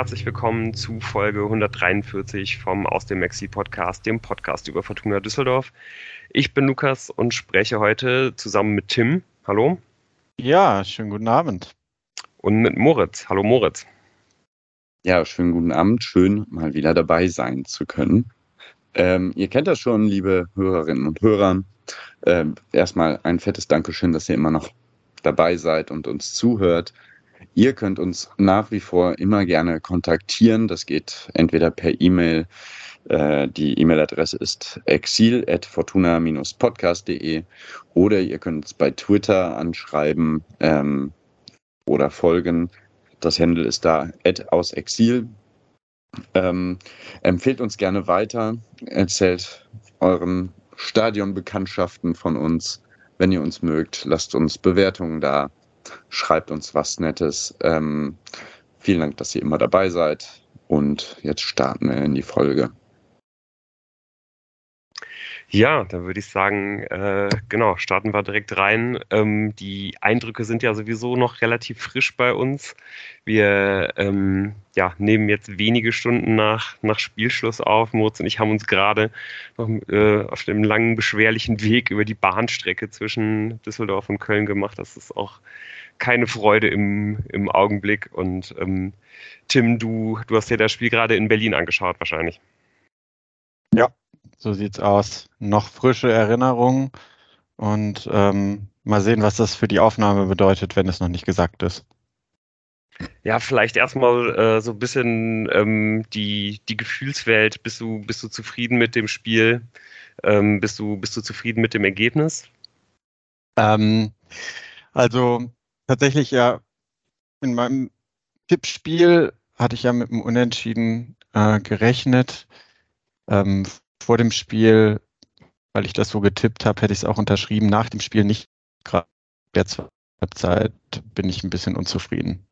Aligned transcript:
herzlich 0.00 0.24
willkommen 0.24 0.72
zu 0.72 0.98
Folge 0.98 1.42
143 1.42 2.56
vom 2.56 2.86
Aus 2.86 3.04
dem 3.04 3.20
Maxi 3.20 3.48
Podcast, 3.48 4.06
dem 4.06 4.18
Podcast 4.18 4.66
über 4.66 4.82
Fortuna 4.82 5.20
Düsseldorf. 5.20 5.74
Ich 6.30 6.54
bin 6.54 6.68
Lukas 6.68 7.10
und 7.10 7.34
spreche 7.34 7.80
heute 7.80 8.32
zusammen 8.34 8.74
mit 8.74 8.88
Tim. 8.88 9.22
Hallo. 9.46 9.76
Ja, 10.38 10.82
schönen 10.84 11.10
guten 11.10 11.28
Abend. 11.28 11.76
Und 12.38 12.62
mit 12.62 12.78
Moritz. 12.78 13.28
Hallo 13.28 13.42
Moritz. 13.42 13.84
Ja, 15.04 15.22
schönen 15.26 15.52
guten 15.52 15.70
Abend. 15.70 16.02
Schön, 16.02 16.46
mal 16.48 16.72
wieder 16.72 16.94
dabei 16.94 17.28
sein 17.28 17.66
zu 17.66 17.84
können. 17.84 18.30
Ähm, 18.94 19.32
ihr 19.36 19.48
kennt 19.48 19.68
das 19.68 19.80
schon, 19.80 20.04
liebe 20.04 20.46
Hörerinnen 20.54 21.08
und 21.08 21.20
Hörer. 21.20 21.62
Ähm, 22.24 22.54
erstmal 22.72 23.20
ein 23.22 23.38
fettes 23.38 23.68
Dankeschön, 23.68 24.12
dass 24.12 24.30
ihr 24.30 24.36
immer 24.36 24.50
noch 24.50 24.70
dabei 25.22 25.58
seid 25.58 25.90
und 25.90 26.08
uns 26.08 26.32
zuhört. 26.32 26.94
Ihr 27.54 27.72
könnt 27.72 27.98
uns 27.98 28.30
nach 28.38 28.70
wie 28.70 28.80
vor 28.80 29.18
immer 29.18 29.44
gerne 29.44 29.80
kontaktieren. 29.80 30.68
Das 30.68 30.86
geht 30.86 31.28
entweder 31.34 31.70
per 31.70 32.00
E-Mail. 32.00 32.46
Äh, 33.08 33.48
die 33.48 33.78
E-Mail-Adresse 33.78 34.36
ist 34.38 34.80
exil.fortuna-podcast.de 34.84 37.42
oder 37.94 38.20
ihr 38.20 38.38
könnt 38.38 38.64
uns 38.64 38.74
bei 38.74 38.90
Twitter 38.90 39.56
anschreiben 39.56 40.44
ähm, 40.60 41.12
oder 41.86 42.10
folgen. 42.10 42.70
Das 43.20 43.40
Handle 43.40 43.64
ist 43.64 43.84
da 43.84 44.10
aus 44.50 44.72
Exil. 44.72 45.28
Ähm, 46.34 46.78
empfehlt 47.22 47.60
uns 47.60 47.76
gerne 47.76 48.06
weiter, 48.06 48.56
erzählt 48.86 49.68
euren 50.00 50.52
Stadionbekanntschaften 50.76 52.14
von 52.14 52.36
uns, 52.36 52.82
wenn 53.18 53.32
ihr 53.32 53.42
uns 53.42 53.62
mögt. 53.62 54.04
Lasst 54.06 54.34
uns 54.34 54.58
Bewertungen 54.58 55.20
da 55.20 55.50
schreibt 56.08 56.50
uns 56.50 56.74
was 56.74 57.00
Nettes. 57.00 57.54
Ähm, 57.62 58.16
vielen 58.78 59.00
Dank, 59.00 59.16
dass 59.16 59.34
ihr 59.34 59.42
immer 59.42 59.58
dabei 59.58 59.88
seid. 59.90 60.28
Und 60.68 61.16
jetzt 61.22 61.42
starten 61.42 61.88
wir 61.88 61.96
in 61.96 62.14
die 62.14 62.22
Folge. 62.22 62.70
Ja, 65.52 65.82
da 65.82 66.04
würde 66.04 66.20
ich 66.20 66.26
sagen, 66.26 66.84
äh, 66.84 67.28
genau, 67.48 67.76
starten 67.76 68.14
wir 68.14 68.22
direkt 68.22 68.56
rein. 68.56 69.00
Ähm, 69.10 69.52
die 69.56 69.96
Eindrücke 70.00 70.44
sind 70.44 70.62
ja 70.62 70.74
sowieso 70.74 71.16
noch 71.16 71.40
relativ 71.40 71.80
frisch 71.80 72.16
bei 72.16 72.32
uns. 72.32 72.76
Wir 73.24 73.92
ähm, 73.96 74.54
ja, 74.76 74.94
nehmen 74.98 75.28
jetzt 75.28 75.58
wenige 75.58 75.90
Stunden 75.90 76.36
nach, 76.36 76.76
nach 76.82 77.00
Spielschluss 77.00 77.60
auf. 77.60 77.92
Moritz 77.92 78.20
und 78.20 78.26
ich 78.26 78.38
haben 78.38 78.52
uns 78.52 78.68
gerade 78.68 79.10
noch 79.58 79.68
äh, 79.88 80.22
auf 80.22 80.44
dem 80.44 80.62
langen, 80.62 80.94
beschwerlichen 80.94 81.60
Weg 81.62 81.90
über 81.90 82.04
die 82.04 82.14
Bahnstrecke 82.14 82.88
zwischen 82.88 83.60
Düsseldorf 83.62 84.08
und 84.08 84.20
Köln 84.20 84.46
gemacht. 84.46 84.78
Das 84.78 84.96
ist 84.96 85.16
auch 85.16 85.40
keine 85.98 86.28
Freude 86.28 86.68
im, 86.68 87.24
im 87.32 87.48
Augenblick. 87.50 88.08
Und 88.12 88.54
ähm, 88.60 88.92
Tim, 89.48 89.80
du, 89.80 90.20
du 90.28 90.36
hast 90.36 90.48
dir 90.48 90.56
das 90.58 90.70
Spiel 90.70 90.90
gerade 90.90 91.16
in 91.16 91.26
Berlin 91.26 91.54
angeschaut, 91.54 91.98
wahrscheinlich. 91.98 92.40
Ja, 93.74 93.88
so 94.36 94.52
sieht's 94.52 94.80
aus. 94.80 95.28
Noch 95.38 95.68
frische 95.68 96.10
Erinnerungen 96.10 96.90
und 97.56 98.08
ähm, 98.12 98.68
mal 98.84 99.00
sehen, 99.00 99.22
was 99.22 99.36
das 99.36 99.54
für 99.54 99.68
die 99.68 99.80
Aufnahme 99.80 100.26
bedeutet, 100.26 100.76
wenn 100.76 100.88
es 100.88 101.00
noch 101.00 101.08
nicht 101.08 101.26
gesagt 101.26 101.62
ist. 101.62 101.84
Ja, 103.22 103.38
vielleicht 103.38 103.76
erstmal 103.76 104.34
äh, 104.38 104.60
so 104.60 104.72
ein 104.72 104.78
bisschen 104.78 105.48
ähm, 105.52 106.04
die, 106.12 106.60
die 106.68 106.76
Gefühlswelt. 106.76 107.62
Bist 107.62 107.80
du, 107.80 108.00
bist 108.00 108.22
du 108.22 108.28
zufrieden 108.28 108.78
mit 108.78 108.94
dem 108.94 109.08
Spiel? 109.08 109.66
Ähm, 110.22 110.60
bist, 110.60 110.78
du, 110.78 110.96
bist 110.96 111.16
du 111.16 111.22
zufrieden 111.22 111.60
mit 111.60 111.72
dem 111.74 111.84
Ergebnis? 111.84 112.48
Ähm, 113.56 114.12
also 114.92 115.50
tatsächlich 115.86 116.30
ja 116.30 116.60
in 117.40 117.54
meinem 117.54 117.90
Tippspiel 118.48 119.32
hatte 119.54 119.74
ich 119.74 119.82
ja 119.82 119.92
mit 119.92 120.10
dem 120.10 120.20
Unentschieden 120.22 121.16
äh, 121.32 121.60
gerechnet. 121.60 122.46
Ähm, 123.28 123.66
vor 124.02 124.16
dem 124.16 124.30
Spiel, 124.30 125.00
weil 125.72 125.86
ich 125.86 125.92
das 125.92 126.08
so 126.08 126.20
getippt 126.20 126.64
habe, 126.64 126.82
hätte 126.82 126.92
ich 126.92 127.00
es 127.00 127.04
auch 127.04 127.18
unterschrieben. 127.18 127.66
Nach 127.66 127.88
dem 127.88 128.00
Spiel 128.00 128.24
nicht. 128.24 128.46
Gerade 128.84 129.06
der 129.54 129.66
Zeit 129.66 130.72
bin 131.14 131.28
ich 131.28 131.44
ein 131.44 131.50
bisschen 131.50 131.76
unzufrieden. 131.76 132.46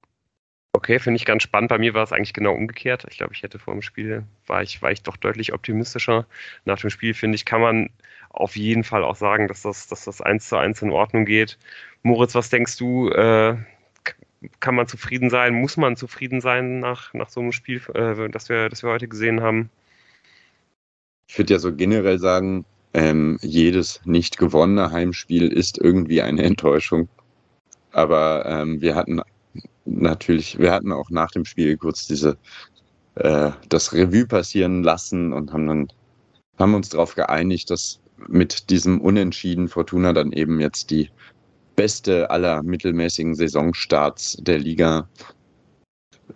Okay, 0.72 0.98
finde 0.98 1.16
ich 1.16 1.24
ganz 1.24 1.42
spannend. 1.42 1.70
Bei 1.70 1.78
mir 1.78 1.94
war 1.94 2.04
es 2.04 2.12
eigentlich 2.12 2.34
genau 2.34 2.52
umgekehrt. 2.52 3.06
Ich 3.10 3.18
glaube, 3.18 3.32
ich 3.32 3.42
hätte 3.42 3.58
vor 3.58 3.74
dem 3.74 3.82
Spiel, 3.82 4.24
war 4.46 4.62
ich, 4.62 4.82
war 4.82 4.92
ich 4.92 5.02
doch 5.02 5.16
deutlich 5.16 5.52
optimistischer. 5.52 6.26
Nach 6.64 6.78
dem 6.78 6.90
Spiel, 6.90 7.14
finde 7.14 7.36
ich, 7.36 7.44
kann 7.44 7.60
man 7.60 7.90
auf 8.30 8.54
jeden 8.54 8.84
Fall 8.84 9.02
auch 9.02 9.16
sagen, 9.16 9.48
dass 9.48 9.62
das, 9.62 9.88
dass 9.88 10.04
das 10.04 10.20
eins 10.20 10.48
zu 10.48 10.56
eins 10.56 10.82
in 10.82 10.90
Ordnung 10.90 11.24
geht. 11.24 11.58
Moritz, 12.02 12.34
was 12.34 12.50
denkst 12.50 12.76
du? 12.76 13.08
Äh, 13.10 13.56
kann 14.60 14.74
man 14.74 14.86
zufrieden 14.86 15.30
sein? 15.30 15.54
Muss 15.54 15.76
man 15.76 15.96
zufrieden 15.96 16.40
sein 16.40 16.80
nach, 16.80 17.12
nach 17.14 17.28
so 17.28 17.40
einem 17.40 17.52
Spiel, 17.52 17.82
äh, 17.94 18.28
das, 18.28 18.48
wir, 18.48 18.68
das 18.68 18.82
wir 18.82 18.90
heute 18.90 19.08
gesehen 19.08 19.40
haben? 19.40 19.70
Ich 21.28 21.38
würde 21.38 21.54
ja 21.54 21.58
so 21.58 21.74
generell 21.74 22.18
sagen, 22.18 22.64
ähm, 22.94 23.38
jedes 23.42 24.00
nicht 24.04 24.38
gewonnene 24.38 24.90
Heimspiel 24.90 25.48
ist 25.52 25.78
irgendwie 25.78 26.22
eine 26.22 26.42
Enttäuschung. 26.50 27.08
Aber 27.92 28.44
ähm, 28.46 28.80
wir 28.80 28.94
hatten 28.94 29.20
natürlich, 29.84 30.58
wir 30.58 30.72
hatten 30.72 30.92
auch 30.92 31.10
nach 31.10 31.30
dem 31.30 31.44
Spiel 31.44 31.76
kurz 31.76 32.06
diese 32.06 32.36
äh, 33.16 33.50
das 33.68 33.92
Revue 33.92 34.26
passieren 34.26 34.82
lassen 34.82 35.32
und 35.32 35.52
haben 35.52 35.66
dann 35.66 35.88
haben 36.58 36.74
uns 36.74 36.88
darauf 36.88 37.14
geeinigt, 37.14 37.70
dass 37.70 38.00
mit 38.26 38.70
diesem 38.70 39.00
Unentschieden 39.00 39.68
Fortuna 39.68 40.12
dann 40.12 40.32
eben 40.32 40.60
jetzt 40.60 40.90
die 40.90 41.08
beste 41.76 42.30
aller 42.30 42.62
mittelmäßigen 42.64 43.36
Saisonstarts 43.36 44.38
der 44.40 44.58
Liga 44.58 45.08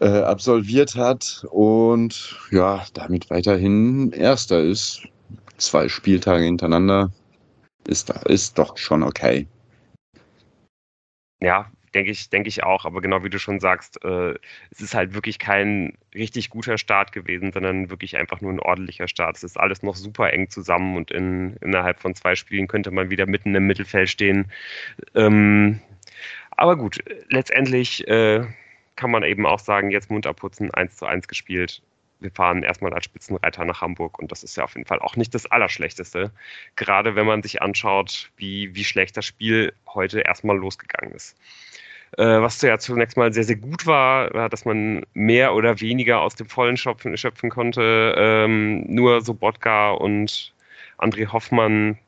äh, 0.00 0.08
absolviert 0.08 0.96
hat 0.96 1.44
und 1.50 2.38
ja, 2.50 2.84
damit 2.94 3.30
weiterhin 3.30 4.12
Erster 4.12 4.60
ist. 4.60 5.02
Zwei 5.58 5.88
Spieltage 5.88 6.44
hintereinander 6.44 7.12
ist, 7.86 8.10
ist 8.26 8.58
doch 8.58 8.76
schon 8.76 9.02
okay. 9.02 9.46
Ja, 11.40 11.70
denke 11.94 12.10
ich, 12.10 12.30
denke 12.30 12.48
ich 12.48 12.62
auch. 12.62 12.84
Aber 12.84 13.00
genau 13.00 13.22
wie 13.24 13.30
du 13.30 13.38
schon 13.38 13.60
sagst, 13.60 14.02
äh, 14.04 14.34
es 14.70 14.80
ist 14.80 14.94
halt 14.94 15.14
wirklich 15.14 15.38
kein 15.38 15.96
richtig 16.14 16.50
guter 16.50 16.78
Start 16.78 17.12
gewesen, 17.12 17.52
sondern 17.52 17.90
wirklich 17.90 18.16
einfach 18.16 18.40
nur 18.40 18.52
ein 18.52 18.60
ordentlicher 18.60 19.08
Start. 19.08 19.36
Es 19.36 19.44
ist 19.44 19.58
alles 19.58 19.82
noch 19.82 19.96
super 19.96 20.32
eng 20.32 20.48
zusammen 20.50 20.96
und 20.96 21.10
in, 21.10 21.56
innerhalb 21.60 22.00
von 22.00 22.14
zwei 22.14 22.34
Spielen 22.34 22.68
könnte 22.68 22.90
man 22.90 23.10
wieder 23.10 23.26
mitten 23.26 23.54
im 23.54 23.66
Mittelfeld 23.66 24.08
stehen. 24.08 24.50
Ähm, 25.14 25.80
aber 26.50 26.76
gut, 26.76 26.98
letztendlich 27.28 28.06
äh, 28.08 28.46
kann 28.96 29.10
man 29.10 29.22
eben 29.22 29.46
auch 29.46 29.58
sagen, 29.58 29.90
jetzt 29.90 30.10
Mund 30.10 30.26
abputzen, 30.26 30.72
1 30.72 30.96
zu 30.96 31.06
1 31.06 31.28
gespielt. 31.28 31.82
Wir 32.20 32.30
fahren 32.30 32.62
erstmal 32.62 32.94
als 32.94 33.04
Spitzenreiter 33.04 33.64
nach 33.64 33.80
Hamburg 33.80 34.18
und 34.18 34.30
das 34.30 34.44
ist 34.44 34.56
ja 34.56 34.64
auf 34.64 34.74
jeden 34.74 34.86
Fall 34.86 35.00
auch 35.00 35.16
nicht 35.16 35.34
das 35.34 35.46
Allerschlechteste. 35.46 36.30
Gerade 36.76 37.16
wenn 37.16 37.26
man 37.26 37.42
sich 37.42 37.60
anschaut, 37.62 38.30
wie, 38.36 38.74
wie 38.74 38.84
schlecht 38.84 39.16
das 39.16 39.26
Spiel 39.26 39.72
heute 39.88 40.20
erstmal 40.20 40.56
losgegangen 40.56 41.14
ist. 41.14 41.36
Äh, 42.18 42.40
was 42.40 42.60
ja 42.62 42.78
zunächst 42.78 43.16
mal 43.16 43.32
sehr, 43.32 43.44
sehr 43.44 43.56
gut 43.56 43.86
war, 43.86 44.32
war, 44.34 44.48
dass 44.48 44.64
man 44.64 45.04
mehr 45.14 45.54
oder 45.54 45.80
weniger 45.80 46.20
aus 46.20 46.34
dem 46.34 46.48
Vollen 46.48 46.76
schöpfen, 46.76 47.16
schöpfen 47.16 47.50
konnte. 47.50 48.14
Ähm, 48.16 48.84
nur 48.86 49.22
Sobotka 49.22 49.92
und 49.92 50.52
André 50.98 51.32
Hoffmann 51.32 51.98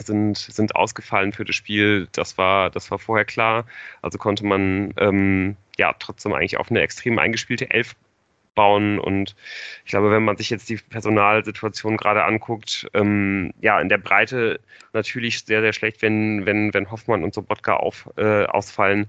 sind, 0.00 0.36
sind 0.36 0.76
ausgefallen 0.76 1.32
für 1.32 1.44
das 1.44 1.56
Spiel. 1.56 2.08
Das 2.12 2.38
war, 2.38 2.70
das 2.70 2.90
war 2.90 2.98
vorher 2.98 3.24
klar. 3.24 3.66
Also 4.00 4.18
konnte 4.18 4.44
man 4.44 4.94
ähm, 4.98 5.56
ja 5.78 5.94
trotzdem 5.98 6.32
eigentlich 6.32 6.58
auf 6.58 6.70
eine 6.70 6.80
extrem 6.80 7.18
eingespielte 7.18 7.70
Elf 7.70 7.94
bauen. 8.54 8.98
Und 8.98 9.34
ich 9.84 9.90
glaube, 9.90 10.10
wenn 10.10 10.24
man 10.24 10.36
sich 10.36 10.50
jetzt 10.50 10.68
die 10.68 10.76
Personalsituation 10.76 11.96
gerade 11.96 12.24
anguckt, 12.24 12.88
ähm, 12.94 13.52
ja, 13.60 13.80
in 13.80 13.88
der 13.88 13.98
Breite 13.98 14.60
natürlich 14.92 15.44
sehr, 15.44 15.60
sehr 15.60 15.72
schlecht, 15.72 16.02
wenn, 16.02 16.46
wenn, 16.46 16.72
wenn 16.74 16.90
Hoffmann 16.90 17.24
und 17.24 17.34
Sobotka 17.34 17.76
auf, 17.76 18.08
äh, 18.16 18.44
ausfallen. 18.44 19.08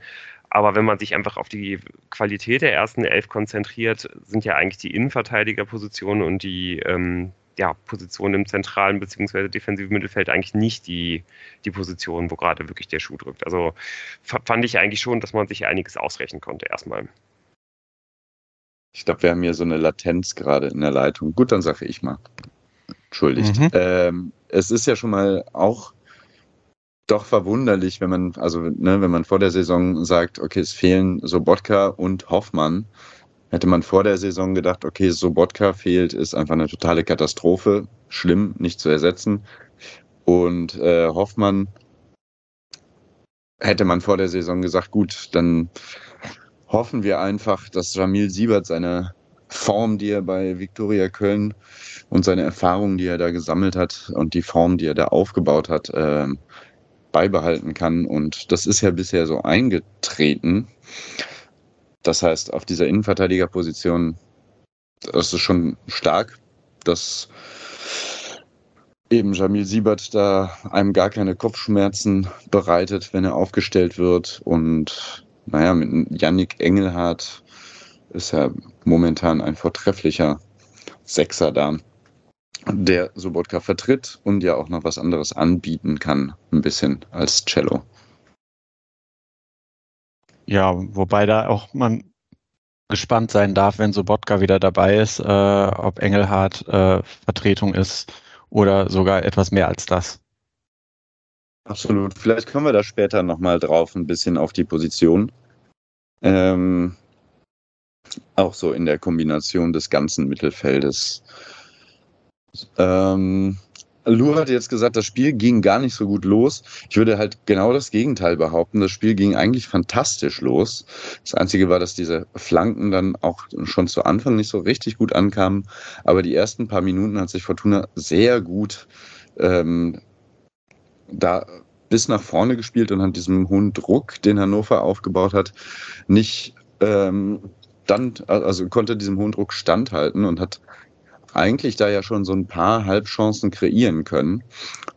Aber 0.49 0.75
wenn 0.75 0.85
man 0.85 0.99
sich 0.99 1.15
einfach 1.15 1.37
auf 1.37 1.49
die 1.49 1.79
Qualität 2.11 2.61
der 2.61 2.73
ersten 2.73 3.05
Elf 3.05 3.27
konzentriert, 3.27 4.07
sind 4.23 4.45
ja 4.45 4.55
eigentlich 4.55 4.77
die 4.77 4.93
Innenverteidigerpositionen 4.93 6.23
und 6.23 6.43
die 6.43 6.79
ähm, 6.79 7.31
ja, 7.57 7.73
Position 7.85 8.33
im 8.33 8.45
zentralen 8.45 8.99
bzw. 8.99 9.47
defensiven 9.47 9.93
Mittelfeld 9.93 10.29
eigentlich 10.29 10.53
nicht 10.53 10.87
die, 10.87 11.23
die 11.65 11.71
Position, 11.71 12.31
wo 12.31 12.35
gerade 12.35 12.67
wirklich 12.67 12.87
der 12.87 12.99
Schuh 12.99 13.17
drückt. 13.17 13.45
Also 13.45 13.73
fand 14.21 14.65
ich 14.65 14.77
eigentlich 14.77 15.01
schon, 15.01 15.19
dass 15.19 15.33
man 15.33 15.47
sich 15.47 15.65
einiges 15.65 15.97
ausrechnen 15.97 16.41
konnte 16.41 16.67
erstmal. 16.67 17.07
Ich 18.95 19.05
glaube, 19.05 19.23
wir 19.23 19.31
haben 19.31 19.41
hier 19.41 19.53
so 19.53 19.63
eine 19.63 19.77
Latenz 19.77 20.35
gerade 20.35 20.67
in 20.67 20.81
der 20.81 20.91
Leitung. 20.91 21.33
Gut, 21.33 21.51
dann 21.51 21.61
sage 21.61 21.85
ich 21.85 22.03
mal. 22.03 22.19
Entschuldigt. 23.05 23.59
Mhm. 23.59 23.69
Ähm, 23.73 24.31
es 24.49 24.71
ist 24.71 24.85
ja 24.85 24.95
schon 24.95 25.09
mal 25.09 25.45
auch 25.53 25.93
doch 27.07 27.25
verwunderlich, 27.25 28.01
wenn 28.01 28.09
man, 28.09 28.33
also 28.37 28.61
ne, 28.61 29.01
wenn 29.01 29.11
man 29.11 29.25
vor 29.25 29.39
der 29.39 29.51
Saison 29.51 30.05
sagt, 30.05 30.39
okay, 30.39 30.61
es 30.61 30.71
fehlen 30.71 31.19
Sobotka 31.21 31.87
und 31.87 32.29
Hoffmann, 32.29 32.85
Hätte 33.53 33.67
man 33.67 33.83
vor 33.83 34.03
der 34.03 34.17
Saison 34.17 34.55
gedacht, 34.55 34.83
okay, 34.83 35.11
Sobotka 35.11 35.73
fehlt, 35.73 36.13
ist 36.13 36.33
einfach 36.33 36.53
eine 36.53 36.67
totale 36.67 37.03
Katastrophe, 37.03 37.87
schlimm, 38.09 38.55
nicht 38.57 38.79
zu 38.79 38.89
ersetzen. 38.89 39.43
Und 40.25 40.73
äh, 40.79 41.07
Hoffmann 41.09 41.67
hätte 43.59 43.85
man 43.85 44.01
vor 44.01 44.17
der 44.17 44.27
Saison 44.27 44.63
gesagt, 44.63 44.89
gut, 44.89 45.29
dann 45.33 45.69
hoffen 46.67 47.03
wir 47.03 47.19
einfach, 47.19 47.69
dass 47.69 47.93
Jamil 47.93 48.31
Siebert 48.31 48.65
seine 48.65 49.13
Form, 49.49 49.99
die 49.99 50.09
er 50.09 50.23
bei 50.23 50.57
Viktoria 50.57 51.09
Köln 51.09 51.53
und 52.09 52.25
seine 52.25 52.41
Erfahrungen, 52.41 52.97
die 52.97 53.05
er 53.05 53.19
da 53.19 53.29
gesammelt 53.29 53.75
hat 53.75 54.11
und 54.15 54.33
die 54.33 54.41
Form, 54.41 54.79
die 54.79 54.87
er 54.87 54.95
da 54.95 55.05
aufgebaut 55.09 55.69
hat, 55.69 55.89
äh, 55.89 56.25
beibehalten 57.11 57.75
kann. 57.75 58.07
Und 58.07 58.51
das 58.51 58.65
ist 58.65 58.81
ja 58.81 58.89
bisher 58.89 59.27
so 59.27 59.43
eingetreten. 59.43 60.69
Das 62.03 62.21
heißt, 62.21 62.53
auf 62.53 62.65
dieser 62.65 62.87
Innenverteidigerposition, 62.87 64.17
das 65.11 65.33
ist 65.33 65.39
schon 65.39 65.77
stark, 65.87 66.37
dass 66.83 67.29
eben 69.09 69.33
Jamil 69.33 69.65
Siebert 69.65 70.13
da 70.13 70.51
einem 70.69 70.91
gar 70.91 71.09
keine 71.09 71.35
Kopfschmerzen 71.35 72.27
bereitet, 72.51 73.13
wenn 73.13 73.23
er 73.23 73.35
aufgestellt 73.35 73.97
wird. 73.97 74.41
Und 74.43 75.25
naja, 75.45 75.73
mit 75.73 76.21
Yannick 76.21 76.59
Engelhardt 76.59 77.43
ist 78.09 78.31
ja 78.31 78.51
momentan 78.85 79.41
ein 79.41 79.55
vortrefflicher 79.55 80.39
Sechser 81.05 81.51
da, 81.51 81.77
der 82.71 83.11
Sobotka 83.15 83.59
vertritt 83.59 84.19
und 84.23 84.43
ja 84.43 84.55
auch 84.55 84.69
noch 84.69 84.83
was 84.83 84.97
anderes 84.97 85.33
anbieten 85.33 85.99
kann, 85.99 86.33
ein 86.51 86.61
bisschen 86.61 87.05
als 87.11 87.45
Cello. 87.45 87.83
Ja, 90.45 90.73
wobei 90.75 91.25
da 91.25 91.47
auch 91.47 91.73
man 91.73 92.03
gespannt 92.89 93.31
sein 93.31 93.53
darf, 93.53 93.79
wenn 93.79 93.93
Sobotka 93.93 94.41
wieder 94.41 94.59
dabei 94.59 94.97
ist, 94.97 95.19
äh, 95.19 95.23
ob 95.23 95.99
Engelhardt 95.99 96.67
äh, 96.67 97.01
Vertretung 97.25 97.73
ist 97.73 98.11
oder 98.49 98.89
sogar 98.89 99.23
etwas 99.23 99.51
mehr 99.51 99.67
als 99.67 99.85
das. 99.85 100.19
Absolut. 101.65 102.17
Vielleicht 102.17 102.51
kommen 102.51 102.65
wir 102.65 102.73
da 102.73 102.83
später 102.83 103.23
nochmal 103.23 103.59
drauf, 103.59 103.95
ein 103.95 104.05
bisschen 104.05 104.37
auf 104.37 104.51
die 104.51 104.65
Position. 104.65 105.31
Ähm, 106.21 106.95
auch 108.35 108.53
so 108.53 108.73
in 108.73 108.85
der 108.85 108.99
Kombination 108.99 109.73
des 109.73 109.89
ganzen 109.89 110.27
Mittelfeldes. 110.27 111.23
Ähm, 112.77 113.57
Lou 114.05 114.35
hat 114.35 114.49
jetzt 114.49 114.69
gesagt, 114.69 114.95
das 114.95 115.05
Spiel 115.05 115.33
ging 115.33 115.61
gar 115.61 115.79
nicht 115.79 115.95
so 115.95 116.05
gut 116.07 116.25
los. 116.25 116.63
Ich 116.89 116.97
würde 116.97 117.17
halt 117.17 117.37
genau 117.45 117.71
das 117.71 117.91
Gegenteil 117.91 118.37
behaupten. 118.37 118.81
Das 118.81 118.91
Spiel 118.91 119.15
ging 119.15 119.35
eigentlich 119.35 119.67
fantastisch 119.67 120.41
los. 120.41 120.85
Das 121.23 121.33
Einzige 121.35 121.69
war, 121.69 121.79
dass 121.79 121.93
diese 121.95 122.27
Flanken 122.35 122.91
dann 122.91 123.15
auch 123.21 123.47
schon 123.63 123.87
zu 123.87 124.03
Anfang 124.03 124.35
nicht 124.35 124.49
so 124.49 124.59
richtig 124.59 124.97
gut 124.97 125.13
ankamen. 125.13 125.67
Aber 126.03 126.21
die 126.21 126.35
ersten 126.35 126.67
paar 126.67 126.81
Minuten 126.81 127.19
hat 127.19 127.29
sich 127.29 127.43
Fortuna 127.43 127.87
sehr 127.95 128.41
gut 128.41 128.87
ähm, 129.37 130.01
da 131.11 131.45
bis 131.89 132.07
nach 132.07 132.21
vorne 132.21 132.57
gespielt 132.57 132.91
und 132.91 133.01
hat 133.01 133.15
diesem 133.15 133.49
hohen 133.49 133.71
Druck, 133.71 134.21
den 134.23 134.39
Hannover 134.39 134.81
aufgebaut 134.81 135.33
hat, 135.33 135.53
nicht 136.07 136.55
ähm, 136.79 137.39
dann, 137.85 138.13
also 138.27 138.67
konnte 138.67 138.97
diesem 138.97 139.17
hohen 139.17 139.31
Druck 139.31 139.53
standhalten 139.53 140.25
und 140.25 140.39
hat 140.39 140.59
eigentlich 141.33 141.75
da 141.75 141.89
ja 141.89 142.03
schon 142.03 142.25
so 142.25 142.33
ein 142.33 142.47
paar 142.47 142.85
Halbchancen 142.85 143.51
kreieren 143.51 144.03
können, 144.03 144.43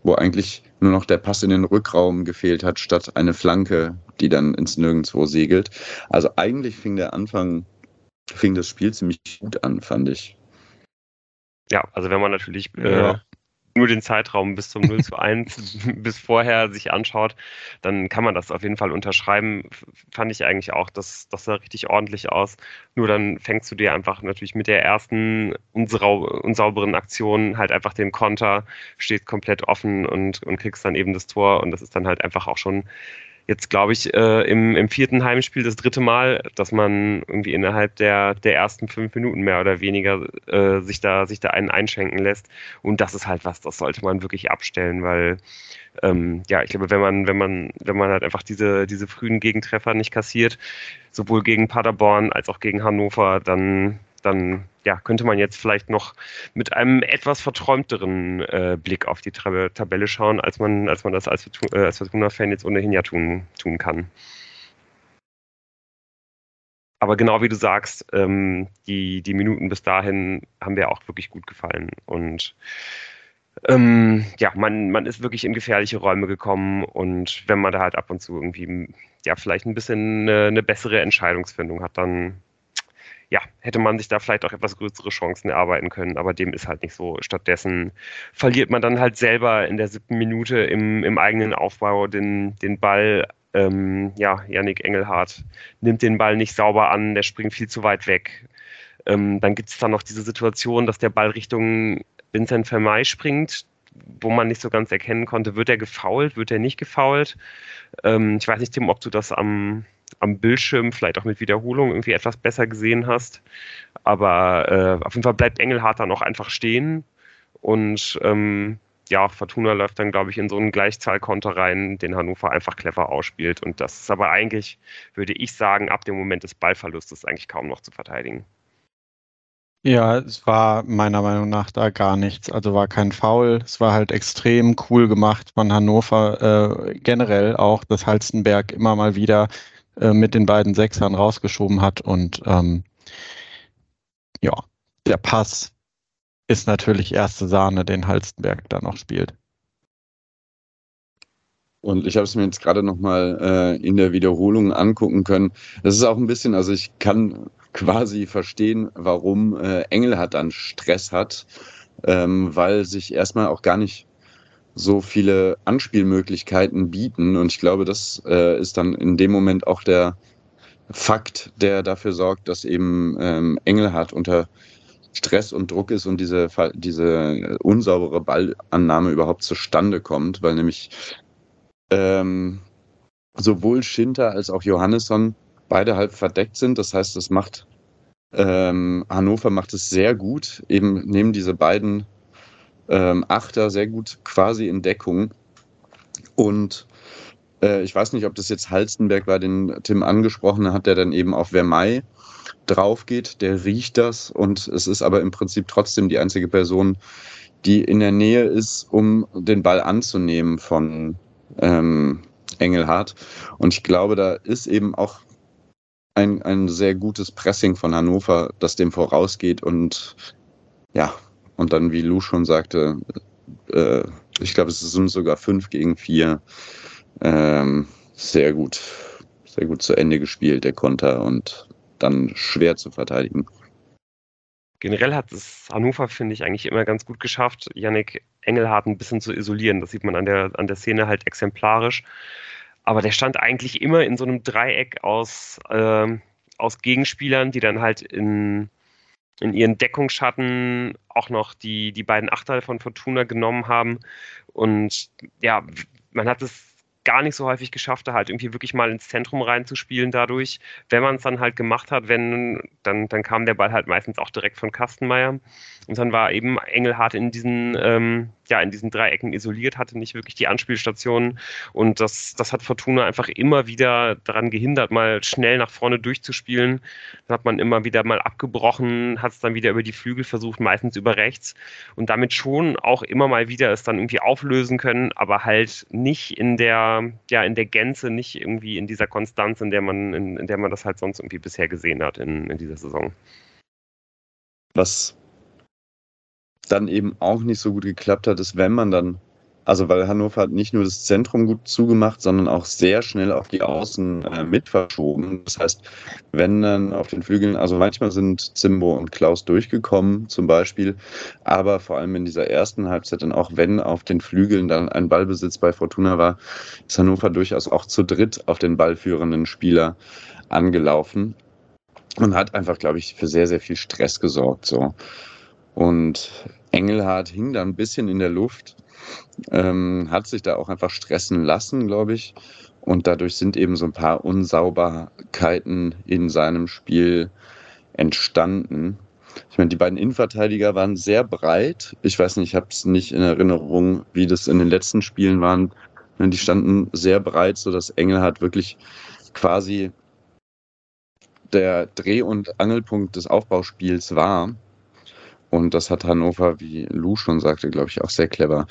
wo 0.02 0.14
eigentlich 0.14 0.62
nur 0.80 0.92
noch 0.92 1.04
der 1.04 1.18
Pass 1.18 1.42
in 1.42 1.50
den 1.50 1.64
Rückraum 1.64 2.24
gefehlt 2.24 2.62
hat, 2.62 2.78
statt 2.78 3.16
eine 3.16 3.34
Flanke, 3.34 3.96
die 4.20 4.28
dann 4.28 4.54
ins 4.54 4.76
Nirgendwo 4.76 5.26
segelt. 5.26 5.70
Also 6.10 6.30
eigentlich 6.36 6.76
fing 6.76 6.96
der 6.96 7.14
Anfang, 7.14 7.64
fing 8.30 8.54
das 8.54 8.68
Spiel 8.68 8.92
ziemlich 8.92 9.18
gut 9.40 9.62
an, 9.64 9.80
fand 9.80 10.08
ich. 10.08 10.36
Ja, 11.70 11.88
also 11.92 12.10
wenn 12.10 12.20
man 12.20 12.30
natürlich 12.30 12.70
äh, 12.76 13.14
nur 13.76 13.87
den 13.87 14.02
Zeitraum 14.02 14.55
bis 14.55 14.70
zum 14.70 14.82
0 14.82 15.02
zu 15.02 15.17
1 15.17 15.78
bis 15.96 16.19
vorher 16.19 16.70
sich 16.70 16.93
anschaut, 16.93 17.37
dann 17.82 18.08
kann 18.08 18.25
man 18.25 18.34
das 18.34 18.50
auf 18.50 18.62
jeden 18.62 18.76
Fall 18.76 18.90
unterschreiben. 18.90 19.69
Fand 20.12 20.32
ich 20.32 20.44
eigentlich 20.44 20.73
auch, 20.73 20.90
dass 20.90 21.28
das 21.28 21.44
sah 21.44 21.55
richtig 21.55 21.88
ordentlich 21.90 22.31
aus. 22.31 22.56
Nur 22.94 23.06
dann 23.06 23.38
fängst 23.38 23.70
du 23.70 23.75
dir 23.75 23.94
einfach 23.94 24.23
natürlich 24.23 24.55
mit 24.55 24.67
der 24.67 24.82
ersten 24.82 25.55
unsauberen 25.73 26.94
Aktion 26.94 27.58
halt 27.58 27.73
einfach 27.73 27.93
den 27.94 28.12
Konter, 28.12 28.64
stehst 28.99 29.26
komplett 29.26 29.69
offen 29.69 30.06
und, 30.06 30.43
und 30.43 30.56
kriegst 30.56 30.84
dann 30.84 30.94
eben 30.94 31.12
das 31.12 31.26
Tor 31.26 31.62
und 31.62 31.70
das 31.70 31.82
ist 31.82 31.94
dann 31.94 32.06
halt 32.06 32.23
einfach 32.25 32.46
auch 32.46 32.58
schon 32.58 32.84
jetzt, 33.46 33.70
glaube 33.70 33.93
ich, 33.93 34.12
äh, 34.14 34.43
im, 34.43 34.76
im 34.76 34.88
vierten 34.88 35.22
Heimspiel 35.25 35.62
das 35.62 35.76
dritte 35.76 36.00
Mal, 36.00 36.43
dass 36.54 36.72
man 36.72 37.22
irgendwie 37.28 37.54
innerhalb 37.54 37.96
der, 37.96 38.34
der 38.34 38.54
ersten 38.56 38.88
fünf 38.88 39.14
Minuten 39.14 39.43
mehr 39.43 39.60
oder 39.60 39.81
weniger 39.81 40.26
äh, 40.46 40.81
sich, 40.81 41.00
da, 41.00 41.26
sich 41.26 41.40
da 41.40 41.50
einen 41.50 41.70
einschenken 41.70 42.19
lässt. 42.19 42.48
Und 42.82 43.00
das 43.00 43.14
ist 43.14 43.26
halt 43.26 43.44
was, 43.44 43.60
das 43.60 43.78
sollte 43.78 44.04
man 44.04 44.22
wirklich 44.22 44.50
abstellen, 44.50 45.02
weil 45.02 45.38
ähm, 46.02 46.43
ja, 46.48 46.62
ich 46.62 46.70
glaube, 46.70 46.90
wenn 46.90 47.00
man, 47.00 47.26
wenn 47.26 47.38
man, 47.38 47.70
wenn 47.82 47.96
man 47.96 48.10
halt 48.10 48.22
einfach 48.22 48.43
diese, 48.43 48.87
diese 48.87 49.06
frühen 49.06 49.40
Gegentreffer 49.40 49.94
nicht 49.94 50.10
kassiert, 50.10 50.58
sowohl 51.10 51.42
gegen 51.42 51.69
Paderborn 51.69 52.32
als 52.32 52.49
auch 52.49 52.60
gegen 52.60 52.82
Hannover, 52.82 53.40
dann 53.40 53.99
dann 54.26 54.64
ja, 54.86 55.00
könnte 55.00 55.24
man 55.24 55.38
jetzt 55.38 55.60
vielleicht 55.60 55.90
noch 55.90 56.14
mit 56.54 56.72
einem 56.72 57.02
etwas 57.02 57.40
verträumteren 57.40 58.40
äh, 58.42 58.78
Blick 58.80 59.06
auf 59.06 59.20
die 59.20 59.32
Tab 59.32 59.74
Tabelle 59.74 60.06
schauen, 60.06 60.40
als 60.40 60.60
man, 60.60 60.88
als 60.88 61.02
man 61.04 61.12
das 61.12 61.26
als, 61.28 61.50
äh, 61.72 61.92
Fortuna-Fan 61.92 62.50
jetzt 62.50 62.64
ohnehin 62.64 62.92
ja 62.92 63.02
tun, 63.02 63.46
tun 63.58 63.78
kann. 63.78 64.08
Aber 67.00 67.16
genau 67.16 67.42
wie 67.42 67.48
du 67.48 67.56
sagst, 67.56 68.06
ähm, 68.12 68.68
die, 68.86 69.22
die 69.22 69.34
Minuten 69.34 69.68
bis 69.68 69.82
dahin 69.82 70.42
haben 70.62 70.74
mir 70.74 70.88
auch 70.88 71.06
wirklich 71.08 71.30
gut 71.30 71.46
gefallen. 71.46 71.90
Und 72.06 72.54
ähm, 73.68 74.24
ja, 74.38 74.52
man, 74.54 74.90
man 74.90 75.06
ist 75.06 75.22
wirklich 75.22 75.44
in 75.44 75.52
gefährliche 75.52 75.98
Räume 75.98 76.26
gekommen 76.28 76.84
und 76.84 77.44
wenn 77.48 77.58
man 77.58 77.72
da 77.72 77.80
halt 77.80 77.96
ab 77.96 78.10
und 78.10 78.20
zu 78.22 78.36
irgendwie 78.36 78.88
ja 79.24 79.34
vielleicht 79.34 79.66
ein 79.66 79.74
bisschen 79.74 80.22
eine, 80.28 80.46
eine 80.46 80.62
bessere 80.62 81.00
Entscheidungsfindung 81.00 81.82
hat, 81.82 81.98
dann 81.98 82.40
ja, 83.31 83.40
hätte 83.61 83.78
man 83.78 83.99
sich 83.99 84.08
da 84.08 84.20
vielleicht 84.20 84.44
auch 84.44 84.52
etwas 84.52 84.76
größere 84.76 85.08
Chancen 85.08 85.50
erarbeiten 85.50 85.88
können, 85.88 86.17
aber 86.17 86.32
dem 86.32 86.52
ist 86.52 86.69
halt 86.69 86.82
nicht 86.82 86.94
so. 86.94 87.17
Stattdessen 87.20 87.93
verliert 88.32 88.70
man 88.70 88.82
dann 88.82 89.00
halt 89.00 89.17
selber 89.17 89.67
in 89.67 89.76
der 89.76 89.88
siebten 89.88 90.17
Minute 90.19 90.58
im, 90.58 91.02
im 91.02 91.19
eigenen 91.19 91.52
Aufbau 91.52 92.06
den, 92.06 92.56
den 92.56 92.78
Ball. 92.78 93.26
Ähm, 93.55 94.12
ja, 94.17 94.44
Yannick 94.49 94.84
Engelhardt 94.84 95.43
nimmt 95.81 96.02
den 96.02 96.19
Ball 96.19 96.37
nicht 96.37 96.55
sauber 96.55 96.90
an, 96.90 97.14
der 97.14 97.23
springt 97.23 97.55
viel 97.55 97.69
zu 97.69 97.82
weit 97.82 98.06
weg. 98.06 98.46
Ähm, 99.06 99.40
dann 99.40 99.55
gibt 99.55 99.70
es 99.70 99.78
dann 99.78 99.93
noch 99.93 100.02
diese 100.02 100.23
Situation, 100.23 100.87
dass 100.87 100.99
der 100.99 101.11
Ball 101.11 101.31
Richtung 101.31 102.05
Vincent 102.32 102.69
Vermey 102.69 103.05
springt, 103.05 103.66
wo 104.21 104.30
man 104.30 104.49
nicht 104.49 104.61
so 104.61 104.71
ganz 104.71 104.92
erkennen 104.92 105.26
konnte, 105.26 105.56
wird 105.56 105.68
er 105.68 105.78
gefault, 105.78 106.37
wird 106.37 106.50
er 106.50 106.59
nicht 106.59 106.76
gefault. 106.76 107.37
Ähm, 108.04 108.37
ich 108.37 108.47
weiß 108.47 108.61
nicht, 108.61 108.75
Tim, 108.75 108.88
ob 108.88 109.00
du 109.00 109.11
das 109.11 109.33
am, 109.33 109.85
am 110.20 110.38
Bildschirm 110.38 110.92
vielleicht 110.92 111.18
auch 111.18 111.25
mit 111.25 111.40
Wiederholung 111.40 111.90
irgendwie 111.90 112.12
etwas 112.12 112.37
besser 112.37 112.66
gesehen 112.66 113.06
hast. 113.06 113.42
Aber 114.04 114.70
äh, 115.00 115.04
auf 115.04 115.14
jeden 115.14 115.25
Fall 115.25 115.35
bleibt 115.35 115.58
Engelhardt 115.58 116.00
dann 116.00 116.12
auch 116.12 116.23
einfach 116.23 116.50
stehen 116.50 117.04
und 117.61 118.18
ähm, 118.23 118.78
ja, 119.08 119.28
Fortuna 119.28 119.73
läuft 119.73 119.99
dann, 119.99 120.11
glaube 120.11 120.30
ich, 120.30 120.38
in 120.38 120.49
so 120.49 120.56
einen 120.56 120.73
Gleichzahlkonter 120.73 121.56
rein, 121.56 121.99
den 121.99 122.16
Hannover 122.16 122.50
einfach 122.50 122.76
clever 122.76 123.11
ausspielt. 123.11 123.62
Und 123.62 123.80
das 123.80 124.00
ist 124.00 124.11
aber 124.11 124.30
eigentlich, 124.30 124.78
würde 125.14 125.32
ich 125.32 125.52
sagen, 125.52 125.88
ab 125.88 126.04
dem 126.04 126.16
Moment 126.16 126.42
des 126.42 126.54
Ballverlustes 126.54 127.25
eigentlich 127.25 127.49
kaum 127.49 127.68
noch 127.68 127.80
zu 127.80 127.90
verteidigen. 127.90 128.44
Ja, 129.85 130.18
es 130.18 130.44
war 130.49 130.82
meiner 130.82 131.23
Meinung 131.23 131.49
nach 131.49 131.70
da 131.70 131.90
gar 131.90 132.16
nichts. 132.16 132.50
Also 132.50 132.75
war 132.75 132.88
kein 132.88 133.12
Foul. 133.12 133.61
Es 133.64 133.80
war 133.80 133.92
halt 133.92 134.11
extrem 134.11 134.75
cool 134.90 135.06
gemacht 135.06 135.52
von 135.54 135.73
Hannover. 135.73 136.88
Äh, 136.90 136.99
generell 136.99 137.56
auch, 137.56 137.85
dass 137.85 138.04
Halstenberg 138.04 138.73
immer 138.73 138.96
mal 138.96 139.14
wieder 139.14 139.46
äh, 140.00 140.12
mit 140.12 140.34
den 140.34 140.46
beiden 140.46 140.74
Sechsern 140.74 141.14
rausgeschoben 141.14 141.80
hat. 141.80 142.00
Und 142.00 142.42
ähm, 142.46 142.84
ja, 144.42 144.52
der 145.06 145.16
Pass 145.16 145.72
ist 146.48 146.66
natürlich 146.66 147.14
erste 147.14 147.48
Sahne, 147.48 147.84
den 147.84 148.06
Halstenberg 148.06 148.68
da 148.68 148.80
noch 148.80 148.96
spielt. 148.96 149.34
Und 151.80 152.06
ich 152.06 152.16
habe 152.16 152.24
es 152.24 152.34
mir 152.34 152.44
jetzt 152.44 152.60
gerade 152.60 152.82
nochmal 152.82 153.38
äh, 153.40 153.76
in 153.76 153.96
der 153.96 154.12
Wiederholung 154.12 154.72
angucken 154.72 155.22
können. 155.22 155.52
Das 155.84 155.94
ist 155.94 156.02
auch 156.02 156.16
ein 156.16 156.26
bisschen, 156.26 156.54
also 156.54 156.72
ich 156.72 156.90
kann 156.98 157.48
quasi 157.72 158.26
verstehen, 158.26 158.90
warum 158.94 159.56
äh, 159.56 159.82
Engelhardt 159.90 160.34
dann 160.34 160.50
Stress 160.50 161.12
hat, 161.12 161.46
ähm, 162.04 162.56
weil 162.56 162.84
sich 162.84 163.14
erstmal 163.14 163.46
auch 163.46 163.62
gar 163.62 163.76
nicht 163.76 164.06
so 164.76 165.00
viele 165.00 165.56
Anspielmöglichkeiten 165.64 166.90
bieten. 166.90 167.37
Und 167.37 167.50
ich 167.50 167.59
glaube, 167.59 167.85
das 167.85 168.23
äh, 168.26 168.61
ist 168.61 168.76
dann 168.76 168.95
in 168.95 169.16
dem 169.16 169.33
Moment 169.33 169.66
auch 169.66 169.83
der 169.83 170.16
Fakt, 170.90 171.50
der 171.56 171.83
dafür 171.83 172.12
sorgt, 172.12 172.49
dass 172.49 172.64
eben 172.64 173.16
ähm, 173.18 173.59
Engelhardt 173.64 174.12
unter 174.12 174.49
Stress 175.12 175.52
und 175.52 175.71
Druck 175.71 175.90
ist 175.90 176.06
und 176.06 176.21
diese, 176.21 176.49
diese 176.75 177.56
unsaubere 177.61 178.21
Ballannahme 178.21 179.11
überhaupt 179.11 179.42
zustande 179.42 180.00
kommt, 180.00 180.42
weil 180.42 180.54
nämlich 180.54 180.90
ähm, 181.90 182.61
sowohl 183.35 183.83
Schinter 183.83 184.33
als 184.33 184.50
auch 184.50 184.62
Johannesson 184.62 185.35
beide 185.71 185.97
halb 185.97 186.12
verdeckt 186.12 186.56
sind. 186.56 186.76
Das 186.76 186.92
heißt, 186.92 187.16
das 187.16 187.30
macht 187.30 187.66
ähm, 188.33 189.06
Hannover 189.09 189.49
macht 189.49 189.73
es 189.73 189.88
sehr 189.88 190.14
gut, 190.14 190.62
eben 190.68 191.02
neben 191.06 191.33
diese 191.33 191.54
beiden 191.54 192.04
ähm, 192.88 193.25
Achter 193.28 193.71
sehr 193.71 193.87
gut 193.87 194.19
quasi 194.25 194.69
in 194.69 194.83
Deckung. 194.83 195.31
Und 196.35 196.87
äh, 197.62 197.83
ich 197.83 197.95
weiß 197.95 198.12
nicht, 198.12 198.26
ob 198.26 198.35
das 198.35 198.49
jetzt 198.49 198.71
Halstenberg 198.71 199.26
war, 199.26 199.38
den 199.38 199.75
Tim 199.83 200.02
angesprochen 200.02 200.73
hat, 200.73 200.87
der 200.87 200.95
dann 200.95 201.12
eben 201.12 201.35
auf 201.35 201.49
Vermei 201.49 202.02
drauf 202.66 203.07
geht, 203.07 203.40
der 203.43 203.64
riecht 203.64 203.97
das 203.97 204.31
und 204.31 204.69
es 204.69 204.87
ist 204.87 205.02
aber 205.02 205.21
im 205.21 205.31
Prinzip 205.31 205.69
trotzdem 205.69 206.09
die 206.09 206.19
einzige 206.19 206.49
Person, 206.49 206.97
die 207.64 207.83
in 207.83 208.00
der 208.00 208.12
Nähe 208.12 208.45
ist, 208.45 208.87
um 208.90 209.26
den 209.35 209.62
Ball 209.62 209.81
anzunehmen 209.81 210.59
von 210.59 211.16
ähm, 211.59 212.23
Engelhardt. 212.59 213.14
Und 213.59 213.73
ich 213.73 213.83
glaube, 213.83 214.16
da 214.16 214.35
ist 214.35 214.66
eben 214.66 214.95
auch 214.95 215.21
ein, 216.14 216.43
ein 216.43 216.69
sehr 216.69 216.95
gutes 216.95 217.31
Pressing 217.31 217.76
von 217.76 217.95
Hannover, 217.95 218.50
das 218.59 218.76
dem 218.76 218.93
vorausgeht 218.93 219.62
und 219.62 220.16
ja, 220.93 221.14
und 221.56 221.72
dann, 221.72 221.92
wie 221.92 222.02
Lou 222.02 222.20
schon 222.20 222.44
sagte, 222.44 222.96
äh, 223.72 224.02
ich 224.40 224.54
glaube, 224.54 224.70
es 224.70 224.80
sind 224.80 225.08
sogar 225.08 225.36
fünf 225.36 225.70
gegen 225.70 225.96
vier. 225.96 226.40
Ähm, 227.22 227.88
sehr 228.12 228.52
gut, 228.52 228.80
sehr 229.44 229.66
gut 229.66 229.82
zu 229.82 229.94
Ende 229.94 230.18
gespielt, 230.18 230.64
der 230.64 230.72
Konter 230.72 231.22
und 231.22 231.68
dann 231.98 232.32
schwer 232.34 232.76
zu 232.76 232.90
verteidigen. 232.90 233.46
Generell 234.80 235.14
hat 235.14 235.32
es 235.32 235.68
Hannover, 235.72 236.08
finde 236.08 236.34
ich, 236.34 236.44
eigentlich 236.44 236.66
immer 236.66 236.84
ganz 236.84 237.06
gut 237.06 237.18
geschafft, 237.18 237.68
Yannick 237.75 238.22
Engelhardt 238.42 238.86
ein 238.86 238.98
bisschen 238.98 239.22
zu 239.22 239.32
isolieren. 239.32 239.80
Das 239.80 239.90
sieht 239.90 240.04
man 240.04 240.14
an 240.14 240.26
der, 240.26 240.50
an 240.54 240.66
der 240.66 240.76
Szene 240.76 241.06
halt 241.06 241.26
exemplarisch. 241.26 242.02
Aber 242.84 243.02
der 243.02 243.10
stand 243.10 243.40
eigentlich 243.40 243.80
immer 243.80 244.04
in 244.04 244.16
so 244.16 244.25
einem 244.25 244.42
Dreieck 244.42 245.02
aus, 245.02 245.58
äh, 245.70 246.18
aus 246.58 246.78
Gegenspielern, 246.82 247.50
die 247.50 247.60
dann 247.60 247.80
halt 247.80 248.02
in, 248.02 248.70
in 249.40 249.52
ihren 249.55 249.78
Deckungsschatten 249.78 250.97
auch 251.09 251.31
noch 251.31 251.55
die, 251.55 251.93
die 251.93 252.02
beiden 252.02 252.33
Achteile 252.33 252.62
von 252.62 252.81
Fortuna 252.81 253.25
genommen 253.25 253.69
haben. 253.69 254.00
Und 254.52 255.11
ja, 255.40 255.62
man 256.12 256.28
hat 256.28 256.43
es 256.43 256.76
gar 257.05 257.23
nicht 257.23 257.37
so 257.37 257.47
häufig 257.47 257.71
geschafft, 257.71 258.09
da 258.09 258.14
halt 258.14 258.31
irgendwie 258.31 258.52
wirklich 258.52 258.75
mal 258.75 258.90
ins 258.90 259.09
Zentrum 259.09 259.40
reinzuspielen 259.40 260.11
dadurch. 260.11 260.59
Wenn 260.88 261.02
man 261.02 261.16
es 261.16 261.23
dann 261.23 261.38
halt 261.38 261.55
gemacht 261.55 261.93
hat, 261.93 262.09
wenn, 262.09 262.61
dann, 262.83 263.09
dann 263.09 263.23
kam 263.23 263.47
der 263.47 263.55
Ball 263.55 263.73
halt 263.73 263.87
meistens 263.87 264.19
auch 264.19 264.31
direkt 264.31 264.59
von 264.59 264.73
Kastenmeier. 264.73 265.38
Und 265.87 265.99
dann 265.99 266.12
war 266.12 266.33
eben 266.33 266.59
Engelhardt 266.59 267.14
in 267.14 267.31
diesen, 267.31 267.76
ähm, 267.81 268.31
ja, 268.48 268.60
in 268.60 268.70
diesen 268.70 268.90
Dreiecken 268.90 269.32
isoliert, 269.32 269.78
hatte 269.78 269.98
nicht 269.98 270.14
wirklich 270.14 270.34
die 270.34 270.46
Anspielstationen. 270.46 271.38
Und 271.72 272.00
das, 272.00 272.34
das 272.34 272.52
hat 272.52 272.62
Fortuna 272.62 273.04
einfach 273.04 273.28
immer 273.28 273.66
wieder 273.66 274.16
daran 274.24 274.50
gehindert, 274.50 274.90
mal 274.90 275.22
schnell 275.22 275.58
nach 275.58 275.70
vorne 275.70 275.98
durchzuspielen. 275.98 276.80
Dann 277.26 277.34
hat 277.34 277.44
man 277.44 277.58
immer 277.58 277.84
wieder 277.84 278.04
mal 278.04 278.20
abgebrochen, 278.20 279.20
hat 279.22 279.32
es 279.32 279.40
dann 279.40 279.54
wieder 279.54 279.70
über 279.70 279.82
die 279.82 279.92
Flügel 279.92 280.24
versucht, 280.24 280.60
meistens 280.60 280.96
über 280.96 281.16
rechts. 281.16 281.54
Und 281.94 282.10
damit 282.10 282.32
schon 282.32 282.76
auch 282.76 283.02
immer 283.02 283.28
mal 283.28 283.48
wieder 283.48 283.72
es 283.72 283.82
dann 283.82 283.98
irgendwie 283.98 284.20
auflösen 284.20 284.78
können, 284.78 285.12
aber 285.16 285.44
halt 285.44 285.86
nicht 285.90 286.38
in 286.38 286.56
der, 286.56 287.12
ja, 287.30 287.44
in 287.44 287.54
der 287.54 287.66
Gänze, 287.66 288.10
nicht 288.10 288.40
irgendwie 288.40 288.78
in 288.78 288.86
dieser 288.86 289.06
Konstanz, 289.06 289.60
in 289.60 289.70
der 289.70 289.82
man, 289.82 290.14
in, 290.14 290.36
in 290.36 290.46
der 290.46 290.58
man 290.58 290.70
das 290.70 290.84
halt 290.84 290.98
sonst 290.98 291.20
irgendwie 291.20 291.38
bisher 291.38 291.68
gesehen 291.68 292.02
hat 292.02 292.18
in, 292.18 292.50
in 292.50 292.58
dieser 292.58 292.76
Saison. 292.76 293.12
Was 294.74 295.16
dann 296.68 296.88
eben 296.88 297.16
auch 297.20 297.42
nicht 297.42 297.61
so 297.61 297.73
gut 297.73 297.85
geklappt 297.85 298.26
hat, 298.26 298.40
ist, 298.40 298.56
wenn 298.56 298.73
man 298.73 298.90
dann, 298.90 299.18
also 299.64 299.88
weil 299.88 300.06
Hannover 300.06 300.42
hat 300.42 300.50
nicht 300.50 300.75
nur 300.75 300.85
das 300.85 301.04
Zentrum 301.04 301.46
gut 301.46 301.66
zugemacht, 301.66 302.20
sondern 302.20 302.49
auch 302.49 302.64
sehr 302.64 303.02
schnell 303.02 303.32
auf 303.32 303.49
die 303.49 303.62
Außen 303.62 304.23
äh, 304.25 304.44
mit 304.44 304.68
verschoben. 304.68 305.42
Das 305.44 305.58
heißt, 305.58 305.82
wenn 306.32 306.62
dann 306.62 306.92
auf 306.92 307.08
den 307.08 307.23
Flügeln, 307.23 307.56
also 307.56 307.76
manchmal 307.76 308.12
sind 308.12 308.56
Zimbo 308.56 308.94
und 308.94 309.12
Klaus 309.12 309.44
durchgekommen 309.44 310.28
zum 310.28 310.46
Beispiel, 310.46 310.96
aber 311.44 311.80
vor 311.80 311.99
allem 311.99 312.14
in 312.14 312.25
dieser 312.25 312.49
ersten 312.49 312.88
Halbzeit 312.88 313.23
dann 313.23 313.32
auch, 313.32 313.50
wenn 313.54 313.80
auf 313.80 314.04
den 314.04 314.20
Flügeln 314.20 314.68
dann 314.68 314.88
ein 314.88 315.08
Ballbesitz 315.08 315.58
bei 315.58 315.73
Fortuna 315.73 316.18
war, 316.18 316.38
ist 316.87 316.99
Hannover 316.99 317.30
durchaus 317.30 317.68
auch 317.68 317.87
zu 317.87 318.04
dritt 318.04 318.46
auf 318.46 318.58
den 318.58 318.76
ballführenden 318.76 319.46
Spieler 319.46 319.96
angelaufen 320.49 321.35
und 322.18 322.35
hat 322.35 322.54
einfach, 322.54 322.78
glaube 322.78 322.99
ich, 322.99 323.14
für 323.14 323.26
sehr, 323.26 323.46
sehr 323.46 323.61
viel 323.61 323.76
Stress 323.76 324.20
gesorgt. 324.20 324.66
So. 324.66 324.94
Und 325.76 326.30
Engelhardt 326.73 327.28
hing 327.28 327.52
da 327.52 327.61
ein 327.61 327.75
bisschen 327.75 328.09
in 328.09 328.18
der 328.18 328.30
Luft, 328.30 328.76
ähm, 329.50 330.09
hat 330.11 330.26
sich 330.26 330.40
da 330.40 330.56
auch 330.56 330.71
einfach 330.71 330.88
stressen 330.88 331.45
lassen, 331.45 331.87
glaube 331.87 332.14
ich. 332.14 332.35
Und 332.80 333.06
dadurch 333.06 333.37
sind 333.37 333.59
eben 333.59 333.76
so 333.76 333.85
ein 333.85 333.92
paar 333.92 334.25
Unsauberkeiten 334.25 335.95
in 336.06 336.30
seinem 336.30 336.66
Spiel 336.66 337.30
entstanden. 337.92 338.97
Ich 339.50 339.59
meine, 339.59 339.68
die 339.68 339.76
beiden 339.76 339.99
Innenverteidiger 339.99 340.75
waren 340.75 340.97
sehr 340.97 341.23
breit. 341.25 341.95
Ich 342.00 342.18
weiß 342.18 342.38
nicht, 342.38 342.50
ich 342.50 342.54
habe 342.54 342.68
es 342.71 342.87
nicht 342.87 343.12
in 343.12 343.21
Erinnerung, 343.21 344.06
wie 344.14 344.26
das 344.26 344.49
in 344.49 344.59
den 344.59 344.68
letzten 344.68 345.02
Spielen 345.02 345.42
waren. 345.42 345.73
Die 346.18 346.38
standen 346.38 346.88
sehr 346.95 347.21
breit, 347.21 347.59
sodass 347.59 347.90
Engelhardt 347.90 348.40
wirklich 348.40 348.78
quasi 349.35 349.90
der 351.52 351.85
Dreh- 351.95 352.23
und 352.23 352.59
Angelpunkt 352.59 353.16
des 353.16 353.26
Aufbauspiels 353.26 354.14
war. 354.14 354.54
Und 355.56 355.75
das 355.75 355.90
hat 355.90 356.04
Hannover, 356.04 356.60
wie 356.60 356.84
Lou 356.90 357.16
schon 357.16 357.40
sagte, 357.40 357.70
glaube 357.70 357.88
ich, 357.88 358.02
auch 358.02 358.10
sehr 358.10 358.28
clever 358.28 358.66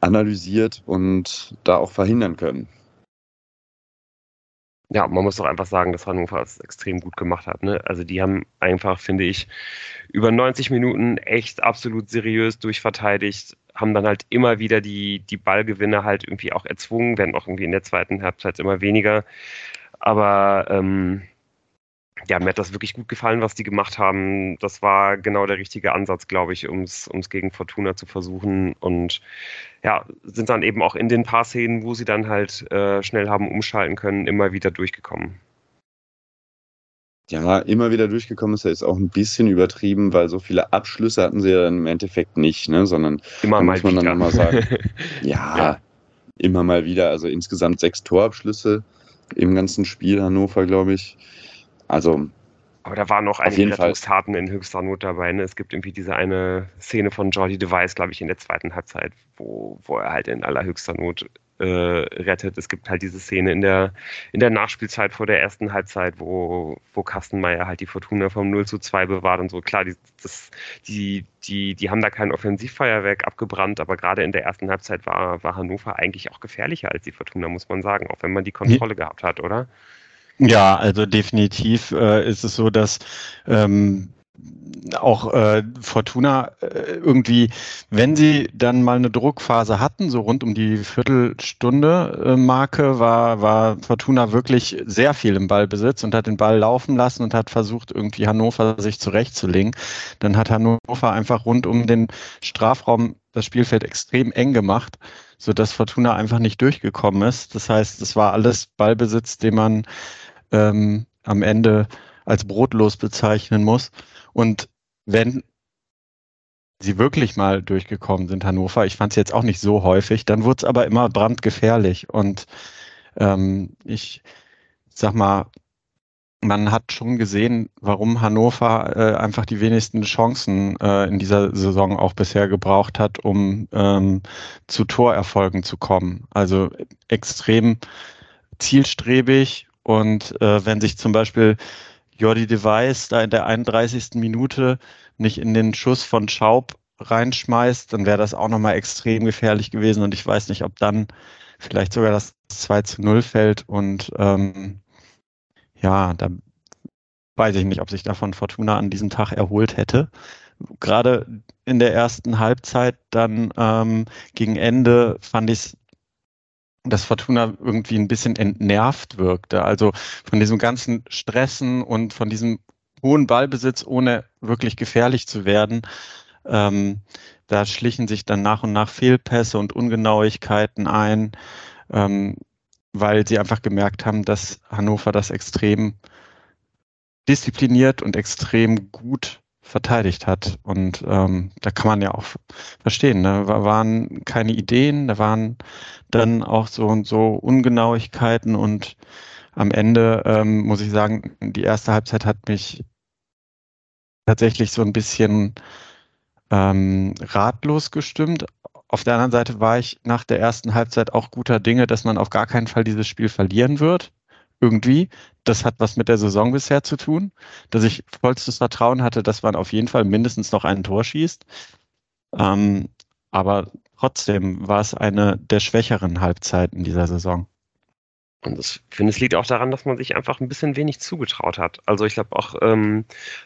analysiert 0.00 0.82
und 0.86 1.56
da 1.64 1.76
auch 1.76 1.92
verhindern 1.92 2.36
können. 2.36 2.68
Ja, 4.88 5.08
man 5.08 5.24
muss 5.24 5.36
doch 5.36 5.46
einfach 5.46 5.66
sagen, 5.66 5.92
dass 5.92 6.06
Hannover 6.06 6.40
es 6.42 6.60
extrem 6.60 7.00
gut 7.00 7.16
gemacht 7.16 7.46
hat. 7.46 7.62
Ne? 7.62 7.80
Also 7.86 8.04
die 8.04 8.22
haben 8.22 8.44
einfach, 8.60 9.00
finde 9.00 9.24
ich, 9.24 9.48
über 10.12 10.30
90 10.30 10.70
Minuten 10.70 11.18
echt 11.18 11.62
absolut 11.62 12.08
seriös 12.08 12.58
durchverteidigt, 12.60 13.56
haben 13.74 13.94
dann 13.94 14.06
halt 14.06 14.26
immer 14.28 14.60
wieder 14.60 14.80
die, 14.80 15.20
die 15.20 15.36
Ballgewinne 15.36 16.04
halt 16.04 16.22
irgendwie 16.24 16.52
auch 16.52 16.66
erzwungen, 16.66 17.18
werden 17.18 17.34
auch 17.34 17.48
irgendwie 17.48 17.64
in 17.64 17.72
der 17.72 17.82
zweiten 17.82 18.22
Halbzeit 18.22 18.60
immer 18.60 18.80
weniger. 18.80 19.24
Aber 19.98 20.66
ähm, 20.70 21.22
ja, 22.28 22.38
mir 22.38 22.48
hat 22.48 22.58
das 22.58 22.72
wirklich 22.72 22.94
gut 22.94 23.08
gefallen, 23.08 23.40
was 23.40 23.54
die 23.54 23.62
gemacht 23.62 23.98
haben. 23.98 24.58
Das 24.58 24.82
war 24.82 25.16
genau 25.18 25.46
der 25.46 25.58
richtige 25.58 25.92
Ansatz, 25.92 26.26
glaube 26.26 26.54
ich, 26.54 26.68
um 26.68 26.82
es 26.82 27.30
gegen 27.30 27.50
Fortuna 27.50 27.94
zu 27.94 28.06
versuchen. 28.06 28.74
Und 28.80 29.20
ja, 29.84 30.04
sind 30.24 30.48
dann 30.48 30.62
eben 30.62 30.82
auch 30.82 30.94
in 30.94 31.08
den 31.08 31.24
paar 31.24 31.44
Szenen, 31.44 31.82
wo 31.82 31.94
sie 31.94 32.04
dann 32.04 32.28
halt 32.28 32.70
äh, 32.72 33.02
schnell 33.02 33.28
haben 33.28 33.50
umschalten 33.50 33.96
können, 33.96 34.26
immer 34.26 34.52
wieder 34.52 34.70
durchgekommen. 34.70 35.36
Ja, 37.28 37.58
immer 37.58 37.90
wieder 37.90 38.06
durchgekommen 38.06 38.54
ist 38.54 38.64
ja 38.64 38.70
jetzt 38.70 38.84
auch 38.84 38.96
ein 38.96 39.08
bisschen 39.08 39.48
übertrieben, 39.48 40.12
weil 40.12 40.28
so 40.28 40.38
viele 40.38 40.72
Abschlüsse 40.72 41.22
hatten 41.22 41.40
sie 41.40 41.50
ja 41.50 41.62
dann 41.62 41.78
im 41.78 41.86
Endeffekt 41.86 42.36
nicht, 42.36 42.68
ne? 42.68 42.86
sondern 42.86 43.20
immer 43.42 43.60
muss 43.62 43.82
man 43.82 43.92
wieder. 43.92 44.02
dann 44.02 44.18
nochmal 44.18 44.32
sagen, 44.32 44.64
ja, 45.22 45.58
ja, 45.58 45.80
immer 46.38 46.62
mal 46.62 46.84
wieder. 46.84 47.10
Also 47.10 47.26
insgesamt 47.26 47.80
sechs 47.80 48.04
Torabschlüsse 48.04 48.84
im 49.34 49.56
ganzen 49.56 49.84
Spiel 49.84 50.22
Hannover, 50.22 50.66
glaube 50.66 50.94
ich. 50.94 51.18
Also. 51.88 52.28
Aber 52.82 52.94
da 52.94 53.08
waren 53.08 53.24
noch 53.24 53.40
einige 53.40 53.72
Rettungstaten 53.72 54.34
in 54.36 54.48
höchster 54.48 54.80
Not 54.80 55.02
dabei. 55.02 55.32
Ne? 55.32 55.42
Es 55.42 55.56
gibt 55.56 55.72
irgendwie 55.72 55.90
diese 55.90 56.14
eine 56.14 56.68
Szene 56.80 57.10
von 57.10 57.32
Jordi 57.32 57.58
Device, 57.58 57.96
glaube 57.96 58.12
ich, 58.12 58.20
in 58.20 58.28
der 58.28 58.38
zweiten 58.38 58.76
Halbzeit, 58.76 59.12
wo, 59.36 59.80
wo 59.82 59.98
er 59.98 60.12
halt 60.12 60.28
in 60.28 60.44
allerhöchster 60.44 60.94
Not 60.94 61.26
äh, 61.58 61.64
rettet. 61.64 62.58
Es 62.58 62.68
gibt 62.68 62.88
halt 62.88 63.02
diese 63.02 63.18
Szene 63.18 63.52
in 63.52 63.60
der, 63.60 63.92
in 64.32 64.40
der 64.40 64.50
Nachspielzeit 64.50 65.12
vor 65.12 65.26
der 65.26 65.40
ersten 65.40 65.72
Halbzeit, 65.72 66.18
wo, 66.18 66.76
wo 66.92 67.02
Kastenmeier 67.02 67.66
halt 67.66 67.80
die 67.80 67.86
Fortuna 67.86 68.28
vom 68.28 68.50
0 68.50 68.66
zu 68.66 68.78
2 68.78 69.06
bewahrt 69.06 69.40
und 69.40 69.50
so. 69.50 69.60
Klar, 69.60 69.84
die, 69.84 69.96
das, 70.22 70.50
die, 70.86 71.24
die, 71.44 71.74
die 71.74 71.90
haben 71.90 72.00
da 72.00 72.10
kein 72.10 72.32
Offensivfeuerwerk 72.32 73.26
abgebrannt, 73.26 73.80
aber 73.80 73.96
gerade 73.96 74.22
in 74.22 74.32
der 74.32 74.44
ersten 74.44 74.70
Halbzeit 74.70 75.06
war, 75.06 75.42
war 75.42 75.56
Hannover 75.56 75.98
eigentlich 75.98 76.30
auch 76.30 76.40
gefährlicher 76.40 76.92
als 76.92 77.04
die 77.04 77.12
Fortuna, 77.12 77.48
muss 77.48 77.68
man 77.68 77.82
sagen, 77.82 78.06
auch 78.10 78.18
wenn 78.20 78.32
man 78.32 78.44
die 78.44 78.52
Kontrolle 78.52 78.94
gehabt 78.94 79.22
hat, 79.22 79.40
oder? 79.40 79.66
Ja, 80.38 80.76
also 80.76 81.06
definitiv 81.06 81.92
äh, 81.92 82.28
ist 82.28 82.44
es 82.44 82.56
so, 82.56 82.68
dass 82.70 82.98
ähm, 83.46 84.12
auch 84.94 85.32
äh, 85.32 85.62
Fortuna 85.80 86.52
äh, 86.60 86.92
irgendwie, 86.96 87.50
wenn 87.90 88.14
sie 88.16 88.48
dann 88.52 88.82
mal 88.82 88.96
eine 88.96 89.10
Druckphase 89.10 89.80
hatten, 89.80 90.10
so 90.10 90.20
rund 90.20 90.44
um 90.44 90.54
die 90.54 90.76
Viertelstunde 90.76 92.22
äh, 92.24 92.36
Marke, 92.36 92.98
war, 92.98 93.40
war 93.42 93.78
Fortuna 93.80 94.32
wirklich 94.32 94.82
sehr 94.86 95.14
viel 95.14 95.36
im 95.36 95.48
Ballbesitz 95.48 96.04
und 96.04 96.14
hat 96.14 96.26
den 96.26 96.36
Ball 96.36 96.58
laufen 96.58 96.96
lassen 96.96 97.22
und 97.22 97.34
hat 97.34 97.50
versucht, 97.50 97.90
irgendwie 97.90 98.26
Hannover 98.28 98.76
sich 98.78 99.00
zurechtzulegen. 99.00 99.74
Dann 100.20 100.36
hat 100.36 100.50
Hannover 100.50 101.12
einfach 101.12 101.46
rund 101.46 101.66
um 101.66 101.86
den 101.86 102.08
Strafraum 102.42 103.16
das 103.32 103.44
Spielfeld 103.44 103.84
extrem 103.84 104.32
eng 104.32 104.52
gemacht, 104.52 104.98
so 105.38 105.52
dass 105.52 105.72
Fortuna 105.72 106.14
einfach 106.14 106.38
nicht 106.38 106.60
durchgekommen 106.62 107.22
ist. 107.22 107.54
Das 107.54 107.68
heißt, 107.68 108.00
es 108.02 108.16
war 108.16 108.32
alles 108.32 108.66
Ballbesitz, 108.66 109.38
den 109.38 109.54
man 109.54 109.86
ähm, 110.52 111.06
am 111.24 111.42
Ende 111.42 111.88
als 112.24 112.44
brotlos 112.44 112.96
bezeichnen 112.96 113.64
muss. 113.64 113.90
Und 114.32 114.68
wenn 115.06 115.42
sie 116.80 116.98
wirklich 116.98 117.36
mal 117.36 117.62
durchgekommen 117.62 118.28
sind, 118.28 118.44
Hannover, 118.44 118.84
ich 118.86 118.96
fand 118.96 119.12
es 119.12 119.16
jetzt 119.16 119.32
auch 119.32 119.42
nicht 119.42 119.60
so 119.60 119.82
häufig, 119.82 120.24
dann 120.24 120.44
wurde 120.44 120.58
es 120.60 120.64
aber 120.64 120.86
immer 120.86 121.08
brandgefährlich. 121.08 122.10
Und 122.10 122.46
ähm, 123.16 123.76
ich 123.84 124.22
sag 124.88 125.14
mal, 125.14 125.46
man 126.42 126.70
hat 126.70 126.92
schon 126.92 127.18
gesehen, 127.18 127.70
warum 127.80 128.20
Hannover 128.20 128.94
äh, 128.96 129.16
einfach 129.16 129.46
die 129.46 129.60
wenigsten 129.60 130.02
Chancen 130.02 130.78
äh, 130.80 131.04
in 131.06 131.18
dieser 131.18 131.54
Saison 131.56 131.98
auch 131.98 132.12
bisher 132.12 132.48
gebraucht 132.48 132.98
hat, 132.98 133.24
um 133.24 133.68
ähm, 133.72 134.22
zu 134.66 134.84
Torerfolgen 134.84 135.62
zu 135.62 135.76
kommen. 135.76 136.24
Also 136.30 136.70
extrem 137.08 137.78
zielstrebig 138.58 139.66
und 139.86 140.40
äh, 140.42 140.66
wenn 140.66 140.80
sich 140.80 140.98
zum 140.98 141.12
Beispiel 141.12 141.56
Jordi 142.18 142.48
Device 142.48 143.06
da 143.08 143.22
in 143.22 143.30
der 143.30 143.46
31. 143.46 144.14
Minute 144.14 144.80
nicht 145.16 145.38
in 145.38 145.54
den 145.54 145.74
Schuss 145.74 146.02
von 146.02 146.28
Schaub 146.28 146.74
reinschmeißt, 146.98 147.92
dann 147.92 148.04
wäre 148.04 148.18
das 148.18 148.34
auch 148.34 148.48
nochmal 148.48 148.74
extrem 148.74 149.24
gefährlich 149.24 149.70
gewesen 149.70 150.02
und 150.02 150.12
ich 150.12 150.26
weiß 150.26 150.48
nicht, 150.48 150.64
ob 150.64 150.76
dann 150.80 151.06
vielleicht 151.60 151.92
sogar 151.92 152.10
das 152.10 152.34
2 152.48 152.82
zu 152.82 153.00
0 153.00 153.22
fällt 153.22 153.62
und 153.68 154.10
ähm, 154.18 154.80
ja, 155.80 156.14
da 156.14 156.30
weiß 157.36 157.54
ich 157.54 157.64
nicht, 157.64 157.80
ob 157.80 157.88
sich 157.88 158.02
davon 158.02 158.34
Fortuna 158.34 158.76
an 158.76 158.90
diesem 158.90 159.08
Tag 159.08 159.30
erholt 159.30 159.76
hätte. 159.76 160.10
Gerade 160.80 161.42
in 161.64 161.78
der 161.78 161.94
ersten 161.94 162.40
Halbzeit, 162.40 162.96
dann 163.10 163.52
ähm, 163.56 164.06
gegen 164.34 164.56
Ende 164.56 165.18
fand 165.20 165.48
ich 165.48 165.76
dass 166.90 167.04
Fortuna 167.04 167.54
irgendwie 167.58 167.96
ein 167.98 168.08
bisschen 168.08 168.36
entnervt 168.36 169.18
wirkte. 169.18 169.64
Also 169.64 169.92
von 170.28 170.40
diesem 170.40 170.58
ganzen 170.58 171.04
Stressen 171.08 171.82
und 171.82 172.12
von 172.12 172.28
diesem 172.28 172.60
hohen 173.02 173.26
Ballbesitz, 173.26 173.84
ohne 173.86 174.24
wirklich 174.40 174.76
gefährlich 174.76 175.26
zu 175.26 175.44
werden. 175.44 175.82
Ähm, 176.44 177.00
da 177.46 177.66
schlichen 177.66 178.08
sich 178.08 178.24
dann 178.24 178.42
nach 178.42 178.62
und 178.62 178.72
nach 178.72 178.88
Fehlpässe 178.88 179.58
und 179.58 179.72
Ungenauigkeiten 179.74 180.86
ein. 180.86 181.32
Ähm, 181.92 182.36
weil 183.00 183.26
sie 183.26 183.38
einfach 183.38 183.62
gemerkt 183.62 184.06
haben, 184.06 184.24
dass 184.24 184.60
Hannover 184.68 185.12
das 185.12 185.30
extrem 185.30 185.94
diszipliniert 187.28 188.02
und 188.02 188.16
extrem 188.16 188.90
gut 188.92 189.40
verteidigt 189.66 190.26
hat. 190.26 190.58
Und 190.62 191.04
ähm, 191.06 191.50
da 191.60 191.70
kann 191.70 191.88
man 191.88 192.02
ja 192.02 192.12
auch 192.12 192.24
verstehen, 192.80 193.20
ne? 193.20 193.44
da 193.46 193.64
waren 193.64 194.24
keine 194.24 194.52
Ideen, 194.52 195.08
da 195.08 195.18
waren 195.18 195.58
dann 196.10 196.42
auch 196.42 196.68
so 196.68 196.86
und 196.86 197.06
so 197.06 197.34
Ungenauigkeiten 197.34 198.54
und 198.54 198.96
am 199.52 199.70
Ende 199.70 200.22
ähm, 200.26 200.66
muss 200.66 200.80
ich 200.80 200.90
sagen, 200.90 201.36
die 201.40 201.62
erste 201.62 201.92
Halbzeit 201.92 202.26
hat 202.26 202.48
mich 202.48 202.84
tatsächlich 204.26 204.70
so 204.70 204.82
ein 204.82 204.92
bisschen 204.92 205.54
ähm, 206.50 207.14
ratlos 207.20 207.90
gestimmt, 207.90 208.46
auf 208.88 209.02
der 209.04 209.14
anderen 209.14 209.32
Seite 209.32 209.60
war 209.60 209.78
ich 209.78 209.98
nach 210.04 210.24
der 210.24 210.38
ersten 210.38 210.74
Halbzeit 210.74 211.12
auch 211.12 211.30
guter 211.30 211.58
Dinge, 211.58 211.86
dass 211.86 212.04
man 212.04 212.18
auf 212.18 212.30
gar 212.30 212.46
keinen 212.46 212.66
Fall 212.66 212.84
dieses 212.84 213.06
Spiel 213.06 213.28
verlieren 213.28 213.80
wird. 213.80 214.12
Irgendwie. 214.60 215.08
Das 215.44 215.64
hat 215.64 215.74
was 215.78 215.96
mit 215.96 216.08
der 216.08 216.18
Saison 216.18 216.52
bisher 216.52 216.82
zu 216.82 216.96
tun, 216.96 217.30
dass 217.70 217.84
ich 217.84 218.02
vollstes 218.20 218.58
Vertrauen 218.58 219.02
hatte, 219.02 219.22
dass 219.22 219.42
man 219.42 219.54
auf 219.54 219.72
jeden 219.72 219.88
Fall 219.88 220.04
mindestens 220.04 220.50
noch 220.52 220.64
ein 220.64 220.82
Tor 220.82 221.04
schießt. 221.04 221.44
Ähm, 222.38 222.88
aber 223.30 223.70
trotzdem 223.98 224.66
war 224.66 224.80
es 224.80 224.94
eine 224.94 225.36
der 225.38 225.60
schwächeren 225.60 226.20
Halbzeiten 226.20 226.84
dieser 226.84 227.06
Saison. 227.06 227.46
Und 228.42 228.58
ich 228.58 228.80
finde, 228.90 229.10
es 229.10 229.20
liegt 229.20 229.34
auch 229.34 229.46
daran, 229.46 229.70
dass 229.70 229.84
man 229.84 229.96
sich 229.96 230.16
einfach 230.16 230.40
ein 230.40 230.48
bisschen 230.48 230.76
wenig 230.76 231.00
zugetraut 231.00 231.58
hat. 231.58 231.78
Also 231.86 232.04
ich 232.04 232.14
glaube 232.14 232.34
auch, 232.36 232.54
ähm, 232.62 233.04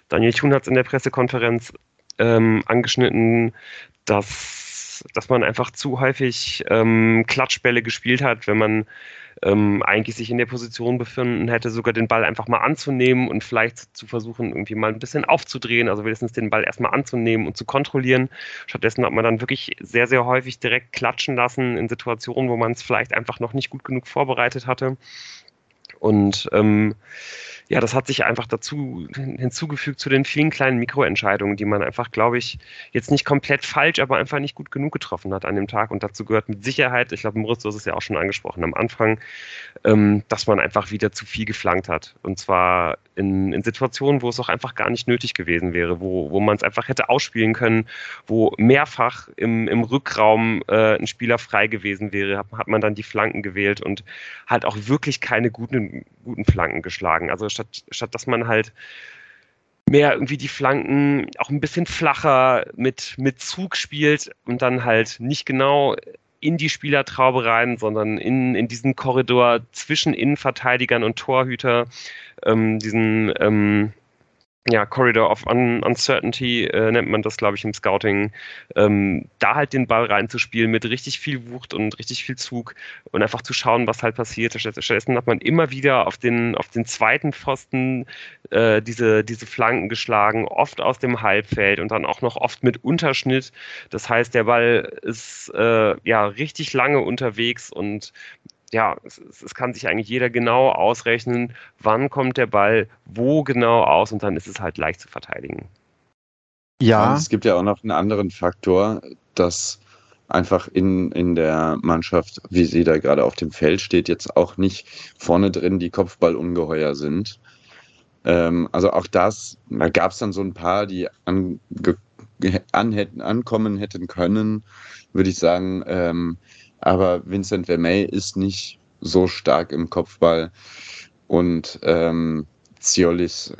Daniel 0.09 0.33
Thun 0.33 0.52
hat 0.52 0.62
es 0.62 0.69
in 0.69 0.75
der 0.75 0.85
Pressekonferenz 0.85 1.73
ähm, 2.19 2.62
angeschnitten, 2.67 3.52
dass 4.05 4.61
dass, 5.14 5.29
man 5.31 5.43
einfach 5.43 5.71
zu 5.71 6.00
häufig 6.00 6.64
ähm, 6.69 7.25
Klatschbälle 7.26 7.83
gespielt 7.83 8.23
hat, 8.23 8.47
wenn 8.47 8.59
man 8.59 8.87
ähm, 9.42 9.82
eigentlich 9.82 10.16
sich 10.16 10.30
in 10.30 10.38
der 10.38 10.47
Position 10.47 10.99
befinden 10.99 11.49
hätte, 11.49 11.70
sogar 11.70 11.92
den 11.92 12.09
Ball 12.09 12.25
einfach 12.25 12.49
mal 12.49 12.59
anzunehmen 12.59 13.28
und 13.28 13.42
vielleicht 13.42 13.97
zu 13.97 14.06
versuchen, 14.06 14.50
irgendwie 14.50 14.75
mal 14.75 14.92
ein 14.92 14.99
bisschen 14.99 15.25
aufzudrehen, 15.25 15.88
also 15.88 16.04
wenigstens 16.04 16.32
den 16.32 16.50
Ball 16.50 16.64
erstmal 16.64 16.92
anzunehmen 16.92 17.47
und 17.47 17.56
zu 17.56 17.64
kontrollieren. 17.64 18.28
Stattdessen 18.66 19.04
hat 19.04 19.12
man 19.12 19.25
dann 19.25 19.40
wirklich 19.40 19.76
sehr, 19.80 20.06
sehr 20.06 20.26
häufig 20.26 20.61
direkt 20.61 20.92
klatschen 20.92 21.37
lassen 21.37 21.78
in 21.78 21.88
Situationen, 21.88 22.50
wo 22.50 22.56
man 22.56 22.73
es 22.73 22.82
vielleicht 22.82 23.15
einfach 23.15 23.41
noch 23.41 23.54
nicht 23.54 23.71
gut 23.71 23.84
genug 23.84 24.06
vorbereitet 24.06 24.67
hatte. 24.67 24.97
Und 26.00 26.49
ähm, 26.52 26.97
ja, 27.71 27.78
das 27.78 27.95
hat 27.95 28.08
sich 28.08 28.25
einfach 28.25 28.49
dazu 28.49 29.06
hinzugefügt 29.15 30.00
zu 30.00 30.08
den 30.08 30.25
vielen 30.25 30.50
kleinen 30.50 30.78
Mikroentscheidungen, 30.78 31.54
die 31.54 31.65
man 31.65 31.84
einfach, 31.84 32.10
glaube 32.10 32.36
ich, 32.36 32.58
jetzt 32.91 33.13
nicht 33.13 33.25
komplett 33.25 33.65
falsch, 33.65 34.00
aber 34.00 34.17
einfach 34.17 34.41
nicht 34.41 34.56
gut 34.56 34.73
genug 34.73 34.93
getroffen 34.93 35.32
hat 35.32 35.45
an 35.45 35.54
dem 35.54 35.69
Tag. 35.69 35.93
Und 35.93 36.02
dazu 36.02 36.25
gehört 36.25 36.49
mit 36.49 36.65
Sicherheit, 36.65 37.13
ich 37.13 37.21
glaube, 37.21 37.39
Moritz, 37.39 37.63
du 37.63 37.69
hast 37.69 37.76
es 37.76 37.84
ja 37.84 37.95
auch 37.95 38.02
schon 38.02 38.17
angesprochen 38.17 38.65
am 38.65 38.75
Anfang, 38.75 39.21
ähm, 39.84 40.25
dass 40.26 40.49
man 40.49 40.58
einfach 40.58 40.91
wieder 40.91 41.13
zu 41.13 41.25
viel 41.25 41.45
geflankt 41.45 41.89
hat. 41.89 42.17
Und 42.25 42.41
zwar 42.41 42.99
in, 43.15 43.52
in 43.52 43.63
Situationen, 43.63 44.21
wo 44.21 44.30
es 44.30 44.41
auch 44.41 44.49
einfach 44.49 44.75
gar 44.75 44.91
nicht 44.91 45.06
nötig 45.06 45.34
gewesen 45.34 45.73
wäre, 45.73 46.00
wo, 46.00 46.30
wo 46.32 46.41
man 46.41 46.56
es 46.56 46.65
einfach 46.65 46.89
hätte 46.89 47.08
ausspielen 47.08 47.52
können, 47.52 47.86
wo 48.26 48.52
mehrfach 48.58 49.28
im, 49.36 49.69
im 49.69 49.84
Rückraum 49.84 50.63
äh, 50.67 50.97
ein 50.97 51.06
Spieler 51.06 51.39
frei 51.39 51.69
gewesen 51.69 52.13
wäre, 52.13 52.39
hat, 52.39 52.47
hat 52.52 52.67
man 52.67 52.80
dann 52.80 52.97
die 52.97 53.04
Flanken 53.04 53.43
gewählt 53.43 53.80
und 53.80 54.02
halt 54.49 54.65
auch 54.65 54.76
wirklich 54.89 55.21
keine 55.21 55.52
guten, 55.52 55.90
guten 56.25 56.45
Flanken 56.45 56.83
geschlagen. 56.83 57.31
Also 57.31 57.49
statt, 57.49 57.85
statt 57.91 58.15
dass 58.15 58.26
man 58.26 58.47
halt 58.47 58.73
mehr 59.89 60.13
irgendwie 60.13 60.37
die 60.37 60.49
Flanken 60.49 61.31
auch 61.39 61.50
ein 61.50 61.61
bisschen 61.61 61.87
flacher 61.87 62.67
mit, 62.76 63.15
mit 63.19 63.41
Zug 63.41 63.76
spielt 63.76 64.31
und 64.45 64.63
dann 64.63 64.85
halt 64.85 65.17
nicht 65.19 65.47
genau 65.47 65.97
in 66.41 66.57
die 66.57 66.71
Spielertraube 66.71 67.45
rein, 67.45 67.76
sondern 67.76 68.17
in, 68.17 68.55
in 68.55 68.67
diesen 68.67 68.97
Korridor 68.97 69.61
zwischen 69.73 70.15
Innenverteidigern 70.15 71.03
und 71.05 71.17
Torhüter, 71.17 71.87
ähm, 72.45 72.79
diesen 72.79 73.33
ähm, 73.39 73.93
ja, 74.68 74.84
Corridor 74.84 75.30
of 75.30 75.46
Un 75.46 75.82
Uncertainty 75.82 76.66
äh, 76.66 76.90
nennt 76.92 77.08
man 77.08 77.23
das, 77.23 77.38
glaube 77.38 77.56
ich, 77.56 77.64
im 77.64 77.73
Scouting, 77.73 78.30
ähm, 78.76 79.26
da 79.38 79.54
halt 79.54 79.73
den 79.73 79.86
Ball 79.86 80.04
reinzuspielen 80.04 80.70
mit 80.70 80.84
richtig 80.84 81.18
viel 81.18 81.50
Wucht 81.50 81.73
und 81.73 81.99
richtig 81.99 82.25
viel 82.25 82.36
Zug 82.36 82.75
und 83.10 83.23
einfach 83.23 83.40
zu 83.40 83.54
schauen, 83.54 83.86
was 83.86 84.02
halt 84.02 84.16
passiert. 84.16 84.60
Stattdessen 84.60 85.16
hat 85.16 85.26
man 85.26 85.38
immer 85.38 85.70
wieder 85.70 86.06
auf 86.06 86.18
den, 86.18 86.56
auf 86.56 86.68
den 86.68 86.84
zweiten 86.84 87.32
Pfosten 87.32 88.04
äh, 88.50 88.82
diese, 88.82 89.25
diese 89.25 89.46
Flanken 89.46 89.88
geschlagen, 89.88 90.46
oft 90.46 90.80
aus 90.80 90.99
dem 90.99 91.23
Halbfeld 91.23 91.80
und 91.80 91.90
dann 91.90 92.04
auch 92.04 92.20
noch 92.20 92.36
oft 92.36 92.62
mit 92.62 92.84
Unterschnitt. 92.84 93.52
Das 93.88 94.10
heißt, 94.10 94.34
der 94.34 94.44
Ball 94.44 94.92
ist 95.02 95.50
äh, 95.54 95.96
ja 96.04 96.26
richtig 96.26 96.75
lange 96.75 97.00
unterwegs 97.00 97.73
und 97.73 98.12
ja, 98.73 98.97
es, 99.04 99.19
es, 99.19 99.54
kann 99.54 99.75
sich 99.75 99.89
eigentlich 99.89 100.09
jeder 100.09 100.30
genau 100.30 100.71
ausrechnen, 100.71 101.54
wann 101.80 102.09
kommt 102.09 102.37
der 102.37 102.47
Ball, 102.47 102.89
wo 103.04 103.43
genau 103.43 103.83
aus 103.83 104.13
und 104.13 104.23
dann 104.23 104.37
ist 104.37 104.47
es 104.47 104.61
halt 104.61 104.78
leicht 104.78 105.00
zu 105.00 105.09
verteidigen. 105.09 105.69
Ja. 106.80 107.15
Es 107.17 107.28
gibt 107.28 107.45
ja 107.45 107.56
auch 107.56 107.63
noch 107.63 107.83
einen 107.83 107.91
anderen 107.91 108.30
Faktor, 108.30 109.02
dass 109.35 109.80
einfach 110.28 110.69
in, 110.69 111.13
in 111.13 111.35
der 111.35 111.76
Mannschaft, 111.83 112.41
wie 112.50 112.65
sie 112.65 112.85
da 112.85 112.99
gerade 112.99 113.25
auf 113.25 113.35
dem 113.35 113.50
Feld 113.50 113.80
steht, 113.80 114.09
jetzt 114.09 114.37
auch 114.37 114.56
nicht 114.56 114.87
vorne 115.19 115.50
drin 115.50 115.78
die 115.78 115.91
Kopfballungeheuer 115.91 116.95
sind. 116.95 117.41
Ähm, 118.25 118.69
also 118.73 118.93
auch 118.93 119.06
das, 119.06 119.59
da 119.69 119.89
gab 119.89 120.13
es 120.13 120.19
dann 120.19 120.33
so 120.33 120.41
ein 120.41 120.54
paar, 120.54 120.87
die 120.87 121.09
an, 121.25 121.59
an 122.73 122.93
hätten, 122.93 123.21
ankommen 123.21 123.76
hätten 123.76 124.06
können, 124.06 124.63
würde 125.13 125.30
ich 125.30 125.39
sagen. 125.39 125.83
Ähm, 125.87 126.39
aber 126.80 127.23
Vincent 127.25 127.66
Vermey 127.66 128.02
ist 128.02 128.36
nicht 128.36 128.78
so 129.00 129.26
stark 129.26 129.73
im 129.73 129.90
Kopfball 129.90 130.50
und 131.26 131.78
ähm, 131.82 132.47
Ziolis 132.78 133.54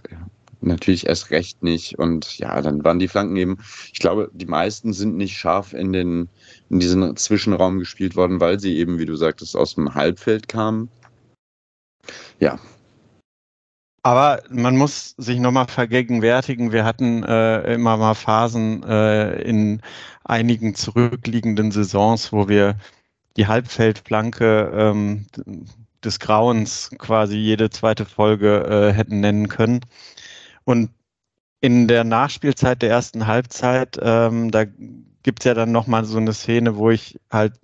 natürlich 0.62 1.06
erst 1.06 1.30
recht 1.30 1.62
nicht. 1.62 1.98
Und 1.98 2.38
ja, 2.38 2.61
dann 2.61 2.85
waren 2.85 2.98
die 2.98 3.09
Flanken 3.09 3.37
eben, 3.37 3.59
ich 3.92 3.98
glaube, 3.98 4.30
die 4.33 4.46
meisten 4.46 4.92
sind 4.92 5.16
nicht 5.16 5.37
scharf 5.37 5.72
in, 5.72 5.92
den, 5.92 6.28
in 6.68 6.80
diesen 6.80 7.16
Zwischenraum 7.16 7.78
gespielt 7.78 8.16
worden, 8.16 8.40
weil 8.40 8.61
sie 8.61 8.76
eben, 8.76 8.98
wie 8.98 9.06
du 9.06 9.16
sagtest, 9.16 9.56
aus 9.56 9.74
dem 9.74 9.94
Halbfeld 9.94 10.48
kamen. 10.48 10.88
Ja. 12.38 12.59
Aber 14.02 14.42
man 14.48 14.76
muss 14.76 15.14
sich 15.18 15.38
nochmal 15.38 15.68
vergegenwärtigen, 15.68 16.72
wir 16.72 16.85
hatten 16.87 17.22
äh, 17.22 17.74
immer 17.74 17.98
mal 17.98 18.14
Phasen 18.14 18.83
äh, 18.83 19.42
in 19.42 19.83
einigen 20.24 20.74
zurückliegenden 20.74 21.70
Saisons, 21.70 22.33
wo 22.33 22.48
wir 22.48 22.76
die 23.37 23.47
Halbfeldflanke 23.47 24.71
ähm, 24.75 25.27
des 26.05 26.19
Grauens 26.19 26.90
quasi 26.99 27.37
jede 27.37 27.71
zweite 27.71 28.07
Folge 28.07 28.64
äh, 28.64 28.93
hätten 28.93 29.21
nennen 29.21 29.49
können. 29.49 29.81
Und 30.64 30.90
in 31.61 31.88
der 31.88 32.05
Nachspielzeit 32.05 32.83
der 32.83 32.90
ersten 32.90 33.27
Halbzeit, 33.27 33.99
ähm, 34.03 34.51
da 34.51 34.64
gibt's 35.23 35.45
ja 35.45 35.55
dann 35.55 35.73
nochmal 35.73 36.05
so 36.05 36.19
eine 36.19 36.33
Szene, 36.33 36.77
wo 36.77 36.90
ich 36.90 37.21
halt 37.31 37.55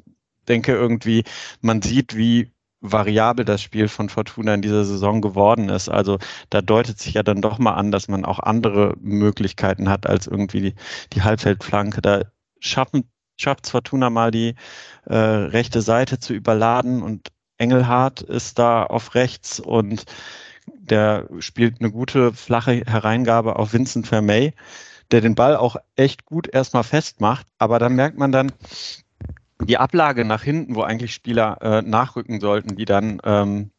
denke, 0.49 0.73
irgendwie, 0.73 1.25
man 1.61 1.83
sieht, 1.83 2.17
wie 2.17 2.53
variabel 2.81 3.45
das 3.45 3.63
Spiel 3.63 3.89
von 3.89 4.09
Fortuna 4.09 4.55
in 4.55 4.63
dieser 4.63 4.85
Saison 4.85 5.21
geworden 5.21 5.69
ist. 5.71 5.89
Also 5.89 6.19
da 6.51 6.61
deutet 6.61 7.01
sich 7.01 7.15
ja 7.15 7.23
dann 7.23 7.41
doch 7.43 7.59
mal 7.59 7.75
an, 7.75 7.91
dass 7.91 8.09
man 8.09 8.25
auch 8.25 8.39
andere 8.39 8.95
Möglichkeiten 9.01 9.89
hat 9.89 10.07
als 10.07 10.27
irgendwie 10.27 10.61
die, 10.61 10.75
die 11.13 11.23
Halbfeldflanke. 11.23 12.03
Da 12.03 12.23
schaffen 12.61 13.09
schafft 13.37 13.67
es 13.67 13.71
Fortuna 13.71 14.11
mal 14.11 14.31
die 14.31 14.55
äh, 15.05 15.15
rechte 15.17 15.83
Seite 15.83 16.19
zu 16.19 16.35
überladen 16.35 17.03
und 17.03 17.29
Engelhardt 17.59 18.23
ist 18.23 18.59
da 18.59 18.83
auf 18.85 19.15
rechts 19.15 19.61
und 19.61 20.05
der 20.67 21.29
spielt 21.39 21.81
eine 21.81 21.91
gute 21.91 22.33
flache 22.33 22.83
Hereingabe 22.87 23.57
auf 23.57 23.73
Vincent 23.73 24.07
Vermey, 24.07 24.53
der 25.11 25.21
den 25.21 25.35
Ball 25.35 25.57
auch 25.57 25.77
echt 25.95 26.27
gut 26.27 26.49
erstmal 26.49 26.85
festmacht, 26.85 27.47
aber 27.59 27.79
dann 27.79 27.95
merkt 27.95 28.19
man 28.19 28.33
dann 28.33 28.53
die 29.61 29.79
Ablage 29.79 30.25
nach 30.25 30.43
hinten, 30.43 30.75
wo 30.75 30.83
eigentlich 30.83 31.15
Spieler 31.15 31.59
äh, 31.63 31.83
nachrücken 31.83 32.41
sollten, 32.41 32.77
die 32.77 32.85
dann 32.85 33.21
ähm, 33.25 33.71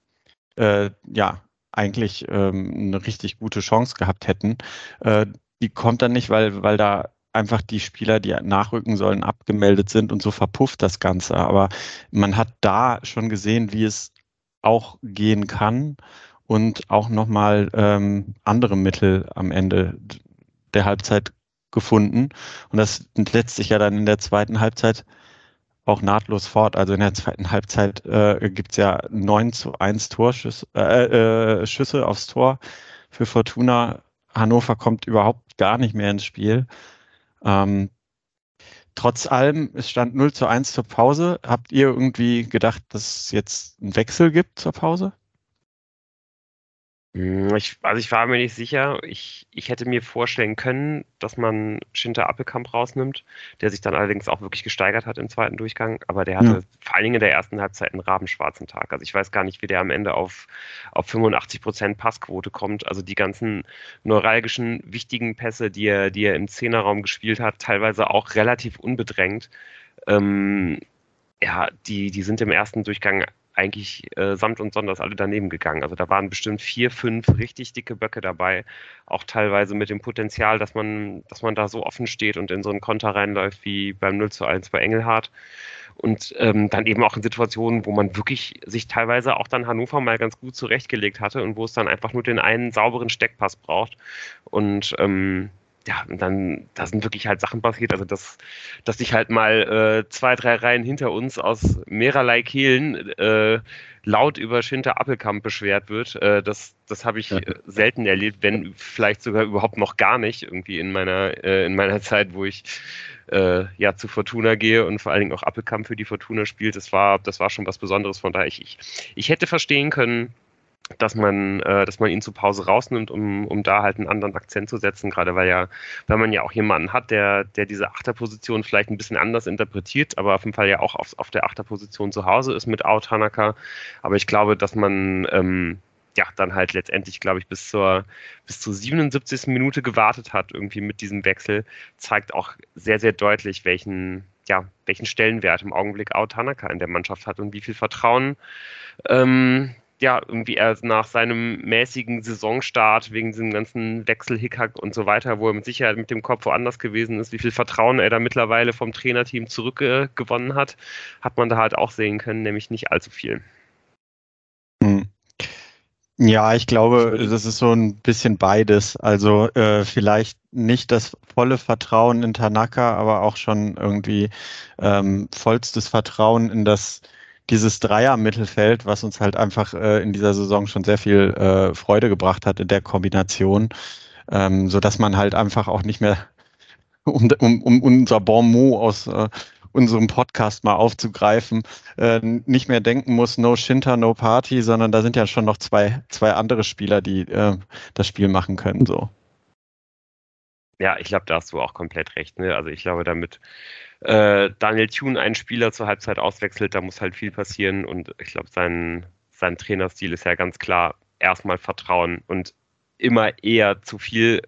äh, 0.55 0.89
ja 1.05 1.41
eigentlich 1.71 2.25
ähm, 2.29 2.73
eine 2.75 3.05
richtig 3.05 3.37
gute 3.37 3.59
Chance 3.59 3.95
gehabt 3.97 4.27
hätten. 4.27 4.57
Äh, 5.01 5.27
die 5.61 5.69
kommt 5.69 6.01
dann 6.01 6.13
nicht, 6.13 6.29
weil, 6.29 6.63
weil 6.63 6.77
da 6.77 7.09
einfach 7.37 7.61
die 7.61 7.79
Spieler, 7.79 8.19
die 8.19 8.35
nachrücken 8.41 8.97
sollen, 8.97 9.23
abgemeldet 9.23 9.89
sind 9.89 10.11
und 10.11 10.21
so 10.21 10.31
verpufft 10.31 10.81
das 10.81 10.99
Ganze. 10.99 11.37
Aber 11.37 11.69
man 12.11 12.35
hat 12.35 12.49
da 12.61 12.99
schon 13.03 13.29
gesehen, 13.29 13.71
wie 13.71 13.85
es 13.85 14.11
auch 14.61 14.97
gehen 15.03 15.47
kann 15.47 15.97
und 16.47 16.89
auch 16.89 17.09
nochmal 17.09 17.69
ähm, 17.73 18.35
andere 18.43 18.75
Mittel 18.75 19.29
am 19.35 19.51
Ende 19.51 19.97
der 20.73 20.85
Halbzeit 20.85 21.31
gefunden. 21.71 22.29
Und 22.69 22.77
das 22.77 23.07
setzt 23.15 23.55
sich 23.55 23.69
ja 23.69 23.77
dann 23.77 23.97
in 23.97 24.05
der 24.05 24.17
zweiten 24.17 24.59
Halbzeit 24.59 25.05
auch 25.85 26.01
nahtlos 26.01 26.47
fort. 26.47 26.75
Also 26.75 26.93
in 26.93 26.99
der 26.99 27.13
zweiten 27.13 27.51
Halbzeit 27.51 28.05
äh, 28.05 28.49
gibt 28.49 28.71
es 28.71 28.77
ja 28.77 28.99
9 29.09 29.53
zu 29.53 29.73
1 29.79 30.09
Torschüsse 30.09 30.67
äh, 30.75 31.61
äh, 31.61 31.65
Schüsse 31.65 32.05
aufs 32.05 32.27
Tor 32.27 32.59
für 33.09 33.25
Fortuna. 33.25 34.01
Hannover 34.33 34.75
kommt 34.75 35.05
überhaupt 35.05 35.57
gar 35.57 35.77
nicht 35.77 35.95
mehr 35.95 36.11
ins 36.11 36.25
Spiel. 36.25 36.67
Ähm, 37.47 37.89
trotz 38.95 39.25
allem, 39.27 39.71
es 39.73 39.89
stand 39.89 40.15
0 40.15 40.33
zu 40.33 40.47
1 40.47 40.71
zur 40.73 40.83
Pause. 40.83 41.39
Habt 41.45 41.71
ihr 41.71 41.87
irgendwie 41.87 42.43
gedacht, 42.43 42.83
dass 42.89 43.21
es 43.21 43.31
jetzt 43.31 43.81
einen 43.81 43.95
Wechsel 43.95 44.31
gibt 44.31 44.59
zur 44.59 44.73
Pause? 44.73 45.13
Hm, 47.13 47.55
ich, 47.55 47.77
also 47.81 47.99
ich 47.99 48.11
war 48.11 48.27
mir 48.27 48.37
nicht 48.37 48.53
sicher. 48.53 48.99
Ich, 49.03 49.47
ich 49.51 49.69
hätte 49.69 49.87
mir 49.87 50.01
vorstellen 50.01 50.55
können, 50.55 51.05
dass 51.19 51.37
man 51.37 51.79
Schinter 51.93 52.29
Appelkamp 52.29 52.73
rausnimmt, 52.73 53.23
der 53.61 53.69
sich 53.69 53.81
dann 53.81 53.95
allerdings 53.95 54.27
auch 54.27 54.41
wirklich 54.41 54.63
gesteigert 54.63 55.05
hat 55.05 55.17
im 55.17 55.29
zweiten 55.29 55.57
Durchgang. 55.57 56.03
Aber 56.07 56.25
der 56.25 56.37
hatte 56.37 56.47
ja. 56.47 56.59
vor 56.79 56.95
allen 56.95 57.03
Dingen 57.03 57.15
in 57.15 57.21
der 57.21 57.31
ersten 57.31 57.61
Halbzeit 57.61 57.93
einen 57.93 58.01
rabenschwarzen 58.01 58.67
Tag. 58.67 58.91
Also 58.91 59.03
ich 59.03 59.13
weiß 59.13 59.31
gar 59.31 59.43
nicht, 59.43 59.61
wie 59.61 59.67
der 59.67 59.79
am 59.79 59.89
Ende 59.89 60.13
auf, 60.13 60.47
auf 60.91 61.07
85 61.07 61.61
Prozent 61.61 61.97
Passquote 61.97 62.51
kommt. 62.51 62.87
Also 62.87 63.01
die 63.01 63.15
ganzen 63.15 63.63
neuralgischen, 64.03 64.81
wichtigen 64.85 65.35
Pässe, 65.35 65.71
die 65.71 65.87
er, 65.87 66.11
die 66.11 66.25
er 66.25 66.35
im 66.35 66.47
Zehnerraum 66.47 67.01
gespielt 67.01 67.39
hat, 67.39 67.59
teilweise 67.59 68.09
auch 68.09 68.35
relativ 68.35 68.79
unbedrängt. 68.79 69.49
Ähm, 70.07 70.79
ja, 71.41 71.69
die, 71.87 72.11
die 72.11 72.23
sind 72.23 72.41
im 72.41 72.51
ersten 72.51 72.83
Durchgang 72.83 73.25
eigentlich 73.57 74.03
äh, 74.17 74.35
samt 74.35 74.59
und 74.59 74.73
sonders 74.73 75.01
alle 75.01 75.15
daneben 75.15 75.49
gegangen. 75.49 75.83
Also 75.83 75.95
da 75.95 76.07
waren 76.09 76.29
bestimmt 76.29 76.61
vier, 76.61 76.91
fünf 76.91 77.27
richtig 77.37 77.73
dicke 77.73 77.95
Böcke 77.95 78.21
dabei, 78.21 78.65
auch 79.05 79.23
teilweise 79.23 79.75
mit 79.75 79.89
dem 79.89 79.99
Potenzial, 79.99 80.59
dass 80.59 80.75
man, 80.75 81.23
dass 81.29 81.41
man 81.41 81.55
da 81.55 81.67
so 81.67 81.83
offen 81.83 82.07
steht 82.07 82.37
und 82.37 82.51
in 82.51 82.63
so 82.63 82.69
einen 82.69 82.81
Konter 82.81 83.09
reinläuft 83.15 83.65
wie 83.65 83.93
beim 83.93 84.17
0 84.17 84.31
zu 84.31 84.45
1 84.45 84.69
bei 84.69 84.79
Engelhardt. 84.79 85.31
Und 85.95 86.35
ähm, 86.37 86.69
dann 86.69 86.85
eben 86.85 87.03
auch 87.03 87.17
in 87.17 87.23
Situationen, 87.23 87.85
wo 87.87 87.91
man 87.91 88.15
wirklich 88.15 88.59
sich 88.67 88.87
teilweise 88.87 89.37
auch 89.37 89.47
dann 89.47 89.65
Hannover 89.65 89.99
mal 89.99 90.19
ganz 90.19 90.39
gut 90.39 90.55
zurechtgelegt 90.55 91.19
hatte 91.19 91.41
und 91.41 91.55
wo 91.57 91.65
es 91.65 91.73
dann 91.73 91.87
einfach 91.87 92.13
nur 92.13 92.21
den 92.21 92.37
einen 92.37 92.71
sauberen 92.71 93.09
Steckpass 93.09 93.55
braucht. 93.55 93.97
Und 94.43 94.95
ähm, 94.99 95.49
ja, 95.87 96.05
und 96.07 96.21
dann, 96.21 96.69
da 96.73 96.85
sind 96.85 97.03
wirklich 97.03 97.27
halt 97.27 97.41
Sachen 97.41 97.61
passiert, 97.61 97.91
also 97.93 98.05
dass, 98.05 98.37
dass 98.83 98.97
sich 98.97 99.13
halt 99.13 99.29
mal 99.29 100.03
äh, 100.05 100.09
zwei, 100.09 100.35
drei 100.35 100.55
Reihen 100.55 100.83
hinter 100.83 101.11
uns 101.11 101.39
aus 101.39 101.79
mehrerlei 101.85 102.43
Kehlen 102.43 103.09
äh, 103.17 103.59
laut 104.03 104.37
über 104.37 104.61
Schinter 104.61 104.99
Appelkamp 104.99 105.43
beschwert 105.43 105.89
wird. 105.89 106.15
Äh, 106.15 106.43
das 106.43 106.75
das 106.87 107.05
habe 107.05 107.19
ich 107.19 107.31
äh, 107.31 107.41
selten 107.65 108.05
erlebt, 108.05 108.37
wenn 108.41 108.73
vielleicht 108.75 109.21
sogar 109.21 109.43
überhaupt 109.43 109.77
noch 109.77 109.97
gar 109.97 110.17
nicht, 110.17 110.43
irgendwie 110.43 110.79
in 110.79 110.91
meiner, 110.91 111.43
äh, 111.43 111.65
in 111.65 111.75
meiner 111.75 112.01
Zeit, 112.01 112.33
wo 112.33 112.45
ich 112.45 112.63
äh, 113.27 113.65
ja 113.77 113.95
zu 113.95 114.07
Fortuna 114.07 114.55
gehe 114.55 114.85
und 114.85 114.99
vor 114.99 115.11
allen 115.11 115.21
Dingen 115.21 115.33
auch 115.33 115.43
Appelkamp 115.43 115.87
für 115.87 115.95
die 115.95 116.05
Fortuna 116.05 116.45
spielt. 116.45 116.75
Das 116.75 116.93
war, 116.93 117.19
das 117.19 117.39
war 117.39 117.49
schon 117.49 117.65
was 117.65 117.77
Besonderes. 117.77 118.19
Von 118.19 118.31
daher, 118.31 118.47
ich, 118.47 118.61
ich, 118.61 118.77
ich 119.15 119.29
hätte 119.29 119.47
verstehen 119.47 119.89
können, 119.89 120.33
dass 120.97 121.15
man, 121.15 121.59
äh, 121.61 121.85
dass 121.85 121.99
man 121.99 122.09
ihn 122.09 122.21
zur 122.21 122.33
Pause 122.33 122.65
rausnimmt, 122.65 123.11
um, 123.11 123.47
um 123.47 123.63
da 123.63 123.81
halt 123.83 123.97
einen 123.97 124.07
anderen 124.07 124.35
Akzent 124.35 124.69
zu 124.69 124.77
setzen, 124.77 125.09
gerade 125.09 125.35
weil 125.35 125.47
ja, 125.47 125.67
weil 126.07 126.17
man 126.17 126.33
ja 126.33 126.43
auch 126.43 126.51
jemanden 126.51 126.93
hat, 126.93 127.11
der, 127.11 127.43
der 127.43 127.65
diese 127.65 127.91
Achterposition 127.91 128.63
vielleicht 128.63 128.89
ein 128.89 128.97
bisschen 128.97 129.17
anders 129.17 129.47
interpretiert, 129.47 130.17
aber 130.17 130.35
auf 130.35 130.45
jeden 130.45 130.53
Fall 130.53 130.69
ja 130.69 130.79
auch 130.79 130.95
auf, 130.95 131.13
auf 131.17 131.31
der 131.31 131.43
Achterposition 131.45 132.11
zu 132.11 132.25
Hause 132.25 132.53
ist 132.53 132.67
mit 132.67 132.85
Out 132.85 133.11
Hanaka. 133.11 133.55
Aber 134.01 134.15
ich 134.15 134.27
glaube, 134.27 134.55
dass 134.57 134.75
man 134.75 135.27
ähm, 135.31 135.79
ja 136.15 136.25
dann 136.35 136.55
halt 136.55 136.73
letztendlich, 136.73 137.19
glaube 137.19 137.39
ich, 137.39 137.47
bis 137.47 137.69
zur 137.69 138.05
bis 138.45 138.59
zur 138.59 138.73
77. 138.73 139.47
Minute 139.47 139.81
gewartet 139.81 140.33
hat, 140.33 140.51
irgendwie 140.53 140.81
mit 140.81 141.01
diesem 141.01 141.25
Wechsel, 141.25 141.65
zeigt 141.97 142.33
auch 142.33 142.53
sehr, 142.75 142.99
sehr 142.99 143.13
deutlich, 143.13 143.65
welchen, 143.65 144.23
ja, 144.47 144.65
welchen 144.85 145.05
Stellenwert 145.05 145.61
im 145.61 145.73
Augenblick 145.73 146.15
Out 146.15 146.35
Hanaka 146.35 146.67
in 146.67 146.79
der 146.79 146.87
Mannschaft 146.87 147.27
hat 147.27 147.39
und 147.39 147.53
wie 147.53 147.61
viel 147.61 147.73
Vertrauen 147.73 148.37
ähm, 149.09 149.75
ja, 149.99 150.21
irgendwie 150.27 150.57
er 150.57 150.77
nach 150.81 151.07
seinem 151.07 151.59
mäßigen 151.61 152.21
Saisonstart 152.21 153.11
wegen 153.11 153.31
diesem 153.31 153.51
ganzen 153.51 154.07
Wechselhickhack 154.07 154.77
und 154.77 154.93
so 154.93 155.05
weiter, 155.05 155.39
wo 155.39 155.47
er 155.47 155.53
mit 155.53 155.65
Sicherheit 155.65 155.97
mit 155.97 156.11
dem 156.11 156.21
Kopf 156.21 156.45
woanders 156.45 156.77
gewesen 156.77 157.19
ist, 157.19 157.31
wie 157.31 157.39
viel 157.39 157.51
Vertrauen 157.51 157.99
er 157.99 158.09
da 158.09 158.19
mittlerweile 158.19 158.73
vom 158.73 158.93
Trainerteam 158.93 159.47
zurückgewonnen 159.47 160.53
hat, 160.53 160.77
hat 161.21 161.37
man 161.37 161.49
da 161.49 161.57
halt 161.57 161.75
auch 161.75 161.91
sehen 161.91 162.19
können, 162.19 162.43
nämlich 162.43 162.69
nicht 162.69 162.91
allzu 162.91 163.09
viel. 163.09 163.41
Hm. 164.83 165.07
Ja, 166.19 166.55
ich 166.55 166.67
glaube, 166.67 167.27
das 167.29 167.45
ist 167.45 167.57
so 167.57 167.71
ein 167.71 167.95
bisschen 167.95 168.37
beides. 168.37 168.97
Also 168.97 169.49
äh, 169.53 169.85
vielleicht 169.85 170.37
nicht 170.51 170.91
das 170.91 171.15
volle 171.33 171.57
Vertrauen 171.57 172.23
in 172.23 172.33
Tanaka, 172.33 172.95
aber 172.95 173.21
auch 173.21 173.37
schon 173.37 173.77
irgendwie 173.77 174.29
ähm, 174.79 175.29
vollstes 175.35 175.87
Vertrauen 175.87 176.49
in 176.49 176.65
das 176.65 177.01
dieses 177.49 177.79
Dreier-Mittelfeld, 177.79 178.85
was 178.85 179.03
uns 179.03 179.19
halt 179.19 179.37
einfach 179.37 179.73
äh, 179.73 180.01
in 180.01 180.13
dieser 180.13 180.33
Saison 180.33 180.67
schon 180.67 180.83
sehr 180.83 180.97
viel 180.97 181.33
äh, 181.33 181.73
Freude 181.73 182.09
gebracht 182.09 182.45
hat 182.45 182.59
in 182.59 182.67
der 182.67 182.81
Kombination, 182.81 183.69
ähm, 184.31 184.69
so 184.69 184.79
dass 184.79 184.99
man 184.99 185.17
halt 185.17 185.35
einfach 185.35 185.67
auch 185.67 185.83
nicht 185.83 186.01
mehr, 186.01 186.17
um, 187.03 187.29
um, 187.39 187.61
um 187.61 187.81
unser 187.81 188.19
Bon 188.19 188.49
mot 188.49 188.81
aus 188.81 189.07
äh, 189.07 189.29
unserem 189.71 190.07
Podcast 190.07 190.63
mal 190.63 190.73
aufzugreifen, 190.73 191.61
äh, 191.97 192.19
nicht 192.21 192.67
mehr 192.67 192.79
denken 192.79 193.13
muss, 193.13 193.37
no 193.37 193.55
Shinter, 193.55 193.95
no 193.95 194.13
Party, 194.13 194.61
sondern 194.61 194.91
da 194.91 195.01
sind 195.01 195.15
ja 195.15 195.27
schon 195.27 195.45
noch 195.45 195.57
zwei, 195.57 196.03
zwei 196.09 196.33
andere 196.33 196.63
Spieler, 196.63 197.01
die 197.01 197.21
äh, 197.21 197.57
das 197.93 198.07
Spiel 198.07 198.27
machen 198.27 198.55
können. 198.55 198.85
So. 198.85 199.09
Ja, 200.79 200.97
ich 200.99 201.07
glaube, 201.07 201.25
da 201.27 201.35
hast 201.35 201.53
du 201.53 201.61
auch 201.61 201.73
komplett 201.73 202.15
recht. 202.15 202.39
Ne? 202.39 202.55
Also 202.55 202.69
ich 202.69 202.81
glaube, 202.81 203.03
damit 203.03 203.39
äh, 204.01 204.49
Daniel 204.59 204.87
Thune 204.87 205.19
einen 205.19 205.35
Spieler 205.35 205.71
zur 205.71 205.87
Halbzeit 205.87 206.19
auswechselt, 206.19 206.75
da 206.75 206.81
muss 206.81 207.01
halt 207.01 207.15
viel 207.15 207.31
passieren 207.31 207.85
und 207.85 208.13
ich 208.19 208.31
glaube, 208.31 208.49
sein, 208.49 209.05
sein 209.31 209.57
Trainerstil 209.57 210.13
ist 210.13 210.25
ja 210.25 210.35
ganz 210.35 210.59
klar, 210.59 210.95
erstmal 211.19 211.57
Vertrauen 211.57 212.23
und 212.27 212.53
immer 212.97 213.31
eher 213.43 213.81
zu 213.81 213.97
viel 213.97 214.41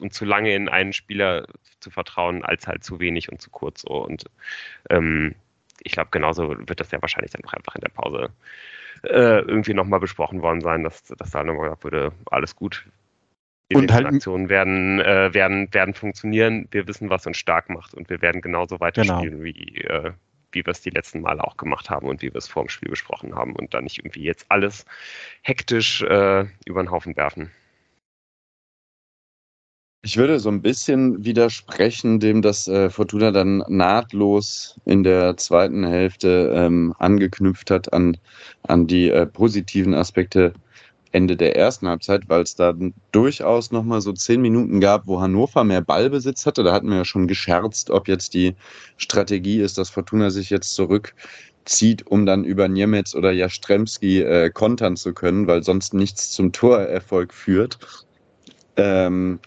und 0.00 0.12
zu 0.12 0.24
lange 0.24 0.54
in 0.54 0.68
einen 0.68 0.92
Spieler 0.92 1.46
zu 1.80 1.90
vertrauen, 1.90 2.44
als 2.44 2.66
halt 2.66 2.84
zu 2.84 3.00
wenig 3.00 3.30
und 3.30 3.40
zu 3.40 3.50
kurz 3.50 3.82
so. 3.82 4.04
Und 4.04 4.24
ähm, 4.90 5.34
ich 5.82 5.92
glaube, 5.92 6.10
genauso 6.10 6.48
wird 6.48 6.80
das 6.80 6.90
ja 6.90 7.00
wahrscheinlich 7.02 7.32
dann 7.32 7.44
auch 7.44 7.52
einfach 7.52 7.74
in 7.74 7.80
der 7.80 7.88
Pause 7.90 8.30
äh, 9.04 9.40
irgendwie 9.40 9.74
nochmal 9.74 10.00
besprochen 10.00 10.42
worden 10.42 10.60
sein, 10.60 10.84
dass, 10.84 11.04
dass 11.04 11.30
da 11.30 11.44
nochmal 11.44 11.64
gesagt 11.64 11.84
wurde, 11.84 12.12
alles 12.30 12.56
gut, 12.56 12.84
die 13.70 13.76
und 13.76 13.92
halt, 13.92 14.06
Aktionen 14.06 14.48
werden, 14.48 15.00
äh, 15.00 15.32
werden, 15.34 15.72
werden 15.72 15.94
funktionieren. 15.94 16.68
Wir 16.70 16.86
wissen, 16.88 17.10
was 17.10 17.26
uns 17.26 17.36
stark 17.36 17.68
macht 17.68 17.94
und 17.94 18.08
wir 18.08 18.22
werden 18.22 18.40
genauso 18.40 18.80
weiterspielen, 18.80 19.42
genau. 19.42 19.44
wie, 19.44 19.82
äh, 19.82 20.12
wie 20.52 20.64
wir 20.64 20.70
es 20.70 20.80
die 20.80 20.90
letzten 20.90 21.20
Male 21.20 21.44
auch 21.44 21.56
gemacht 21.56 21.90
haben 21.90 22.06
und 22.06 22.22
wie 22.22 22.32
wir 22.32 22.38
es 22.38 22.48
vor 22.48 22.64
dem 22.64 22.70
Spiel 22.70 22.88
besprochen 22.88 23.34
haben 23.34 23.54
und 23.54 23.74
dann 23.74 23.84
nicht 23.84 23.98
irgendwie 23.98 24.22
jetzt 24.22 24.46
alles 24.48 24.86
hektisch 25.42 26.02
äh, 26.02 26.46
über 26.64 26.82
den 26.82 26.90
Haufen 26.90 27.16
werfen. 27.16 27.50
Ich 30.02 30.16
würde 30.16 30.38
so 30.38 30.48
ein 30.48 30.62
bisschen 30.62 31.24
widersprechen, 31.24 32.20
dem 32.20 32.40
dass 32.40 32.68
äh, 32.68 32.88
Fortuna 32.88 33.32
dann 33.32 33.64
nahtlos 33.68 34.80
in 34.84 35.02
der 35.02 35.36
zweiten 35.36 35.84
Hälfte 35.84 36.52
ähm, 36.54 36.94
angeknüpft 36.98 37.70
hat 37.70 37.92
an, 37.92 38.16
an 38.62 38.86
die 38.86 39.10
äh, 39.10 39.26
positiven 39.26 39.94
Aspekte 39.94 40.54
Ende 41.12 41.36
der 41.36 41.56
ersten 41.56 41.88
Halbzeit, 41.88 42.28
weil 42.28 42.42
es 42.42 42.54
da 42.54 42.74
durchaus 43.12 43.70
nochmal 43.70 44.00
so 44.00 44.12
zehn 44.12 44.40
Minuten 44.40 44.80
gab, 44.80 45.06
wo 45.06 45.20
Hannover 45.20 45.64
mehr 45.64 45.80
Ballbesitz 45.80 46.46
hatte. 46.46 46.62
Da 46.62 46.72
hatten 46.72 46.88
wir 46.88 46.98
ja 46.98 47.04
schon 47.04 47.28
gescherzt, 47.28 47.90
ob 47.90 48.08
jetzt 48.08 48.34
die 48.34 48.54
Strategie 48.96 49.60
ist, 49.60 49.78
dass 49.78 49.90
Fortuna 49.90 50.30
sich 50.30 50.50
jetzt 50.50 50.74
zurückzieht, 50.74 52.06
um 52.06 52.26
dann 52.26 52.44
über 52.44 52.68
Niemetz 52.68 53.14
oder 53.14 53.32
Jastremski 53.32 54.22
äh, 54.22 54.50
kontern 54.50 54.96
zu 54.96 55.14
können, 55.14 55.46
weil 55.46 55.62
sonst 55.62 55.94
nichts 55.94 56.30
zum 56.30 56.52
Torerfolg 56.52 57.32
führt. 57.32 57.78
Ähm, 58.76 59.40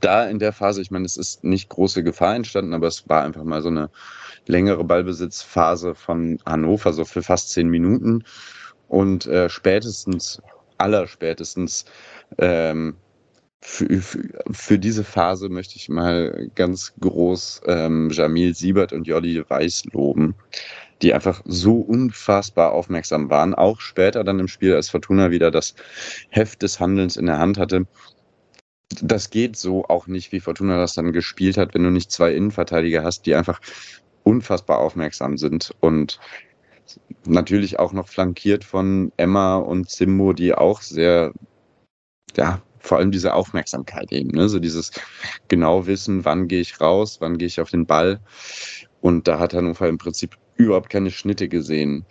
da 0.00 0.26
in 0.26 0.38
der 0.38 0.52
Phase, 0.52 0.80
ich 0.80 0.90
meine, 0.90 1.04
es 1.04 1.16
ist 1.16 1.44
nicht 1.44 1.68
große 1.68 2.02
Gefahr 2.02 2.34
entstanden, 2.34 2.74
aber 2.74 2.86
es 2.86 3.08
war 3.08 3.22
einfach 3.22 3.44
mal 3.44 3.62
so 3.62 3.68
eine 3.68 3.90
längere 4.46 4.84
Ballbesitzphase 4.84 5.94
von 5.94 6.38
Hannover, 6.46 6.92
so 6.92 7.04
für 7.04 7.22
fast 7.22 7.50
zehn 7.50 7.68
Minuten. 7.68 8.24
Und 8.88 9.26
äh, 9.26 9.48
spätestens 9.48 10.40
allerspätestens 10.84 11.86
ähm, 12.36 12.96
für, 13.62 14.02
für, 14.50 14.78
diese 14.78 15.04
Phase 15.04 15.48
möchte 15.48 15.76
ich 15.76 15.88
mal 15.88 16.50
ganz 16.54 16.92
groß 17.00 17.62
ähm, 17.66 18.10
Jamil 18.10 18.54
Siebert 18.54 18.92
und 18.92 19.06
Jolli 19.06 19.42
Weiß 19.48 19.86
loben, 19.92 20.34
die 21.00 21.14
einfach 21.14 21.40
so 21.46 21.76
unfassbar 21.80 22.72
aufmerksam 22.72 23.30
waren. 23.30 23.54
Auch 23.54 23.80
später 23.80 24.22
dann 24.22 24.38
im 24.38 24.48
Spiel, 24.48 24.74
als 24.74 24.90
Fortuna 24.90 25.30
wieder 25.30 25.50
das 25.50 25.74
Heft 26.28 26.60
des 26.60 26.78
Handelns 26.78 27.16
in 27.16 27.24
der 27.24 27.38
Hand 27.38 27.56
hatte. 27.56 27.86
Das 29.00 29.30
geht 29.30 29.56
so 29.56 29.86
auch 29.86 30.06
nicht, 30.06 30.30
wie 30.32 30.40
Fortuna 30.40 30.76
das 30.76 30.94
dann 30.94 31.12
gespielt 31.12 31.56
hat, 31.56 31.72
wenn 31.74 31.84
du 31.84 31.90
nicht 31.90 32.12
zwei 32.12 32.34
Innenverteidiger 32.34 33.02
hast, 33.02 33.24
die 33.24 33.34
einfach 33.34 33.60
unfassbar 34.24 34.78
aufmerksam 34.78 35.38
sind 35.38 35.74
und 35.80 36.20
natürlich 37.26 37.78
auch 37.78 37.92
noch 37.92 38.08
flankiert 38.08 38.64
von 38.64 39.12
Emma 39.16 39.56
und 39.56 39.90
Simbo, 39.90 40.32
die 40.32 40.54
auch 40.54 40.82
sehr 40.82 41.32
ja, 42.36 42.60
vor 42.84 42.98
allem 42.98 43.10
diese 43.10 43.34
Aufmerksamkeit 43.34 44.12
eben, 44.12 44.30
ne? 44.30 44.48
so 44.48 44.58
dieses 44.58 44.92
genau 45.48 45.86
wissen, 45.86 46.24
wann 46.24 46.48
gehe 46.48 46.60
ich 46.60 46.80
raus, 46.80 47.16
wann 47.20 47.38
gehe 47.38 47.48
ich 47.48 47.60
auf 47.60 47.70
den 47.70 47.86
Ball. 47.86 48.20
Und 49.00 49.26
da 49.26 49.38
hat 49.38 49.54
Hannover 49.54 49.88
im 49.88 49.98
Prinzip 49.98 50.36
überhaupt 50.56 50.90
keine 50.90 51.10
Schnitte 51.10 51.48
gesehen. 51.48 52.04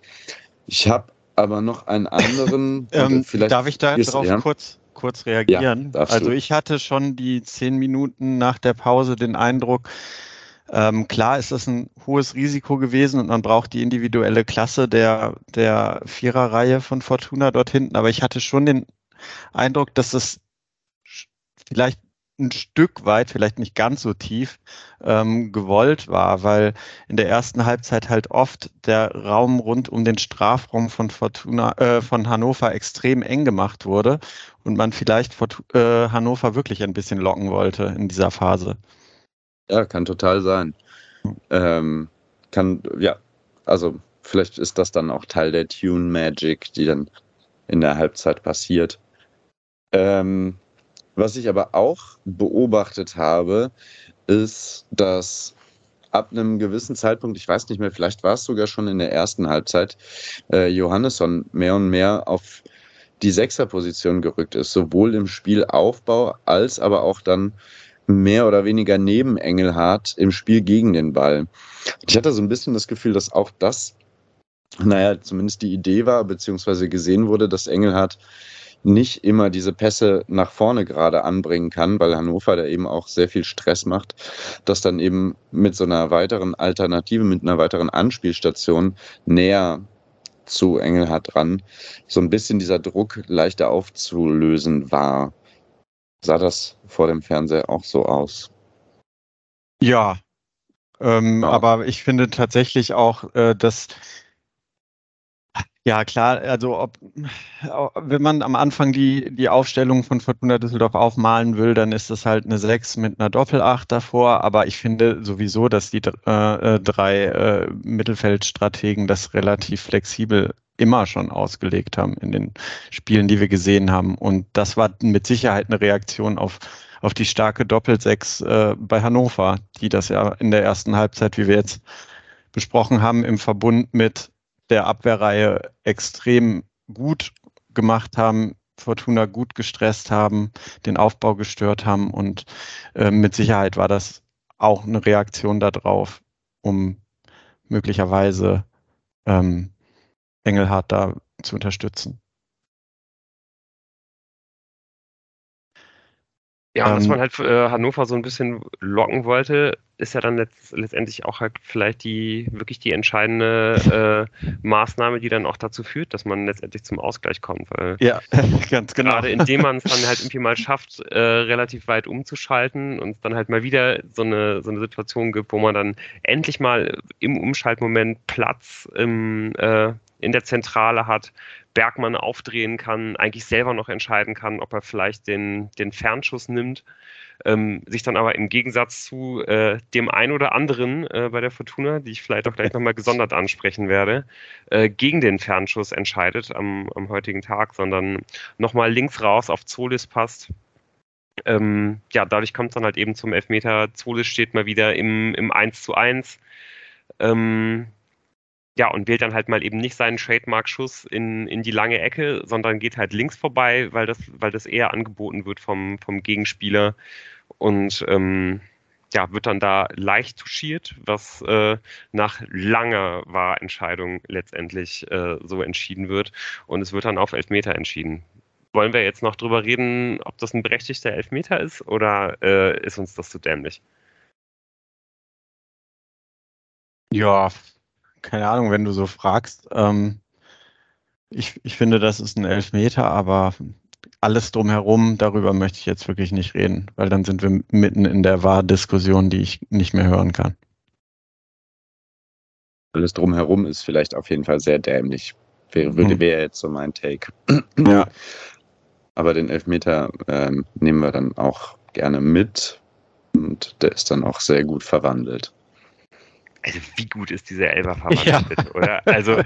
Ich 0.65 0.87
habe 0.87 1.11
aber 1.35 1.61
noch 1.61 1.87
einen 1.87 2.07
anderen. 2.07 2.87
ähm, 2.91 3.23
vielleicht 3.23 3.51
darf 3.51 3.67
ich 3.67 3.77
da 3.77 3.97
drauf 3.97 4.25
ja? 4.25 4.39
kurz, 4.39 4.79
kurz 4.93 5.25
reagieren? 5.25 5.91
Ja, 5.93 6.01
also 6.01 6.31
ich 6.31 6.51
hatte 6.51 6.79
schon 6.79 7.15
die 7.15 7.41
zehn 7.41 7.77
Minuten 7.77 8.37
nach 8.37 8.57
der 8.57 8.73
Pause 8.73 9.15
den 9.15 9.35
Eindruck, 9.35 9.89
ähm, 10.73 11.07
klar 11.07 11.37
ist 11.37 11.51
das 11.51 11.67
ein 11.67 11.91
hohes 12.07 12.33
Risiko 12.33 12.77
gewesen 12.77 13.19
und 13.19 13.27
man 13.27 13.43
braucht 13.43 13.73
die 13.73 13.83
individuelle 13.83 14.43
Klasse 14.43 14.87
der, 14.87 15.35
der 15.53 16.01
Viererreihe 16.05 16.81
von 16.81 17.03
Fortuna 17.03 17.51
dort 17.51 17.69
hinten, 17.69 17.95
aber 17.95 18.09
ich 18.09 18.23
hatte 18.23 18.41
schon 18.41 18.65
den 18.65 18.87
Eindruck, 19.53 19.93
dass 19.93 20.13
es 20.13 20.39
vielleicht 21.67 21.99
ein 22.39 22.51
Stück 22.51 23.05
weit, 23.05 23.29
vielleicht 23.29 23.59
nicht 23.59 23.75
ganz 23.75 24.01
so 24.01 24.15
tief, 24.15 24.59
ähm, 25.03 25.51
gewollt 25.51 26.07
war, 26.07 26.41
weil 26.41 26.73
in 27.07 27.17
der 27.17 27.29
ersten 27.29 27.65
Halbzeit 27.65 28.09
halt 28.09 28.31
oft 28.31 28.71
der 28.87 29.11
Raum 29.11 29.59
rund 29.59 29.89
um 29.89 30.03
den 30.03 30.17
Strafraum 30.17 30.89
von 30.89 31.11
Fortuna, 31.11 31.73
äh, 31.77 32.01
von 32.01 32.27
Hannover 32.27 32.73
extrem 32.73 33.21
eng 33.21 33.45
gemacht 33.45 33.85
wurde 33.85 34.19
und 34.63 34.75
man 34.75 34.91
vielleicht 34.91 35.35
Fortuna, 35.35 36.05
äh, 36.05 36.09
Hannover 36.09 36.55
wirklich 36.55 36.81
ein 36.81 36.93
bisschen 36.93 37.19
locken 37.19 37.51
wollte 37.51 37.83
in 37.95 38.07
dieser 38.07 38.31
Phase. 38.31 38.77
Ja, 39.69 39.85
kann 39.85 40.05
total 40.05 40.41
sein. 40.41 40.75
Ähm, 41.49 42.09
kann, 42.51 42.83
ja, 42.99 43.17
also 43.65 43.99
vielleicht 44.21 44.57
ist 44.57 44.77
das 44.77 44.91
dann 44.91 45.09
auch 45.09 45.25
Teil 45.25 45.51
der 45.51 45.67
Tune 45.67 46.11
Magic, 46.11 46.73
die 46.73 46.85
dann 46.85 47.09
in 47.67 47.81
der 47.81 47.97
Halbzeit 47.97 48.43
passiert. 48.43 48.99
Ähm, 49.91 50.57
was 51.15 51.35
ich 51.35 51.47
aber 51.47 51.73
auch 51.75 52.17
beobachtet 52.25 53.15
habe, 53.15 53.71
ist, 54.27 54.85
dass 54.91 55.55
ab 56.11 56.31
einem 56.31 56.59
gewissen 56.59 56.95
Zeitpunkt, 56.95 57.37
ich 57.37 57.47
weiß 57.47 57.69
nicht 57.69 57.79
mehr, 57.79 57.91
vielleicht 57.91 58.23
war 58.23 58.33
es 58.33 58.43
sogar 58.43 58.67
schon 58.67 58.87
in 58.87 58.99
der 58.99 59.11
ersten 59.11 59.47
Halbzeit, 59.47 59.97
äh, 60.51 60.67
Johannesson 60.67 61.45
mehr 61.51 61.75
und 61.75 61.89
mehr 61.89 62.27
auf 62.27 62.63
die 63.21 63.31
Sechserposition 63.31 64.21
gerückt 64.21 64.55
ist, 64.55 64.73
sowohl 64.73 65.15
im 65.15 65.27
Spielaufbau 65.27 66.35
als 66.45 66.79
aber 66.79 67.03
auch 67.03 67.21
dann 67.21 67.53
mehr 68.07 68.47
oder 68.47 68.65
weniger 68.65 68.97
neben 68.97 69.37
Engelhardt 69.37 70.15
im 70.17 70.31
Spiel 70.31 70.61
gegen 70.61 70.93
den 70.93 71.13
Ball. 71.13 71.47
Ich 72.07 72.15
hatte 72.17 72.31
so 72.31 72.41
ein 72.41 72.49
bisschen 72.49 72.73
das 72.73 72.87
Gefühl, 72.87 73.13
dass 73.13 73.31
auch 73.31 73.51
das, 73.59 73.95
naja, 74.79 75.19
zumindest 75.21 75.61
die 75.61 75.73
Idee 75.73 76.05
war, 76.05 76.23
beziehungsweise 76.23 76.89
gesehen 76.89 77.27
wurde, 77.27 77.47
dass 77.47 77.67
Engelhardt 77.67 78.17
nicht 78.83 79.23
immer 79.23 79.49
diese 79.49 79.73
Pässe 79.73 80.23
nach 80.27 80.51
vorne 80.51 80.85
gerade 80.85 81.23
anbringen 81.23 81.69
kann, 81.69 81.99
weil 81.99 82.15
Hannover 82.15 82.55
da 82.55 82.65
eben 82.65 82.85
auch 82.85 83.07
sehr 83.07 83.29
viel 83.29 83.43
Stress 83.43 83.85
macht, 83.85 84.15
dass 84.65 84.81
dann 84.81 84.99
eben 84.99 85.35
mit 85.51 85.75
so 85.75 85.85
einer 85.85 86.11
weiteren 86.11 86.53
Alternative, 86.55 87.23
mit 87.23 87.43
einer 87.43 87.57
weiteren 87.57 87.89
Anspielstation 87.89 88.95
näher 89.25 89.81
zu 90.45 90.77
Engelhardt 90.77 91.33
dran, 91.33 91.61
so 92.07 92.19
ein 92.19 92.29
bisschen 92.29 92.59
dieser 92.59 92.79
Druck 92.79 93.21
leichter 93.27 93.69
aufzulösen 93.69 94.91
war. 94.91 95.33
Sah 96.23 96.37
das 96.37 96.77
vor 96.87 97.07
dem 97.07 97.21
Fernseher 97.21 97.69
auch 97.69 97.83
so 97.83 98.05
aus? 98.05 98.51
Ja, 99.81 100.17
ähm, 101.01 101.43
ja. 101.43 101.49
aber 101.49 101.85
ich 101.85 102.03
finde 102.03 102.29
tatsächlich 102.29 102.93
auch, 102.93 103.35
äh, 103.35 103.55
dass 103.55 103.87
ja, 105.85 106.05
klar, 106.05 106.37
also 106.39 106.79
ob, 106.79 106.97
wenn 107.95 108.21
man 108.21 108.41
am 108.41 108.55
Anfang 108.55 108.93
die, 108.93 109.35
die 109.35 109.49
Aufstellung 109.49 110.05
von 110.05 110.21
Fortuna 110.21 110.57
Düsseldorf 110.57 110.95
aufmalen 110.95 111.57
will, 111.57 111.73
dann 111.73 111.91
ist 111.91 112.09
das 112.09 112.25
halt 112.25 112.45
eine 112.45 112.57
6 112.57 112.95
mit 112.95 113.19
einer 113.19 113.29
Doppelacht 113.29 113.91
davor. 113.91 114.45
Aber 114.45 114.65
ich 114.65 114.77
finde 114.77 115.25
sowieso, 115.25 115.67
dass 115.67 115.91
die 115.91 116.01
äh, 116.25 116.75
äh, 116.75 116.79
drei 116.79 117.25
äh, 117.25 117.69
Mittelfeldstrategen 117.83 119.07
das 119.07 119.33
relativ 119.33 119.81
flexibel 119.81 120.53
immer 120.77 121.05
schon 121.05 121.31
ausgelegt 121.31 121.97
haben 121.97 122.15
in 122.15 122.31
den 122.31 122.53
Spielen, 122.89 123.27
die 123.27 123.39
wir 123.39 123.47
gesehen 123.47 123.91
haben. 123.91 124.15
Und 124.15 124.47
das 124.53 124.77
war 124.77 124.89
mit 125.01 125.27
Sicherheit 125.27 125.67
eine 125.69 125.81
Reaktion 125.81 126.37
auf, 126.37 126.59
auf 127.01 127.13
die 127.13 127.25
starke 127.25 127.65
Doppelsechs 127.65 128.41
äh, 128.41 128.75
bei 128.77 129.01
Hannover, 129.01 129.59
die 129.81 129.89
das 129.89 130.09
ja 130.09 130.29
in 130.33 130.51
der 130.51 130.63
ersten 130.63 130.95
Halbzeit, 130.95 131.37
wie 131.37 131.47
wir 131.47 131.55
jetzt 131.55 131.81
besprochen 132.51 133.01
haben, 133.01 133.23
im 133.23 133.37
Verbund 133.37 133.93
mit 133.93 134.31
der 134.69 134.87
Abwehrreihe 134.87 135.71
extrem 135.83 136.63
gut 136.93 137.31
gemacht 137.73 138.17
haben, 138.17 138.55
Fortuna 138.79 139.25
gut 139.25 139.55
gestresst 139.55 140.11
haben, 140.11 140.51
den 140.85 140.97
Aufbau 140.97 141.35
gestört 141.35 141.85
haben 141.85 142.11
und 142.11 142.45
äh, 142.95 143.11
mit 143.11 143.35
Sicherheit 143.35 143.77
war 143.77 143.87
das 143.87 144.23
auch 144.57 144.85
eine 144.85 145.05
Reaktion 145.05 145.59
darauf, 145.59 146.21
um 146.61 146.97
möglicherweise 147.67 148.65
ähm, 149.25 149.73
Engelhardt 150.43 150.91
da 150.91 151.15
zu 151.41 151.55
unterstützen. 151.55 152.19
Ja, 156.75 156.89
ähm, 156.89 156.95
dass 156.95 157.07
man 157.07 157.19
halt 157.19 157.37
äh, 157.39 157.69
Hannover 157.69 158.05
so 158.05 158.15
ein 158.15 158.23
bisschen 158.23 158.61
locken 158.79 159.25
wollte, 159.25 159.77
ist 159.97 160.15
ja 160.15 160.21
dann 160.21 160.37
letzt, 160.37 160.71
letztendlich 160.71 161.23
auch 161.23 161.39
halt 161.39 161.53
vielleicht 161.61 162.03
die 162.03 162.47
wirklich 162.51 162.79
die 162.79 162.91
entscheidende 162.91 164.27
äh, 164.41 164.47
Maßnahme, 164.63 165.19
die 165.19 165.29
dann 165.29 165.45
auch 165.45 165.55
dazu 165.55 165.83
führt, 165.83 166.15
dass 166.15 166.25
man 166.25 166.47
letztendlich 166.47 166.83
zum 166.83 166.99
Ausgleich 166.99 167.41
kommt. 167.41 167.69
Weil 167.69 167.97
ja, 167.99 168.21
ganz 168.71 168.95
genau. 168.95 169.11
Gerade 169.11 169.29
indem 169.29 169.61
man 169.61 169.77
es 169.77 169.83
dann 169.83 170.07
halt 170.07 170.19
irgendwie 170.19 170.39
mal 170.39 170.57
schafft, 170.57 170.99
äh, 171.11 171.19
relativ 171.19 171.87
weit 171.87 172.07
umzuschalten 172.07 172.99
und 172.99 173.17
dann 173.21 173.35
halt 173.35 173.49
mal 173.49 173.61
wieder 173.61 174.01
so 174.11 174.23
eine, 174.23 174.63
so 174.63 174.71
eine 174.71 174.79
Situation 174.79 175.31
gibt, 175.31 175.53
wo 175.53 175.59
man 175.59 175.75
dann 175.75 175.95
endlich 176.23 176.59
mal 176.59 176.97
im 177.19 177.37
Umschaltmoment 177.37 178.25
Platz 178.25 178.89
im, 178.95 179.53
äh, 179.57 179.93
in 180.23 180.31
der 180.31 180.43
Zentrale 180.43 181.07
hat, 181.07 181.33
Bergmann 181.73 182.15
aufdrehen 182.15 182.77
kann, 182.77 183.15
eigentlich 183.17 183.45
selber 183.45 183.73
noch 183.73 183.89
entscheiden 183.89 184.35
kann, 184.35 184.59
ob 184.59 184.73
er 184.73 184.81
vielleicht 184.81 185.27
den, 185.27 185.71
den 185.79 185.91
Fernschuss 185.91 186.49
nimmt, 186.49 186.83
ähm, 187.45 187.81
sich 187.87 188.03
dann 188.03 188.17
aber 188.17 188.35
im 188.35 188.49
Gegensatz 188.49 189.05
zu 189.05 189.43
äh, 189.45 189.79
dem 189.93 190.09
einen 190.09 190.31
oder 190.31 190.53
anderen 190.53 191.07
äh, 191.07 191.29
bei 191.31 191.41
der 191.41 191.51
Fortuna, 191.51 191.99
die 191.99 192.11
ich 192.11 192.21
vielleicht 192.21 192.47
auch 192.47 192.55
gleich 192.55 192.73
nochmal 192.73 192.93
gesondert 192.93 193.33
ansprechen 193.33 193.89
werde, 193.89 194.25
äh, 194.69 194.89
gegen 194.89 195.21
den 195.21 195.39
Fernschuss 195.39 195.91
entscheidet 195.91 196.55
am, 196.55 196.89
am 196.95 197.09
heutigen 197.09 197.41
Tag, 197.41 197.73
sondern 197.73 198.19
nochmal 198.57 198.91
links 198.91 199.21
raus 199.21 199.49
auf 199.49 199.65
Zolis 199.65 200.07
passt. 200.07 200.49
Ähm, 201.45 202.01
ja, 202.11 202.25
dadurch 202.25 202.53
kommt 202.53 202.69
es 202.69 202.75
dann 202.75 202.85
halt 202.85 202.97
eben 202.97 203.15
zum 203.15 203.33
Elfmeter. 203.33 203.93
Zolis 203.93 204.27
steht 204.27 204.53
mal 204.53 204.65
wieder 204.65 204.95
im, 204.95 205.33
im 205.35 205.51
1 205.51 205.81
zu 205.81 205.95
1. 205.95 206.39
Ähm, 207.19 207.87
ja, 208.77 208.89
und 208.89 209.07
wählt 209.07 209.21
dann 209.21 209.33
halt 209.33 209.49
mal 209.49 209.63
eben 209.63 209.77
nicht 209.77 209.95
seinen 209.95 210.17
Trademark-Schuss 210.17 211.05
in, 211.05 211.47
in 211.47 211.61
die 211.63 211.71
lange 211.71 211.99
Ecke, 211.99 212.41
sondern 212.45 212.79
geht 212.79 212.97
halt 212.97 213.13
links 213.13 213.35
vorbei, 213.37 213.89
weil 213.91 214.05
das, 214.07 214.17
weil 214.31 214.51
das 214.51 214.65
eher 214.65 214.93
angeboten 214.93 215.45
wird 215.45 215.59
vom, 215.59 215.99
vom 215.99 216.23
Gegenspieler. 216.23 216.95
Und 217.59 218.03
ähm, 218.07 218.61
ja, 219.13 219.31
wird 219.31 219.45
dann 219.47 219.59
da 219.59 219.87
leicht 219.95 220.39
touchiert, 220.39 220.95
was 221.05 221.41
äh, 221.43 221.77
nach 222.11 222.41
langer 222.49 223.23
Wahrentscheidung 223.27 224.21
letztendlich 224.27 225.09
äh, 225.11 225.37
so 225.43 225.61
entschieden 225.61 226.09
wird. 226.09 226.31
Und 226.67 226.81
es 226.81 226.93
wird 226.93 227.05
dann 227.05 227.17
auf 227.19 227.33
Elfmeter 227.33 227.75
entschieden. 227.75 228.23
Wollen 228.73 228.93
wir 228.93 229.03
jetzt 229.03 229.21
noch 229.23 229.35
drüber 229.35 229.63
reden, 229.63 230.19
ob 230.23 230.37
das 230.39 230.53
ein 230.53 230.63
berechtigter 230.63 231.11
Elfmeter 231.11 231.59
ist 231.59 231.87
oder 231.87 232.37
äh, 232.41 232.79
ist 232.85 232.97
uns 232.97 233.13
das 233.15 233.29
zu 233.29 233.39
dämlich? 233.39 233.81
Ja, 237.13 237.49
keine 238.23 238.49
Ahnung, 238.49 238.71
wenn 238.71 238.85
du 238.85 238.91
so 238.91 239.05
fragst. 239.05 239.67
Ähm, 239.71 240.19
ich, 241.29 241.59
ich 241.63 241.77
finde, 241.77 241.99
das 241.99 242.19
ist 242.19 242.37
ein 242.37 242.45
Elfmeter, 242.45 243.05
aber 243.05 243.53
alles 244.21 244.51
drumherum, 244.51 245.17
darüber 245.17 245.53
möchte 245.53 245.79
ich 245.79 245.85
jetzt 245.85 246.07
wirklich 246.07 246.31
nicht 246.31 246.55
reden, 246.55 246.89
weil 246.95 247.09
dann 247.09 247.25
sind 247.25 247.43
wir 247.43 247.61
mitten 247.71 248.05
in 248.05 248.23
der 248.23 248.41
Wahrdiskussion, 248.41 249.29
die 249.29 249.41
ich 249.41 249.59
nicht 249.69 249.93
mehr 249.93 250.07
hören 250.07 250.31
kann. 250.31 250.55
Alles 252.93 253.13
drumherum 253.13 253.65
ist 253.65 253.81
vielleicht 253.81 254.15
auf 254.15 254.29
jeden 254.29 254.45
Fall 254.45 254.59
sehr 254.59 254.79
dämlich. 254.79 255.35
Wäre, 255.71 255.97
würde, 255.97 256.11
hm. 256.11 256.19
wäre 256.19 256.41
jetzt 256.41 256.59
so 256.59 256.69
mein 256.69 256.93
Take. 256.93 257.31
Ja. 257.77 258.07
aber 259.15 259.33
den 259.33 259.49
Elfmeter 259.49 260.11
ähm, 260.27 260.65
nehmen 260.75 260.99
wir 260.99 261.11
dann 261.11 261.35
auch 261.35 261.77
gerne 261.93 262.21
mit 262.21 262.79
und 263.35 263.75
der 263.81 263.91
ist 263.91 264.11
dann 264.11 264.23
auch 264.23 264.39
sehr 264.39 264.63
gut 264.63 264.83
verwandelt. 264.83 265.51
Also 266.65 266.79
wie 266.95 267.05
gut 267.07 267.29
ist 267.29 267.49
dieser 267.49 267.71
Elberfarmer 267.71 268.25
ja. 268.25 268.39
bitte, 268.39 268.71
oder? 268.71 269.05
Also, 269.05 269.43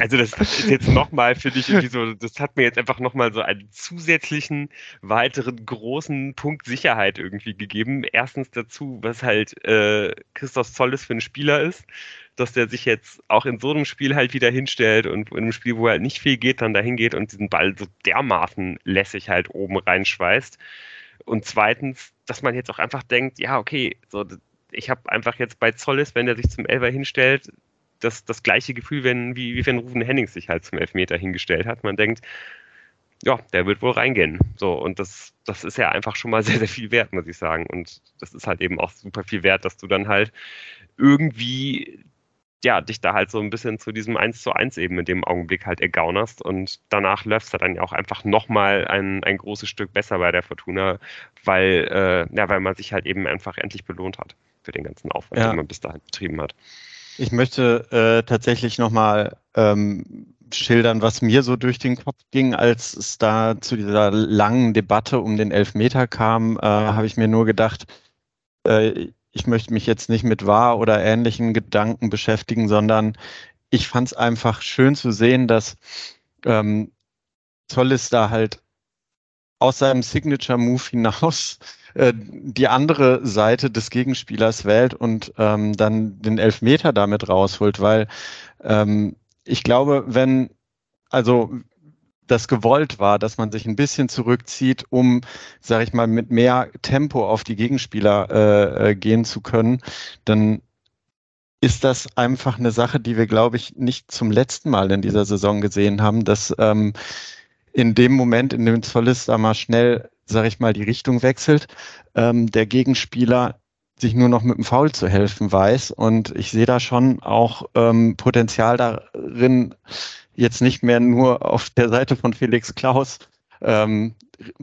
also 0.00 0.16
das 0.16 0.32
ist 0.32 0.68
jetzt 0.68 0.88
nochmal, 0.88 1.34
finde 1.34 1.58
ich, 1.58 1.68
irgendwie 1.68 1.88
so, 1.88 2.14
das 2.14 2.40
hat 2.40 2.56
mir 2.56 2.62
jetzt 2.62 2.78
einfach 2.78 3.00
nochmal 3.00 3.34
so 3.34 3.42
einen 3.42 3.68
zusätzlichen, 3.70 4.70
weiteren 5.02 5.66
großen 5.66 6.34
Punkt 6.34 6.64
Sicherheit 6.64 7.18
irgendwie 7.18 7.54
gegeben. 7.54 8.02
Erstens 8.10 8.50
dazu, 8.50 8.98
was 9.02 9.22
halt 9.22 9.62
äh, 9.66 10.14
Christoph 10.32 10.72
Zolles 10.72 11.04
für 11.04 11.12
ein 11.12 11.20
Spieler 11.20 11.60
ist, 11.60 11.84
dass 12.36 12.52
der 12.52 12.66
sich 12.66 12.86
jetzt 12.86 13.22
auch 13.28 13.44
in 13.44 13.60
so 13.60 13.70
einem 13.70 13.84
Spiel 13.84 14.14
halt 14.14 14.32
wieder 14.32 14.50
hinstellt 14.50 15.06
und 15.06 15.30
in 15.32 15.36
einem 15.36 15.52
Spiel, 15.52 15.76
wo 15.76 15.88
halt 15.88 16.00
nicht 16.00 16.18
viel 16.18 16.38
geht, 16.38 16.62
dann 16.62 16.72
dahin 16.72 16.96
geht 16.96 17.14
und 17.14 17.30
diesen 17.30 17.50
Ball 17.50 17.76
so 17.76 17.86
dermaßen 18.06 18.78
lässig 18.84 19.28
halt 19.28 19.54
oben 19.54 19.76
reinschweißt. 19.76 20.56
Und 21.26 21.44
zweitens, 21.44 22.14
dass 22.26 22.42
man 22.42 22.54
jetzt 22.54 22.70
auch 22.70 22.78
einfach 22.78 23.02
denkt, 23.02 23.38
ja, 23.38 23.58
okay, 23.58 23.96
so 24.08 24.24
ich 24.72 24.90
habe 24.90 25.10
einfach 25.10 25.38
jetzt 25.38 25.58
bei 25.60 25.72
Zollis, 25.72 26.14
wenn 26.14 26.28
er 26.28 26.36
sich 26.36 26.48
zum 26.50 26.66
Elfer 26.66 26.90
hinstellt, 26.90 27.50
das, 28.00 28.24
das 28.24 28.42
gleiche 28.42 28.74
Gefühl, 28.74 29.04
wenn, 29.04 29.36
wie, 29.36 29.54
wie 29.54 29.64
wenn 29.66 29.78
Rufen 29.78 30.02
Hennings 30.02 30.34
sich 30.34 30.48
halt 30.48 30.64
zum 30.64 30.78
Elfmeter 30.78 31.16
hingestellt 31.16 31.66
hat. 31.66 31.84
Man 31.84 31.96
denkt, 31.96 32.22
ja, 33.22 33.38
der 33.52 33.66
wird 33.66 33.82
wohl 33.82 33.92
reingehen. 33.92 34.40
So, 34.56 34.74
und 34.74 34.98
das, 34.98 35.32
das 35.46 35.64
ist 35.64 35.78
ja 35.78 35.90
einfach 35.90 36.16
schon 36.16 36.30
mal 36.30 36.42
sehr, 36.42 36.58
sehr 36.58 36.68
viel 36.68 36.90
wert, 36.90 37.12
muss 37.12 37.26
ich 37.26 37.38
sagen. 37.38 37.66
Und 37.66 38.02
das 38.20 38.34
ist 38.34 38.46
halt 38.46 38.60
eben 38.60 38.80
auch 38.80 38.90
super 38.90 39.24
viel 39.24 39.42
wert, 39.42 39.64
dass 39.64 39.76
du 39.76 39.86
dann 39.86 40.08
halt 40.08 40.32
irgendwie, 40.98 42.04
ja, 42.64 42.80
dich 42.80 43.00
da 43.00 43.14
halt 43.14 43.30
so 43.30 43.40
ein 43.40 43.50
bisschen 43.50 43.78
zu 43.78 43.92
diesem 43.92 44.16
1 44.16 44.42
zu 44.42 44.52
1 44.52 44.78
eben 44.78 44.98
in 44.98 45.04
dem 45.04 45.24
Augenblick 45.24 45.66
halt 45.66 45.80
ergaunerst 45.80 46.42
und 46.42 46.80
danach 46.90 47.24
läufst 47.24 47.54
du 47.54 47.58
dann 47.58 47.76
ja 47.76 47.82
auch 47.82 47.92
einfach 47.92 48.24
nochmal 48.24 48.86
ein, 48.88 49.24
ein 49.24 49.38
großes 49.38 49.68
Stück 49.68 49.92
besser 49.92 50.18
bei 50.18 50.32
der 50.32 50.42
Fortuna, 50.42 50.98
weil, 51.44 51.88
äh, 51.90 52.36
ja, 52.36 52.48
weil 52.48 52.60
man 52.60 52.74
sich 52.76 52.92
halt 52.92 53.06
eben 53.06 53.26
einfach 53.26 53.58
endlich 53.58 53.84
belohnt 53.84 54.18
hat 54.18 54.36
für 54.62 54.72
den 54.72 54.84
ganzen 54.84 55.10
Aufwand, 55.12 55.40
ja. 55.40 55.48
den 55.48 55.56
man 55.56 55.66
bis 55.66 55.80
dahin 55.80 56.00
betrieben 56.04 56.40
hat. 56.40 56.54
Ich 57.18 57.32
möchte 57.32 57.86
äh, 57.90 58.26
tatsächlich 58.26 58.78
nochmal 58.78 59.36
ähm, 59.54 60.34
schildern, 60.50 61.02
was 61.02 61.22
mir 61.22 61.42
so 61.42 61.56
durch 61.56 61.78
den 61.78 61.96
Kopf 61.96 62.18
ging, 62.30 62.54
als 62.54 62.94
es 62.94 63.18
da 63.18 63.60
zu 63.60 63.76
dieser 63.76 64.10
langen 64.10 64.74
Debatte 64.74 65.20
um 65.20 65.36
den 65.36 65.50
Elfmeter 65.50 66.06
kam, 66.06 66.56
äh, 66.58 66.62
habe 66.62 67.06
ich 67.06 67.16
mir 67.16 67.28
nur 67.28 67.44
gedacht, 67.44 67.86
äh, 68.66 69.08
ich 69.32 69.46
möchte 69.46 69.72
mich 69.72 69.86
jetzt 69.86 70.08
nicht 70.08 70.24
mit 70.24 70.46
wahr 70.46 70.78
oder 70.78 71.02
ähnlichen 71.02 71.54
Gedanken 71.54 72.10
beschäftigen, 72.10 72.68
sondern 72.68 73.16
ich 73.70 73.88
fand 73.88 74.08
es 74.08 74.14
einfach 74.14 74.60
schön 74.60 74.94
zu 74.94 75.10
sehen, 75.10 75.48
dass 75.48 75.76
ähm, 76.44 76.92
Zollis 77.68 78.10
da 78.10 78.28
halt 78.28 78.60
aus 79.62 79.78
seinem 79.78 80.02
Signature-Move 80.02 80.82
hinaus 80.90 81.58
äh, 81.94 82.12
die 82.14 82.68
andere 82.68 83.26
Seite 83.26 83.70
des 83.70 83.90
Gegenspielers 83.90 84.64
wählt 84.64 84.94
und 84.94 85.32
ähm, 85.38 85.74
dann 85.74 86.20
den 86.20 86.38
Elfmeter 86.38 86.92
damit 86.92 87.28
rausholt, 87.28 87.80
weil 87.80 88.08
ähm, 88.62 89.16
ich 89.44 89.62
glaube, 89.62 90.04
wenn, 90.06 90.50
also 91.10 91.52
das 92.26 92.48
gewollt 92.48 92.98
war, 92.98 93.18
dass 93.18 93.38
man 93.38 93.52
sich 93.52 93.66
ein 93.66 93.76
bisschen 93.76 94.08
zurückzieht, 94.08 94.86
um, 94.90 95.20
sage 95.60 95.84
ich 95.84 95.92
mal, 95.92 96.06
mit 96.06 96.30
mehr 96.30 96.70
Tempo 96.80 97.28
auf 97.28 97.44
die 97.44 97.56
Gegenspieler 97.56 98.28
äh, 98.30 98.90
äh, 98.90 98.94
gehen 98.94 99.24
zu 99.24 99.40
können, 99.40 99.80
dann 100.24 100.62
ist 101.60 101.84
das 101.84 102.16
einfach 102.16 102.58
eine 102.58 102.72
Sache, 102.72 102.98
die 103.00 103.16
wir, 103.16 103.26
glaube 103.26 103.56
ich, 103.56 103.76
nicht 103.76 104.10
zum 104.10 104.30
letzten 104.30 104.70
Mal 104.70 104.90
in 104.90 105.02
dieser 105.02 105.24
Saison 105.24 105.60
gesehen 105.60 106.02
haben, 106.02 106.24
dass 106.24 106.54
ähm, 106.58 106.92
in 107.72 107.94
dem 107.94 108.12
Moment, 108.12 108.52
in 108.52 108.66
dem 108.66 108.82
Zollist 108.82 109.28
da 109.28 109.38
mal 109.38 109.54
schnell 109.54 110.10
sage 110.32 110.48
ich 110.48 110.58
mal, 110.60 110.72
die 110.72 110.82
Richtung 110.82 111.22
wechselt, 111.22 111.68
ähm, 112.14 112.50
der 112.50 112.66
Gegenspieler 112.66 113.60
sich 113.98 114.14
nur 114.14 114.28
noch 114.28 114.42
mit 114.42 114.56
dem 114.56 114.64
Foul 114.64 114.90
zu 114.90 115.08
helfen 115.08 115.52
weiß. 115.52 115.92
Und 115.92 116.34
ich 116.36 116.50
sehe 116.50 116.66
da 116.66 116.80
schon 116.80 117.22
auch 117.22 117.66
ähm, 117.74 118.16
Potenzial 118.16 118.76
darin, 118.76 119.74
jetzt 120.34 120.60
nicht 120.62 120.82
mehr 120.82 120.98
nur 120.98 121.44
auf 121.44 121.70
der 121.70 121.88
Seite 121.88 122.16
von 122.16 122.32
Felix 122.32 122.74
Klaus 122.74 123.18
ähm, 123.60 124.14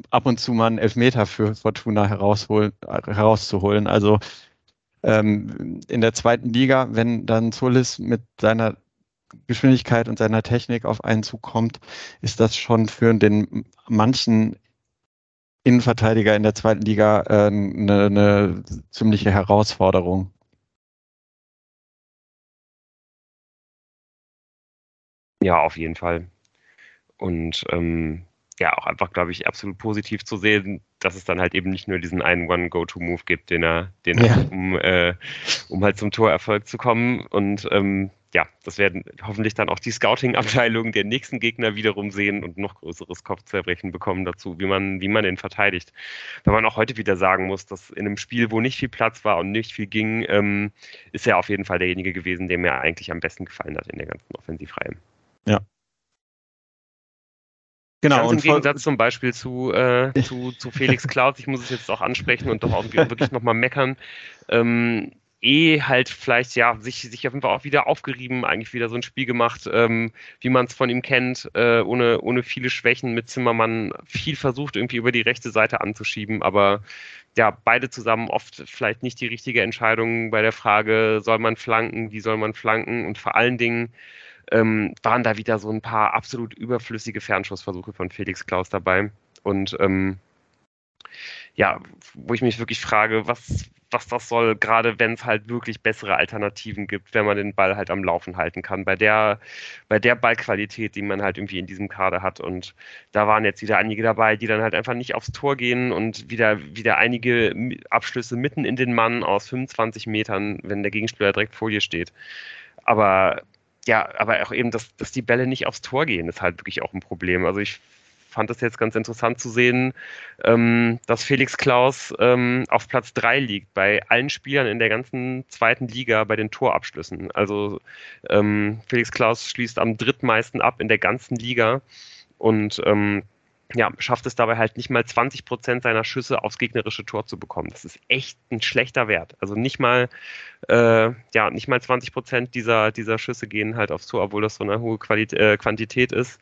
ab 0.09 0.25
und 0.25 0.39
zu 0.39 0.51
mal 0.53 0.67
einen 0.67 0.79
Elfmeter 0.79 1.25
für 1.25 1.55
Fortuna 1.55 2.07
herauszuholen. 2.07 3.87
Also 3.87 4.19
ähm, 5.03 5.79
in 5.87 6.01
der 6.01 6.13
zweiten 6.13 6.49
Liga, 6.49 6.89
wenn 6.91 7.25
dann 7.25 7.53
Solis 7.53 7.99
mit 7.99 8.21
seiner 8.41 8.75
Geschwindigkeit 9.47 10.07
und 10.09 10.19
seiner 10.19 10.43
Technik 10.43 10.85
auf 10.85 11.03
einen 11.03 11.23
zukommt, 11.23 11.79
ist 12.21 12.39
das 12.39 12.55
schon 12.55 12.87
für 12.87 13.13
den 13.13 13.65
manchen 13.87 14.57
Innenverteidiger 15.63 16.35
in 16.35 16.43
der 16.43 16.55
zweiten 16.55 16.81
Liga 16.81 17.21
äh, 17.27 17.47
eine, 17.47 18.05
eine 18.05 18.63
ziemliche 18.91 19.31
Herausforderung. 19.31 20.31
Ja, 25.41 25.61
auf 25.61 25.77
jeden 25.77 25.95
Fall. 25.95 26.27
Und 27.17 27.63
ähm, 27.69 28.25
ja, 28.59 28.77
auch 28.77 28.85
einfach, 28.85 29.11
glaube 29.11 29.31
ich, 29.31 29.47
absolut 29.47 29.77
positiv 29.77 30.25
zu 30.25 30.37
sehen, 30.37 30.81
dass 30.99 31.15
es 31.15 31.23
dann 31.23 31.39
halt 31.39 31.55
eben 31.55 31.69
nicht 31.69 31.87
nur 31.87 31.99
diesen 31.99 32.21
einen 32.21 32.49
One-Go-To-Move 32.49 33.23
gibt, 33.25 33.49
den 33.49 33.63
er, 33.63 33.93
den 34.05 34.17
er 34.17 34.25
ja. 34.25 34.47
um, 34.51 34.77
äh, 34.77 35.15
um 35.69 35.83
halt 35.83 35.97
zum 35.97 36.11
Torerfolg 36.11 36.67
zu 36.67 36.77
kommen. 36.77 37.25
Und 37.27 37.67
ähm, 37.71 38.11
ja, 38.33 38.47
das 38.63 38.77
werden 38.77 39.03
hoffentlich 39.23 39.55
dann 39.55 39.69
auch 39.69 39.79
die 39.79 39.91
Scouting-Abteilungen 39.91 40.91
der 40.91 41.03
nächsten 41.03 41.39
Gegner 41.39 41.75
wiederum 41.75 42.11
sehen 42.11 42.43
und 42.43 42.57
noch 42.57 42.75
größeres 42.75 43.23
Kopfzerbrechen 43.23 43.91
bekommen 43.91 44.23
dazu, 44.23 44.59
wie 44.59 44.67
man, 44.67 45.01
wie 45.01 45.07
man 45.07 45.23
den 45.23 45.37
verteidigt. 45.37 45.91
Wenn 46.43 46.53
man 46.53 46.65
auch 46.65 46.77
heute 46.77 46.97
wieder 46.97 47.15
sagen 47.17 47.47
muss, 47.47 47.65
dass 47.65 47.89
in 47.89 48.05
einem 48.05 48.17
Spiel, 48.17 48.51
wo 48.51 48.61
nicht 48.61 48.77
viel 48.77 48.89
Platz 48.89 49.25
war 49.25 49.37
und 49.37 49.51
nicht 49.51 49.73
viel 49.73 49.87
ging, 49.87 50.25
ähm, 50.27 50.71
ist 51.11 51.25
er 51.25 51.37
auf 51.37 51.49
jeden 51.49 51.65
Fall 51.65 51.79
derjenige 51.79 52.13
gewesen, 52.13 52.47
der 52.47 52.59
mir 52.59 52.75
eigentlich 52.75 53.11
am 53.11 53.19
besten 53.19 53.45
gefallen 53.45 53.77
hat 53.77 53.87
in 53.87 53.97
der 53.97 54.07
ganzen 54.07 54.35
Offensivreihe. 54.35 54.95
Ja. 55.47 55.59
Genau. 58.01 58.29
Ganz 58.29 58.31
im 58.31 58.49
Gegensatz 58.49 58.83
zum 58.83 58.95
Beispiel 58.95 59.33
zu, 59.33 59.73
äh, 59.73 60.13
zu, 60.21 60.51
zu 60.51 60.71
Felix 60.71 61.07
Klaus, 61.07 61.37
ich 61.39 61.47
muss 61.47 61.61
es 61.63 61.69
jetzt 61.69 61.91
auch 61.91 62.01
ansprechen 62.01 62.49
und 62.49 62.63
doch 62.63 62.73
auch 62.73 62.85
wirklich 62.93 63.31
nochmal 63.31 63.55
meckern. 63.55 63.97
Ähm, 64.47 65.11
eh 65.41 65.81
halt 65.81 66.09
vielleicht, 66.09 66.55
ja, 66.55 66.75
sich, 66.79 67.01
sich 67.01 67.27
auf 67.27 67.33
jeden 67.33 67.41
Fall 67.41 67.55
auch 67.55 67.63
wieder 67.63 67.87
aufgerieben, 67.87 68.45
eigentlich 68.45 68.73
wieder 68.73 68.89
so 68.89 68.95
ein 68.95 69.03
Spiel 69.03 69.25
gemacht, 69.25 69.69
ähm, 69.71 70.11
wie 70.41 70.49
man 70.49 70.65
es 70.65 70.73
von 70.73 70.89
ihm 70.89 71.01
kennt, 71.01 71.49
äh, 71.53 71.81
ohne, 71.81 72.21
ohne 72.21 72.43
viele 72.43 72.69
Schwächen 72.69 73.13
mit 73.13 73.29
Zimmermann, 73.29 73.91
viel 74.05 74.35
versucht, 74.35 74.75
irgendwie 74.75 74.97
über 74.97 75.11
die 75.11 75.21
rechte 75.21 75.51
Seite 75.51 75.81
anzuschieben, 75.81 76.41
aber 76.41 76.83
ja, 77.37 77.57
beide 77.63 77.89
zusammen 77.89 78.29
oft 78.29 78.63
vielleicht 78.65 79.03
nicht 79.03 79.21
die 79.21 79.27
richtige 79.27 79.61
Entscheidung 79.61 80.31
bei 80.31 80.41
der 80.41 80.51
Frage, 80.51 81.21
soll 81.23 81.39
man 81.39 81.55
flanken, 81.55 82.11
wie 82.11 82.19
soll 82.19 82.37
man 82.37 82.53
flanken? 82.53 83.05
Und 83.05 83.17
vor 83.17 83.35
allen 83.35 83.57
Dingen 83.57 83.93
ähm, 84.51 84.93
waren 85.03 85.23
da 85.23 85.37
wieder 85.37 85.59
so 85.59 85.69
ein 85.69 85.81
paar 85.81 86.13
absolut 86.13 86.53
überflüssige 86.53 87.21
Fernschussversuche 87.21 87.93
von 87.93 88.09
Felix 88.09 88.45
Klaus 88.45 88.69
dabei. 88.69 89.11
Und 89.43 89.77
ähm, 89.79 90.17
ja, 91.55 91.81
wo 92.13 92.33
ich 92.33 92.41
mich 92.41 92.59
wirklich 92.59 92.79
frage, 92.79 93.27
was, 93.27 93.69
was 93.91 94.07
das 94.07 94.29
soll, 94.29 94.55
gerade 94.55 94.99
wenn 94.99 95.13
es 95.13 95.25
halt 95.25 95.49
wirklich 95.49 95.81
bessere 95.81 96.15
Alternativen 96.15 96.87
gibt, 96.87 97.13
wenn 97.13 97.25
man 97.25 97.37
den 97.37 97.53
Ball 97.53 97.75
halt 97.75 97.89
am 97.89 98.03
Laufen 98.03 98.37
halten 98.37 98.61
kann, 98.61 98.85
bei 98.85 98.95
der, 98.95 99.39
bei 99.87 99.99
der 99.99 100.15
Ballqualität, 100.15 100.95
die 100.95 101.01
man 101.01 101.21
halt 101.21 101.37
irgendwie 101.37 101.59
in 101.59 101.65
diesem 101.65 101.89
Kader 101.89 102.21
hat. 102.21 102.39
Und 102.39 102.75
da 103.11 103.27
waren 103.27 103.45
jetzt 103.45 103.61
wieder 103.61 103.77
einige 103.77 104.03
dabei, 104.03 104.35
die 104.35 104.47
dann 104.47 104.61
halt 104.61 104.75
einfach 104.75 104.93
nicht 104.93 105.15
aufs 105.15 105.31
Tor 105.31 105.55
gehen 105.55 105.91
und 105.91 106.29
wieder, 106.29 106.59
wieder 106.75 106.97
einige 106.97 107.53
Abschlüsse 107.89 108.35
mitten 108.35 108.65
in 108.65 108.75
den 108.75 108.93
Mann 108.93 109.23
aus 109.23 109.49
25 109.49 110.07
Metern, 110.07 110.59
wenn 110.63 110.83
der 110.83 110.91
Gegenspieler 110.91 111.33
direkt 111.33 111.55
vor 111.55 111.69
dir 111.69 111.81
steht. 111.81 112.13
Aber 112.83 113.41
ja, 113.87 114.09
aber 114.19 114.41
auch 114.43 114.51
eben, 114.51 114.71
dass, 114.71 114.95
dass 114.97 115.11
die 115.11 115.21
Bälle 115.21 115.47
nicht 115.47 115.67
aufs 115.67 115.81
Tor 115.81 116.05
gehen, 116.05 116.29
ist 116.29 116.41
halt 116.41 116.59
wirklich 116.59 116.81
auch 116.81 116.93
ein 116.93 116.99
Problem. 116.99 117.45
Also 117.45 117.59
ich 117.59 117.79
fand 118.29 118.49
es 118.49 118.61
jetzt 118.61 118.77
ganz 118.77 118.95
interessant 118.95 119.39
zu 119.39 119.49
sehen, 119.49 119.93
ähm, 120.43 120.99
dass 121.07 121.23
Felix 121.23 121.57
Klaus 121.57 122.13
ähm, 122.19 122.63
auf 122.69 122.87
Platz 122.87 123.13
3 123.13 123.39
liegt 123.39 123.73
bei 123.73 124.01
allen 124.07 124.29
Spielern 124.29 124.67
in 124.67 124.79
der 124.79 124.89
ganzen 124.89 125.45
zweiten 125.49 125.87
Liga 125.87 126.23
bei 126.23 126.35
den 126.35 126.51
Torabschlüssen. 126.51 127.31
Also 127.31 127.79
ähm, 128.29 128.81
Felix 128.87 129.11
Klaus 129.11 129.49
schließt 129.49 129.79
am 129.79 129.97
drittmeisten 129.97 130.61
ab 130.61 130.79
in 130.79 130.87
der 130.87 130.99
ganzen 130.99 131.35
Liga 131.35 131.81
und 132.37 132.81
ähm, 132.85 133.23
ja, 133.75 133.91
schafft 133.99 134.25
es 134.25 134.33
dabei 134.33 134.57
halt 134.57 134.77
nicht 134.77 134.89
mal 134.89 135.05
20 135.05 135.45
Prozent 135.45 135.83
seiner 135.83 136.03
Schüsse 136.03 136.43
aufs 136.43 136.57
gegnerische 136.57 137.05
Tor 137.05 137.27
zu 137.27 137.37
bekommen. 137.37 137.69
Das 137.69 137.85
ist 137.85 137.99
echt 138.07 138.39
ein 138.49 138.61
schlechter 138.61 139.07
Wert. 139.07 139.35
Also 139.41 139.53
nicht 139.53 139.79
mal, 139.79 140.09
äh, 140.67 141.11
ja, 141.35 141.51
nicht 141.51 141.67
mal 141.67 141.79
20 141.79 142.11
Prozent 142.11 142.55
dieser, 142.55 142.91
dieser 142.91 143.19
Schüsse 143.19 143.47
gehen 143.47 143.75
halt 143.77 143.91
aufs 143.91 144.07
Tor, 144.07 144.23
obwohl 144.23 144.41
das 144.41 144.55
so 144.55 144.63
eine 144.63 144.79
hohe 144.79 144.97
Qualität, 144.97 145.39
äh, 145.39 145.57
Quantität 145.57 146.11
ist. 146.11 146.39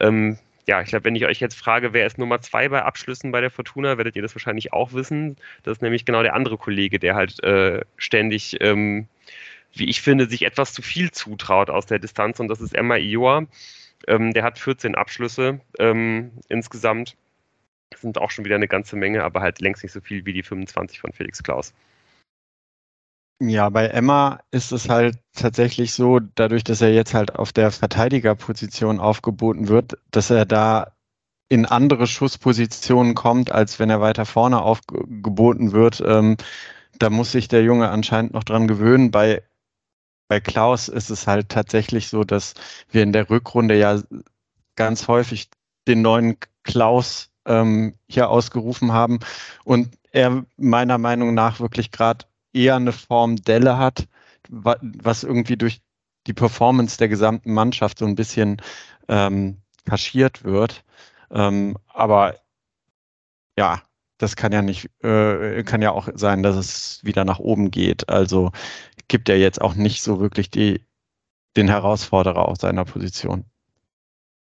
Ähm, 0.00 0.38
ja, 0.66 0.80
ich 0.80 0.88
glaube, 0.88 1.04
wenn 1.04 1.14
ich 1.14 1.26
euch 1.26 1.40
jetzt 1.40 1.56
frage, 1.56 1.92
wer 1.92 2.06
ist 2.06 2.18
Nummer 2.18 2.40
zwei 2.40 2.68
bei 2.68 2.82
Abschlüssen 2.82 3.30
bei 3.30 3.40
der 3.40 3.50
Fortuna, 3.50 3.98
werdet 3.98 4.16
ihr 4.16 4.22
das 4.22 4.34
wahrscheinlich 4.34 4.72
auch 4.72 4.92
wissen. 4.92 5.36
Das 5.62 5.78
ist 5.78 5.82
nämlich 5.82 6.04
genau 6.04 6.22
der 6.22 6.34
andere 6.34 6.58
Kollege, 6.58 6.98
der 6.98 7.14
halt 7.14 7.42
äh, 7.44 7.82
ständig, 7.96 8.56
ähm, 8.60 9.06
wie 9.74 9.88
ich 9.88 10.00
finde, 10.02 10.28
sich 10.28 10.42
etwas 10.42 10.72
zu 10.72 10.82
viel 10.82 11.12
zutraut 11.12 11.70
aus 11.70 11.86
der 11.86 12.00
Distanz 12.00 12.40
und 12.40 12.48
das 12.48 12.60
ist 12.60 12.74
Emma 12.74 12.96
Ioa. 12.96 13.46
Ähm, 14.08 14.32
der 14.32 14.42
hat 14.42 14.58
14 14.58 14.96
Abschlüsse 14.96 15.60
ähm, 15.78 16.32
insgesamt. 16.48 17.16
Das 17.90 18.00
sind 18.00 18.18
auch 18.18 18.30
schon 18.30 18.44
wieder 18.44 18.56
eine 18.56 18.68
ganze 18.68 18.96
Menge, 18.96 19.22
aber 19.22 19.40
halt 19.42 19.60
längst 19.60 19.84
nicht 19.84 19.92
so 19.92 20.00
viel 20.00 20.26
wie 20.26 20.32
die 20.32 20.42
25 20.42 21.00
von 21.00 21.12
Felix 21.12 21.42
Klaus. 21.42 21.74
Ja, 23.40 23.68
bei 23.68 23.88
Emma 23.88 24.40
ist 24.50 24.72
es 24.72 24.88
halt 24.88 25.18
tatsächlich 25.34 25.92
so, 25.92 26.20
dadurch, 26.20 26.64
dass 26.64 26.80
er 26.80 26.94
jetzt 26.94 27.12
halt 27.12 27.34
auf 27.34 27.52
der 27.52 27.70
Verteidigerposition 27.70 28.98
aufgeboten 28.98 29.68
wird, 29.68 29.98
dass 30.10 30.30
er 30.30 30.46
da 30.46 30.96
in 31.48 31.66
andere 31.66 32.06
Schusspositionen 32.06 33.14
kommt, 33.14 33.52
als 33.52 33.78
wenn 33.78 33.90
er 33.90 34.00
weiter 34.00 34.24
vorne 34.26 34.62
aufgeboten 34.62 35.72
wird. 35.72 36.02
Ähm, 36.04 36.36
da 36.98 37.10
muss 37.10 37.32
sich 37.32 37.48
der 37.48 37.62
Junge 37.62 37.90
anscheinend 37.90 38.32
noch 38.32 38.42
dran 38.44 38.68
gewöhnen. 38.68 39.10
Bei, 39.10 39.42
bei 40.28 40.40
Klaus 40.40 40.88
ist 40.88 41.10
es 41.10 41.26
halt 41.26 41.50
tatsächlich 41.50 42.08
so, 42.08 42.24
dass 42.24 42.54
wir 42.90 43.02
in 43.02 43.12
der 43.12 43.30
Rückrunde 43.30 43.78
ja 43.78 44.00
ganz 44.76 45.08
häufig 45.08 45.50
den 45.88 46.02
neuen 46.02 46.38
Klaus 46.64 47.30
ähm, 47.46 47.94
hier 48.08 48.30
ausgerufen 48.30 48.92
haben 48.92 49.20
und 49.64 49.90
er 50.12 50.44
meiner 50.56 50.98
Meinung 50.98 51.34
nach 51.34 51.60
wirklich 51.60 51.92
gerade 51.92 52.26
eher 52.56 52.76
eine 52.76 52.92
Form 52.92 53.36
Delle 53.36 53.78
hat, 53.78 54.08
was 54.48 55.24
irgendwie 55.24 55.56
durch 55.56 55.80
die 56.26 56.34
Performance 56.34 56.98
der 56.98 57.08
gesamten 57.08 57.52
Mannschaft 57.52 57.98
so 57.98 58.06
ein 58.06 58.16
bisschen 58.16 58.60
ähm, 59.08 59.58
kaschiert 59.84 60.44
wird. 60.44 60.84
Ähm, 61.30 61.76
aber 61.88 62.36
ja, 63.58 63.82
das 64.18 64.36
kann 64.36 64.52
ja 64.52 64.62
nicht, 64.62 64.90
äh, 65.04 65.62
kann 65.64 65.82
ja 65.82 65.92
auch 65.92 66.08
sein, 66.14 66.42
dass 66.42 66.56
es 66.56 67.04
wieder 67.04 67.24
nach 67.24 67.38
oben 67.38 67.70
geht. 67.70 68.08
Also 68.08 68.52
gibt 69.08 69.28
er 69.28 69.38
jetzt 69.38 69.60
auch 69.60 69.74
nicht 69.74 70.02
so 70.02 70.20
wirklich 70.20 70.50
die, 70.50 70.84
den 71.56 71.68
Herausforderer 71.68 72.48
aus 72.48 72.60
seiner 72.60 72.84
Position. 72.84 73.44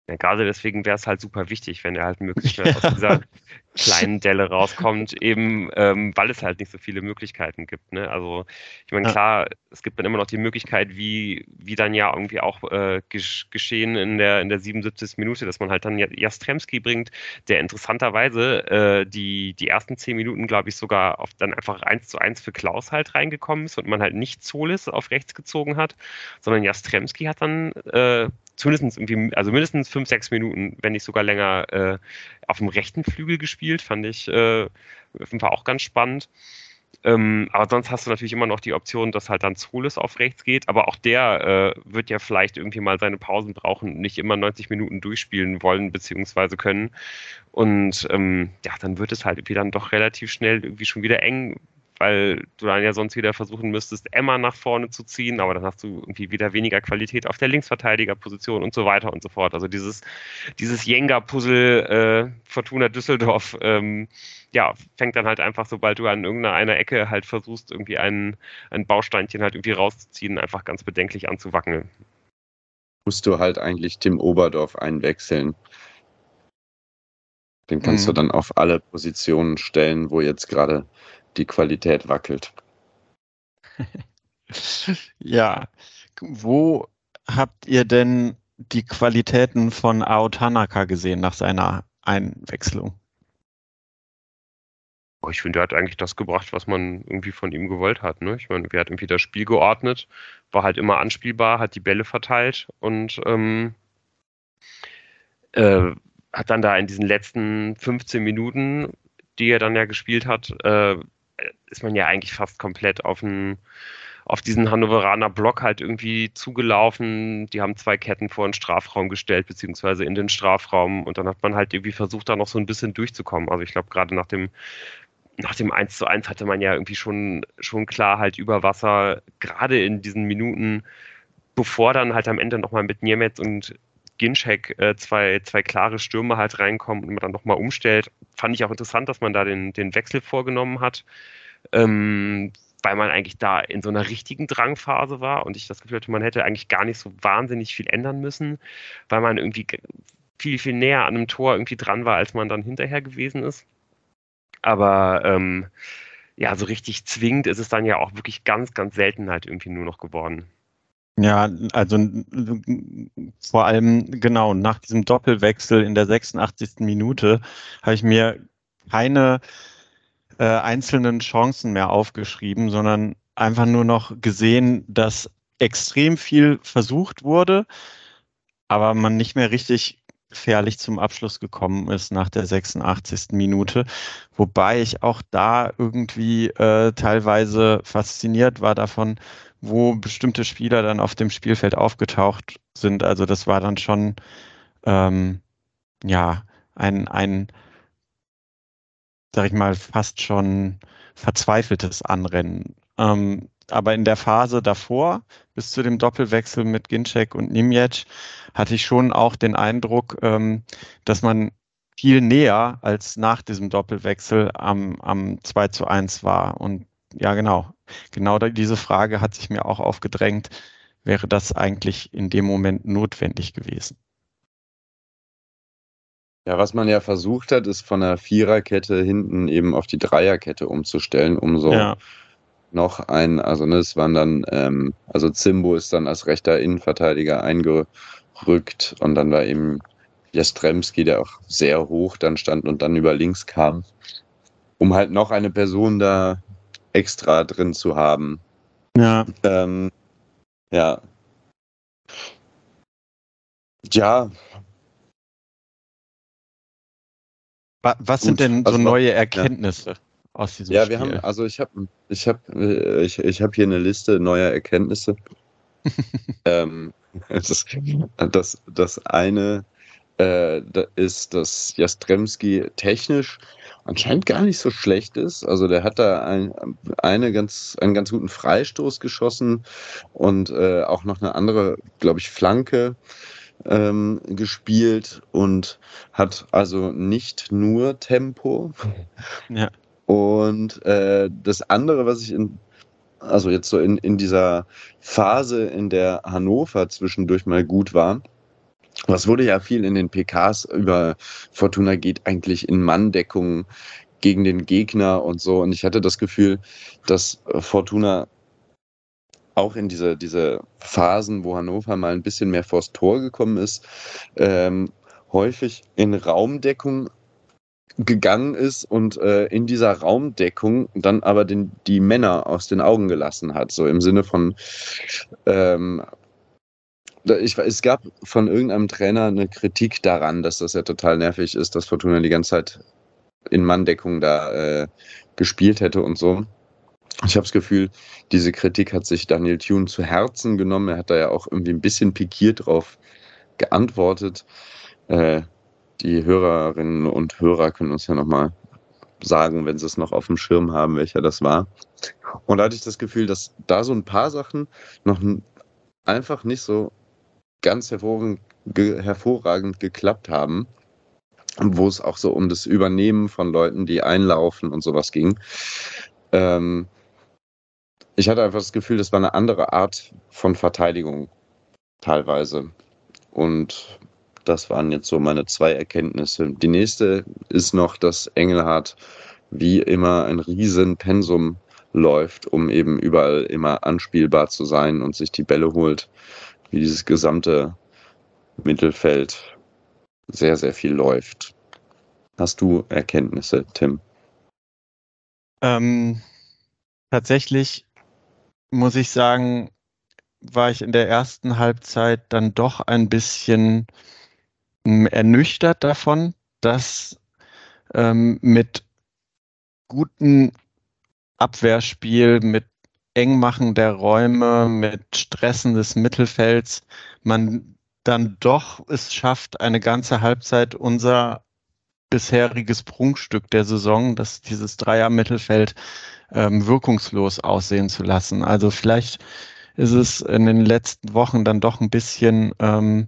Ja, 0.08 0.18
gerade 0.18 0.44
deswegen 0.44 0.86
wäre 0.86 0.96
es 0.96 1.08
halt 1.08 1.22
super 1.22 1.50
wichtig, 1.50 1.84
wenn 1.86 1.96
er 1.96 2.04
halt 2.04 2.20
möglichst 2.20 2.56
schnell 2.56 2.76
aus 2.76 2.94
dieser 2.94 3.22
kleinen 3.76 4.20
Delle 4.20 4.50
rauskommt, 4.50 5.22
eben 5.22 5.70
ähm, 5.76 6.12
weil 6.16 6.30
es 6.30 6.44
halt 6.44 6.60
nicht 6.60 6.72
so 6.72 6.78
viele 6.78 7.02
Möglichkeiten 7.02 7.66
gibt. 7.68 7.94
Ne? 7.94 8.10
Also 8.10 8.46
ich 8.86 8.92
meine, 8.92 9.10
klar, 9.10 9.48
es 9.72 9.82
gibt 9.82 9.98
dann 9.98 10.06
immer 10.06 10.18
noch 10.18 10.28
die 10.28 10.38
Möglichkeit, 10.38 10.96
wie, 10.96 11.46
wie 11.48 11.76
dann 11.76 11.94
ja 11.94 12.14
irgendwie 12.14 12.42
auch 12.42 12.70
äh, 12.70 13.02
geschehen 13.10 13.96
in 13.96 14.18
der, 14.18 14.42
in 14.42 14.50
der 14.50 14.60
77. 14.60 15.18
Minute, 15.18 15.46
dass 15.46 15.62
man 15.62 15.72
halt 15.72 15.86
dann 15.86 15.98
Jastremski 15.98 16.82
bringt, 16.82 17.10
der 17.48 17.62
interessanterweise 17.62 18.68
äh, 18.68 19.06
die, 19.06 19.54
die 19.54 19.70
ersten 19.70 19.98
zehn 19.98 20.18
Minuten, 20.18 20.48
glaube 20.48 20.68
ich, 20.68 20.76
sogar 20.76 21.22
auf 21.22 21.30
dann 21.38 21.54
einfach 21.54 21.82
eins 21.82 22.10
zu 22.10 22.20
eins 22.20 22.42
für 22.42 22.52
Klaus 22.52 22.92
halt 22.92 23.16
reingekommen 23.16 23.66
ist 23.66 23.78
und 23.78 23.88
man 23.88 24.02
halt 24.02 24.16
nicht 24.16 24.44
Zolis 24.44 24.90
auf 24.90 25.12
rechts 25.12 25.34
gezogen 25.34 25.78
hat, 25.78 25.96
sondern 26.42 26.64
Jastremski 26.64 27.24
hat 27.24 27.42
dann 27.42 27.72
äh, 27.72 28.30
zumindest 28.56 28.98
irgendwie, 28.98 29.36
also 29.36 29.52
mindestens 29.52 29.90
fünf, 29.94 30.10
sechs 30.10 30.32
Minuten, 30.32 30.76
wenn 30.82 30.92
nicht 30.94 31.04
sogar 31.04 31.24
länger, 31.24 31.66
äh, 31.72 31.98
auf 32.48 32.58
dem 32.58 32.68
rechten 32.68 33.04
Flügel 33.04 33.38
gespielt. 33.38 33.82
Fand 33.82 34.06
ich 34.06 34.28
äh, 34.28 34.64
auf 34.66 35.32
jeden 35.32 35.40
Fall 35.40 35.52
auch 35.52 35.64
ganz 35.64 35.84
spannend. 35.84 36.30
Ähm, 37.04 37.50
aber 37.52 37.68
sonst 37.70 37.90
hast 37.90 38.06
du 38.06 38.12
natürlich 38.12 38.34
immer 38.34 38.46
noch 38.46 38.60
die 38.60 38.74
Option, 38.74 39.12
dass 39.12 39.30
halt 39.30 39.44
dann 39.44 39.56
Zolis 39.56 39.98
auf 39.98 40.20
rechts 40.20 40.44
geht. 40.44 40.70
Aber 40.70 40.88
auch 40.88 40.96
der 40.96 41.76
äh, 41.76 41.82
wird 41.86 42.10
ja 42.10 42.20
vielleicht 42.20 42.58
irgendwie 42.58 42.80
mal 42.80 43.00
seine 43.00 43.18
Pausen 43.18 43.54
brauchen 43.54 43.94
und 43.94 44.00
nicht 44.00 44.18
immer 44.18 44.38
90 44.38 44.70
Minuten 44.70 45.02
durchspielen 45.02 45.62
wollen 45.62 45.92
bzw. 45.92 46.56
können. 46.56 46.92
Und 47.52 48.08
ähm, 48.10 48.50
ja, 48.66 48.74
dann 48.80 48.98
wird 48.98 49.12
es 49.12 49.26
halt 49.26 49.38
irgendwie 49.38 49.54
dann 49.54 49.72
doch 49.72 49.92
relativ 49.92 50.32
schnell 50.32 50.64
irgendwie 50.64 50.86
schon 50.86 51.04
wieder 51.04 51.22
eng, 51.24 51.60
weil 52.00 52.46
du 52.58 52.66
dann 52.66 52.84
ja 52.84 52.94
sonst 52.94 53.16
wieder 53.16 53.34
versuchen 53.34 53.70
müsstest, 53.72 54.08
Emma 54.12 54.38
nach 54.38 54.56
vorne 54.56 54.90
zu 54.90 55.04
ziehen, 55.04 55.40
aber 55.40 55.54
dann 55.54 55.64
hast 55.64 55.84
du 55.84 56.00
irgendwie 56.00 56.32
wieder 56.32 56.54
weniger 56.54 56.82
Qualität 56.82 57.28
auf 57.28 57.38
der 57.38 57.48
Linksverteidigerposition 57.48 58.64
und 58.64 58.74
so 58.74 58.86
weiter 58.86 59.14
und 59.14 59.22
so 59.22 59.30
fort. 59.30 59.54
Also 59.54 59.68
dieses, 59.68 60.02
dieses 60.60 60.86
Jenga-Puzzle 60.86 62.32
äh, 62.32 62.32
Fortuna 62.44 62.90
Düsseldorf, 62.90 63.58
ähm, 63.62 64.08
ja, 64.54 64.74
fängt 64.98 65.16
dann 65.16 65.26
halt 65.26 65.40
einfach, 65.40 65.66
sobald 65.66 66.00
du 66.00 66.08
an 66.08 66.24
irgendeiner 66.24 66.78
Ecke 66.78 67.10
halt 67.10 67.26
versuchst, 67.26 67.72
irgendwie 67.72 67.98
ein, 67.98 68.38
ein 68.70 68.86
Bausteinchen 68.86 69.42
halt 69.42 69.56
irgendwie 69.56 69.72
rauszuziehen, 69.72 70.38
einfach 70.38 70.64
ganz 70.64 70.84
bedenklich 70.84 71.30
anzuwackeln. 71.30 71.90
Musst 73.06 73.26
du 73.26 73.40
halt 73.40 73.58
eigentlich 73.58 74.00
Tim 74.00 74.20
Oberdorf 74.20 74.76
einwechseln. 74.76 75.56
Den 77.70 77.82
kannst 77.82 78.06
mhm. 78.06 78.08
du 78.08 78.14
dann 78.14 78.32
auf 78.32 78.56
alle 78.58 78.80
Positionen 78.80 79.58
stellen, 79.58 80.10
wo 80.10 80.22
jetzt 80.22 80.48
gerade 80.48 80.86
die 81.38 81.46
Qualität 81.46 82.08
wackelt. 82.08 82.54
ja, 85.20 85.68
wo 86.22 86.88
habt 87.28 87.68
ihr 87.68 87.86
denn 87.86 88.36
die 88.58 88.84
Qualitäten 88.84 89.72
von 89.72 90.04
Ao 90.04 90.30
Tanaka 90.30 90.86
gesehen 90.86 91.20
nach 91.20 91.34
seiner 91.34 91.86
Einwechslung? 92.02 92.94
Ich 95.30 95.42
finde, 95.42 95.60
er 95.60 95.64
hat 95.64 95.74
eigentlich 95.74 95.96
das 95.96 96.18
gebracht, 96.18 96.52
was 96.52 96.68
man 96.68 97.02
irgendwie 97.04 97.32
von 97.32 97.54
ihm 97.54 97.70
gewollt 97.70 98.02
hat. 98.02 98.22
Ne? 98.22 98.36
Ich 98.36 98.50
meine, 98.50 98.68
er 98.72 98.80
hat 98.82 98.90
irgendwie 98.90 99.08
das 99.08 99.22
Spiel 99.22 99.46
geordnet, 99.46 100.08
war 100.52 100.64
halt 100.64 100.78
immer 100.78 101.00
anspielbar, 101.00 101.60
hat 101.60 101.76
die 101.76 101.80
Bälle 101.80 102.04
verteilt 102.04 102.68
und 102.80 103.22
ähm, 103.26 103.74
äh, 105.54 105.92
hat 106.34 106.50
dann 106.50 106.62
da 106.62 106.76
in 106.78 106.88
diesen 106.88 107.06
letzten 107.06 107.76
15 107.78 108.22
Minuten, 108.22 108.92
die 109.40 109.50
er 109.50 109.60
dann 109.60 109.76
ja 109.76 109.86
gespielt 109.86 110.26
hat, 110.26 110.52
äh, 110.64 110.98
ist 111.70 111.84
man 111.84 111.96
ja 111.96 112.08
eigentlich 112.08 112.34
fast 112.34 112.60
komplett 112.60 113.06
auf 113.06 113.22
den 113.22 113.58
auf 114.26 114.42
diesen 114.42 114.72
Hannoveraner 114.72 115.30
Block 115.30 115.62
halt 115.62 115.82
irgendwie 115.82 116.34
zugelaufen. 116.34 117.48
Die 117.48 117.62
haben 117.62 117.76
zwei 117.76 117.98
Ketten 117.98 118.30
vor 118.30 118.48
den 118.48 118.54
Strafraum 118.54 119.10
gestellt, 119.10 119.48
beziehungsweise 119.48 120.06
in 120.06 120.16
den 120.16 120.30
Strafraum. 120.30 121.04
Und 121.04 121.18
dann 121.18 121.28
hat 121.28 121.44
man 121.44 121.56
halt 121.56 121.74
irgendwie 121.74 121.92
versucht, 121.92 122.30
da 122.30 122.36
noch 122.36 122.48
so 122.48 122.58
ein 122.58 122.66
bisschen 122.66 122.94
durchzukommen. 122.94 123.50
Also 123.50 123.64
ich 123.64 123.72
glaube, 123.72 123.90
gerade 123.90 124.16
nach 124.16 124.26
dem, 124.26 124.50
nach 125.38 125.56
dem 125.56 125.72
1 125.72 125.98
zu 125.98 126.08
1 126.08 126.30
hatte 126.30 126.46
man 126.46 126.62
ja 126.62 126.74
irgendwie 126.74 126.96
schon, 126.96 127.46
schon 127.60 127.86
klar 127.86 128.18
halt 128.20 128.38
über 128.38 128.64
Wasser, 128.64 129.22
gerade 129.40 129.84
in 129.84 130.02
diesen 130.02 130.24
Minuten, 130.24 130.84
bevor 131.56 131.94
dann 131.94 132.14
halt 132.14 132.28
am 132.28 132.40
Ende 132.40 132.60
nochmal 132.60 132.84
mit 132.84 133.04
Niemetz 133.04 133.40
und 133.40 133.76
Ginczek 134.18 134.76
äh, 134.80 134.96
zwei, 134.96 135.40
zwei 135.44 135.64
klare 135.64 136.00
Stürme 136.00 136.38
halt 136.38 136.60
reinkommen 136.60 137.04
und 137.04 137.10
man 137.10 137.22
dann 137.22 137.32
nochmal 137.32 137.58
umstellt. 137.58 138.12
Fand 138.36 138.56
ich 138.56 138.64
auch 138.64 138.72
interessant, 138.72 139.10
dass 139.10 139.22
man 139.22 139.34
da 139.34 139.44
den, 139.44 139.74
den 139.74 139.96
Wechsel 139.96 140.22
vorgenommen 140.22 140.80
hat, 140.80 141.04
ähm, 141.72 142.54
weil 142.84 142.96
man 142.96 143.10
eigentlich 143.10 143.38
da 143.38 143.60
in 143.60 143.82
so 143.82 143.90
einer 143.90 144.10
richtigen 144.10 144.48
Drangphase 144.48 145.22
war 145.22 145.46
und 145.46 145.58
ich 145.58 145.68
das 145.68 145.82
Gefühl 145.82 145.98
hatte, 145.98 146.12
man 146.12 146.22
hätte 146.22 146.44
eigentlich 146.44 146.68
gar 146.68 146.86
nicht 146.86 147.00
so 147.00 147.14
wahnsinnig 147.22 147.76
viel 147.76 147.88
ändern 147.88 148.22
müssen, 148.22 148.60
weil 149.10 149.22
man 149.22 149.38
irgendwie 149.38 149.66
viel, 150.40 150.60
viel 150.60 150.74
näher 150.74 151.06
an 151.06 151.16
einem 151.16 151.28
Tor 151.28 151.54
irgendwie 151.54 151.78
dran 151.78 152.06
war, 152.06 152.18
als 152.18 152.34
man 152.34 152.50
dann 152.50 152.64
hinterher 152.64 153.02
gewesen 153.02 153.44
ist. 153.44 153.66
Aber 154.62 155.24
ähm, 155.26 155.68
ja, 156.36 156.56
so 156.56 156.66
richtig 156.66 157.06
zwingend 157.06 157.48
ist 157.48 157.60
es 157.60 157.70
dann 157.70 157.86
ja 157.86 157.98
auch 157.98 158.14
wirklich 158.16 158.44
ganz, 158.44 158.74
ganz 158.74 158.96
selten 158.96 159.30
halt 159.30 159.46
irgendwie 159.46 159.70
nur 159.70 159.86
noch 159.86 159.98
geworden. 160.00 160.48
Ja, 161.20 161.48
also 161.74 161.98
vor 163.40 163.66
allem 163.66 164.20
genau 164.20 164.54
nach 164.56 164.80
diesem 164.80 165.06
Doppelwechsel 165.06 165.84
in 165.84 165.94
der 165.94 166.08
86. 166.08 166.80
Minute 166.80 167.40
habe 167.84 167.94
ich 167.94 168.02
mir 168.02 168.40
keine 168.90 169.40
äh, 170.40 170.46
einzelnen 170.46 171.20
Chancen 171.20 171.74
mehr 171.74 171.92
aufgeschrieben, 171.92 172.72
sondern 172.72 173.16
einfach 173.36 173.66
nur 173.66 173.84
noch 173.86 174.20
gesehen, 174.22 174.86
dass 174.88 175.30
extrem 175.60 176.18
viel 176.18 176.60
versucht 176.64 177.24
wurde, 177.24 177.66
aber 178.68 178.94
man 178.94 179.16
nicht 179.18 179.36
mehr 179.36 179.52
richtig 179.52 180.04
gefährlich 180.30 180.80
zum 180.80 180.98
Abschluss 181.00 181.40
gekommen 181.40 181.92
ist 181.92 182.12
nach 182.12 182.30
der 182.30 182.46
86. 182.48 183.28
Minute. 183.34 183.86
Wobei 184.36 184.82
ich 184.82 185.04
auch 185.04 185.22
da 185.30 185.72
irgendwie 185.78 186.48
äh, 186.48 186.92
teilweise 186.94 187.82
fasziniert 187.84 188.60
war 188.60 188.74
davon, 188.76 189.20
wo 189.66 189.96
bestimmte 189.96 190.44
Spieler 190.44 190.84
dann 190.84 191.00
auf 191.00 191.16
dem 191.16 191.30
Spielfeld 191.30 191.76
aufgetaucht 191.76 192.60
sind. 192.78 193.02
Also 193.02 193.26
das 193.26 193.48
war 193.48 193.62
dann 193.62 193.78
schon 193.78 194.16
ähm, 194.86 195.40
ja 196.04 196.44
ein, 196.76 197.08
ein, 197.08 197.48
sag 199.34 199.46
ich 199.46 199.54
mal, 199.54 199.74
fast 199.76 200.22
schon 200.22 200.80
verzweifeltes 201.16 202.02
Anrennen. 202.02 202.76
Ähm, 202.98 203.48
aber 203.72 203.94
in 203.94 204.04
der 204.04 204.18
Phase 204.18 204.62
davor, 204.62 205.24
bis 205.56 205.72
zu 205.72 205.82
dem 205.82 205.98
Doppelwechsel 205.98 206.66
mit 206.66 206.90
Ginczek 206.90 207.34
und 207.34 207.50
Nimjetsch, 207.50 208.04
hatte 208.54 208.76
ich 208.76 208.86
schon 208.86 209.14
auch 209.14 209.38
den 209.38 209.56
Eindruck, 209.56 210.18
ähm, 210.24 210.64
dass 211.06 211.22
man 211.22 211.52
viel 211.98 212.20
näher 212.20 212.80
als 212.82 213.16
nach 213.16 213.42
diesem 213.42 213.70
Doppelwechsel 213.70 214.52
am, 214.56 215.00
am 215.00 215.42
2 215.42 215.70
zu 215.70 215.88
1 215.88 216.26
war. 216.26 216.60
Und 216.60 216.86
ja, 217.14 217.34
genau. 217.36 217.74
Genau 218.12 218.40
diese 218.40 218.78
Frage 218.78 219.22
hat 219.22 219.36
sich 219.36 219.50
mir 219.50 219.66
auch 219.66 219.80
aufgedrängt. 219.80 220.50
Wäre 221.04 221.28
das 221.28 221.52
eigentlich 221.52 222.14
in 222.14 222.30
dem 222.30 222.46
Moment 222.46 222.86
notwendig 222.86 223.54
gewesen? 223.54 223.98
Ja, 226.46 226.58
was 226.58 226.74
man 226.74 226.90
ja 226.90 227.00
versucht 227.00 227.52
hat, 227.52 227.68
ist 227.68 227.82
von 227.82 228.02
der 228.02 228.18
Viererkette 228.18 229.02
hinten 229.02 229.48
eben 229.48 229.74
auf 229.74 229.88
die 229.88 229.98
Dreierkette 229.98 230.68
umzustellen, 230.68 231.38
um 231.38 231.58
so 231.58 231.72
ja. 231.72 231.96
noch 232.72 233.00
ein, 233.00 233.40
also 233.40 233.66
ne, 233.66 233.78
es 233.78 233.96
waren 233.96 234.14
dann, 234.14 234.46
ähm, 234.50 234.94
also 235.08 235.30
Zimbo 235.30 235.76
ist 235.76 235.94
dann 235.94 236.08
als 236.08 236.28
rechter 236.28 236.60
Innenverteidiger 236.60 237.44
einge, 237.44 237.88
rückt. 238.46 238.96
Und 239.00 239.16
dann 239.16 239.32
war 239.32 239.46
eben 239.46 239.80
Jastremski, 240.34 241.06
der 241.06 241.22
auch 241.22 241.40
sehr 241.48 241.88
hoch 241.88 242.18
dann 242.18 242.36
stand 242.36 242.66
und 242.66 242.82
dann 242.82 242.96
über 242.96 243.14
links 243.14 243.46
kam, 243.46 243.86
um 244.80 244.94
halt 244.94 245.12
noch 245.12 245.32
eine 245.32 245.50
Person 245.50 246.00
da 246.00 246.42
extra 246.94 247.44
drin 247.44 247.74
zu 247.74 247.96
haben. 247.96 248.40
Ja. 248.98 249.26
Ähm, 249.44 249.92
ja. 250.72 251.02
Ja. 253.92 254.32
Was 257.82 258.22
sind 258.22 258.38
Gut, 258.38 258.40
denn 258.40 258.64
so 258.64 258.72
also- 258.72 258.78
neue 258.78 259.12
Erkenntnisse 259.12 259.96
aus 260.34 260.58
diesem 260.58 260.74
Ja, 260.74 260.86
Spiel? 260.86 261.00
wir 261.00 261.00
haben, 261.00 261.20
also 261.20 261.46
ich 261.46 261.60
habe 261.60 261.88
ich 262.08 262.28
hab, 262.28 262.48
äh, 262.50 263.02
ich, 263.02 263.20
ich 263.20 263.42
hab 263.42 263.56
hier 263.56 263.66
eine 263.66 263.78
Liste 263.78 264.20
neuer 264.20 264.52
Erkenntnisse. 264.52 265.16
ähm, 266.46 266.94
das, 267.30 267.66
das, 268.32 268.62
das 268.68 269.06
eine 269.06 269.66
äh, 270.18 270.62
ist, 270.96 271.34
dass 271.34 271.76
Jastremski 271.76 272.72
technisch 272.78 273.38
anscheinend 273.86 274.26
gar 274.26 274.42
nicht 274.42 274.60
so 274.60 274.72
schlecht 274.72 275.18
ist. 275.18 275.44
Also 275.44 275.68
der 275.68 275.84
hat 275.84 276.00
da 276.00 276.24
ein, 276.24 276.54
eine 276.98 277.32
ganz, 277.32 277.76
einen 277.80 277.94
ganz 277.94 278.12
guten 278.12 278.30
Freistoß 278.30 279.00
geschossen 279.00 279.64
und 280.14 280.50
äh, 280.50 280.84
auch 280.84 281.04
noch 281.04 281.22
eine 281.22 281.36
andere, 281.36 281.78
glaube 282.00 282.20
ich, 282.20 282.30
Flanke 282.30 282.96
ähm, 283.66 284.22
gespielt 284.26 285.22
und 285.32 285.80
hat 286.12 286.48
also 286.52 286.92
nicht 286.92 287.52
nur 287.52 288.00
Tempo. 288.00 288.72
Ja. 289.50 289.70
Und 290.06 290.86
äh, 290.86 291.30
das 291.32 291.62
andere, 291.70 292.06
was 292.06 292.22
ich 292.22 292.34
in, 292.34 292.58
also 293.20 293.50
jetzt 293.50 293.70
so 293.70 293.80
in, 293.80 293.98
in 293.98 294.18
dieser 294.18 294.68
Phase, 295.00 295.66
in 295.66 295.90
der 295.90 296.22
Hannover 296.26 296.90
zwischendurch 296.90 297.46
mal 297.46 297.64
gut 297.64 297.94
war, 297.94 298.22
was 299.08 299.28
wurde 299.28 299.44
ja 299.44 299.60
viel 299.60 299.86
in 299.86 299.96
den 299.96 300.10
PKs 300.10 300.66
über 300.66 301.16
Fortuna 301.52 301.96
geht 301.96 302.26
eigentlich 302.26 302.68
in 302.70 302.82
Manndeckung 302.82 303.66
gegen 304.22 304.44
den 304.44 304.66
Gegner 304.66 305.24
und 305.24 305.42
so. 305.42 305.62
Und 305.62 305.74
ich 305.74 305.84
hatte 305.84 306.00
das 306.00 306.18
Gefühl, 306.18 306.60
dass 307.08 307.42
Fortuna 307.60 308.28
auch 309.56 309.76
in 309.76 309.90
diese, 309.90 310.18
diese 310.18 310.62
Phasen, 310.80 311.44
wo 311.44 311.56
Hannover 311.56 311.96
mal 311.98 312.14
ein 312.14 312.24
bisschen 312.24 312.50
mehr 312.50 312.64
vors 312.64 312.92
Tor 312.94 313.20
gekommen 313.20 313.58
ist, 313.58 313.86
ähm, 314.38 314.90
häufig 315.32 315.84
in 315.96 316.14
Raumdeckung 316.14 317.10
gegangen 317.98 318.56
ist 318.56 318.86
und 318.86 319.18
äh, 319.18 319.46
in 319.48 319.68
dieser 319.68 319.92
Raumdeckung 319.92 320.90
dann 320.96 321.22
aber 321.22 321.46
den, 321.46 321.72
die 321.86 322.00
Männer 322.00 322.48
aus 322.48 322.68
den 322.68 322.82
Augen 322.82 323.08
gelassen 323.08 323.54
hat. 323.54 323.72
So 323.72 323.86
im 323.86 324.02
Sinne 324.02 324.24
von, 324.24 324.56
ähm, 325.46 326.04
ich, 327.26 327.58
es 327.58 327.82
gab 327.82 328.04
von 328.24 328.48
irgendeinem 328.48 328.88
Trainer 328.88 329.26
eine 329.26 329.48
Kritik 329.48 330.02
daran, 330.02 330.44
dass 330.44 330.58
das 330.58 330.74
ja 330.74 330.82
total 330.82 331.18
nervig 331.18 331.56
ist, 331.56 331.76
dass 331.76 331.86
Fortuna 331.86 332.20
die 332.20 332.30
ganze 332.30 332.52
Zeit 332.52 332.80
in 333.50 333.64
Manndeckung 333.64 334.22
da 334.22 334.52
äh, 334.52 334.88
gespielt 335.36 335.82
hätte 335.82 336.02
und 336.02 336.18
so. 336.18 336.46
Ich 337.26 337.36
habe 337.36 337.44
das 337.44 337.52
Gefühl, 337.52 337.90
diese 338.32 338.52
Kritik 338.52 338.94
hat 338.94 339.06
sich 339.06 339.28
Daniel 339.28 339.58
Thune 339.58 339.86
zu 339.86 340.04
Herzen 340.04 340.58
genommen. 340.58 340.90
Er 340.90 340.98
hat 340.98 341.10
da 341.10 341.16
ja 341.16 341.30
auch 341.30 341.48
irgendwie 341.50 341.72
ein 341.72 341.82
bisschen 341.82 342.14
pikiert 342.14 342.66
drauf 342.66 342.98
geantwortet. 343.58 344.46
Äh, 345.08 345.44
die 346.02 346.26
Hörerinnen 346.26 347.06
und 347.06 347.40
Hörer 347.40 347.72
können 347.72 347.92
uns 347.92 348.08
ja 348.08 348.16
nochmal 348.16 348.52
sagen, 349.22 349.66
wenn 349.66 349.78
sie 349.78 349.86
es 349.86 349.98
noch 349.98 350.12
auf 350.12 350.28
dem 350.28 350.38
Schirm 350.38 350.74
haben, 350.74 350.98
welcher 350.98 351.22
das 351.22 351.42
war. 351.42 351.68
Und 352.46 352.58
da 352.58 352.66
hatte 352.66 352.76
ich 352.76 352.82
das 352.82 352.98
Gefühl, 352.98 353.26
dass 353.26 353.56
da 353.68 353.84
so 353.84 353.94
ein 353.94 354.04
paar 354.04 354.30
Sachen 354.32 354.68
noch 355.06 355.20
einfach 356.04 356.44
nicht 356.44 356.62
so 356.62 356.92
ganz 357.64 357.90
hervorragend, 357.90 358.40
ge 358.68 359.02
hervorragend 359.02 359.80
geklappt 359.80 360.30
haben, 360.30 360.68
wo 361.60 361.88
es 361.88 362.00
auch 362.00 362.18
so 362.18 362.32
um 362.32 362.50
das 362.50 362.68
Übernehmen 362.68 363.28
von 363.30 363.52
Leuten, 363.52 363.88
die 363.88 364.04
einlaufen 364.04 364.72
und 364.72 364.84
sowas 364.84 365.12
ging. 365.12 365.40
Ähm, 366.32 366.88
ich 368.16 368.30
hatte 368.30 368.44
einfach 368.44 368.60
das 368.60 368.74
Gefühl, 368.74 368.98
das 368.98 369.12
war 369.12 369.18
eine 369.18 369.34
andere 369.34 369.74
Art 369.74 370.14
von 370.30 370.54
Verteidigung 370.54 371.30
teilweise. 372.02 372.70
Und 373.32 374.00
das 374.46 374.70
waren 374.70 374.92
jetzt 374.92 375.08
so 375.08 375.20
meine 375.20 375.46
zwei 375.46 375.72
Erkenntnisse. 375.72 376.52
Die 376.52 376.68
nächste 376.68 377.26
ist 377.50 377.74
noch, 377.74 377.98
dass 377.98 378.28
Engelhardt 378.36 378.96
wie 379.50 379.80
immer 379.80 380.26
ein 380.26 380.40
riesen 380.40 380.98
Pensum 380.98 381.58
läuft, 381.94 382.48
um 382.48 382.70
eben 382.70 383.00
überall 383.00 383.44
immer 383.44 383.84
anspielbar 383.84 384.50
zu 384.50 384.66
sein 384.66 385.02
und 385.02 385.16
sich 385.16 385.32
die 385.32 385.44
Bälle 385.44 385.74
holt, 385.74 386.10
wie 386.74 386.80
dieses 386.80 387.06
gesamte 387.06 387.78
Mittelfeld 388.64 389.56
sehr, 390.28 390.58
sehr 390.58 390.74
viel 390.74 390.92
läuft. 390.92 391.54
Hast 392.40 392.62
du 392.62 392.84
Erkenntnisse, 392.90 393.64
Tim? 393.76 394.00
Ähm, 395.62 396.20
tatsächlich 397.12 397.86
muss 398.72 398.96
ich 398.96 399.12
sagen, 399.12 399.70
war 400.42 400.72
ich 400.72 400.82
in 400.82 400.92
der 400.92 401.08
ersten 401.08 401.60
Halbzeit 401.60 402.26
dann 402.30 402.56
doch 402.56 402.82
ein 402.82 403.08
bisschen 403.08 403.86
ernüchtert 404.84 405.84
davon, 405.84 406.34
dass 406.60 407.20
ähm, 407.94 408.40
mit 408.42 408.84
gutem 409.90 410.52
Abwehrspiel, 411.38 412.40
mit 412.40 412.66
Engmachen 413.14 413.76
der 413.76 413.94
Räume, 413.94 414.68
mit 414.70 415.16
Stressen 415.16 415.76
des 415.76 415.96
Mittelfelds, 415.96 416.82
man 417.22 417.76
dann 418.04 418.38
doch 418.40 418.86
es 418.90 419.14
schafft, 419.14 419.62
eine 419.62 419.80
ganze 419.80 420.22
Halbzeit 420.22 420.76
unser 420.76 421.44
bisheriges 422.10 422.84
Prunkstück 422.84 423.50
der 423.50 423.64
Saison, 423.64 424.16
dass 424.16 424.42
dieses 424.42 424.78
Dreier-Mittelfeld 424.78 425.74
ähm, 426.32 426.68
wirkungslos 426.68 427.40
aussehen 427.40 427.90
zu 427.90 428.04
lassen. 428.04 428.44
Also 428.44 428.72
vielleicht 428.72 429.24
ist 429.76 429.94
es 429.94 430.22
in 430.22 430.46
den 430.46 430.66
letzten 430.66 431.14
Wochen 431.14 431.44
dann 431.44 431.60
doch 431.60 431.82
ein 431.82 431.90
bisschen 431.90 432.54
ähm, 432.60 433.08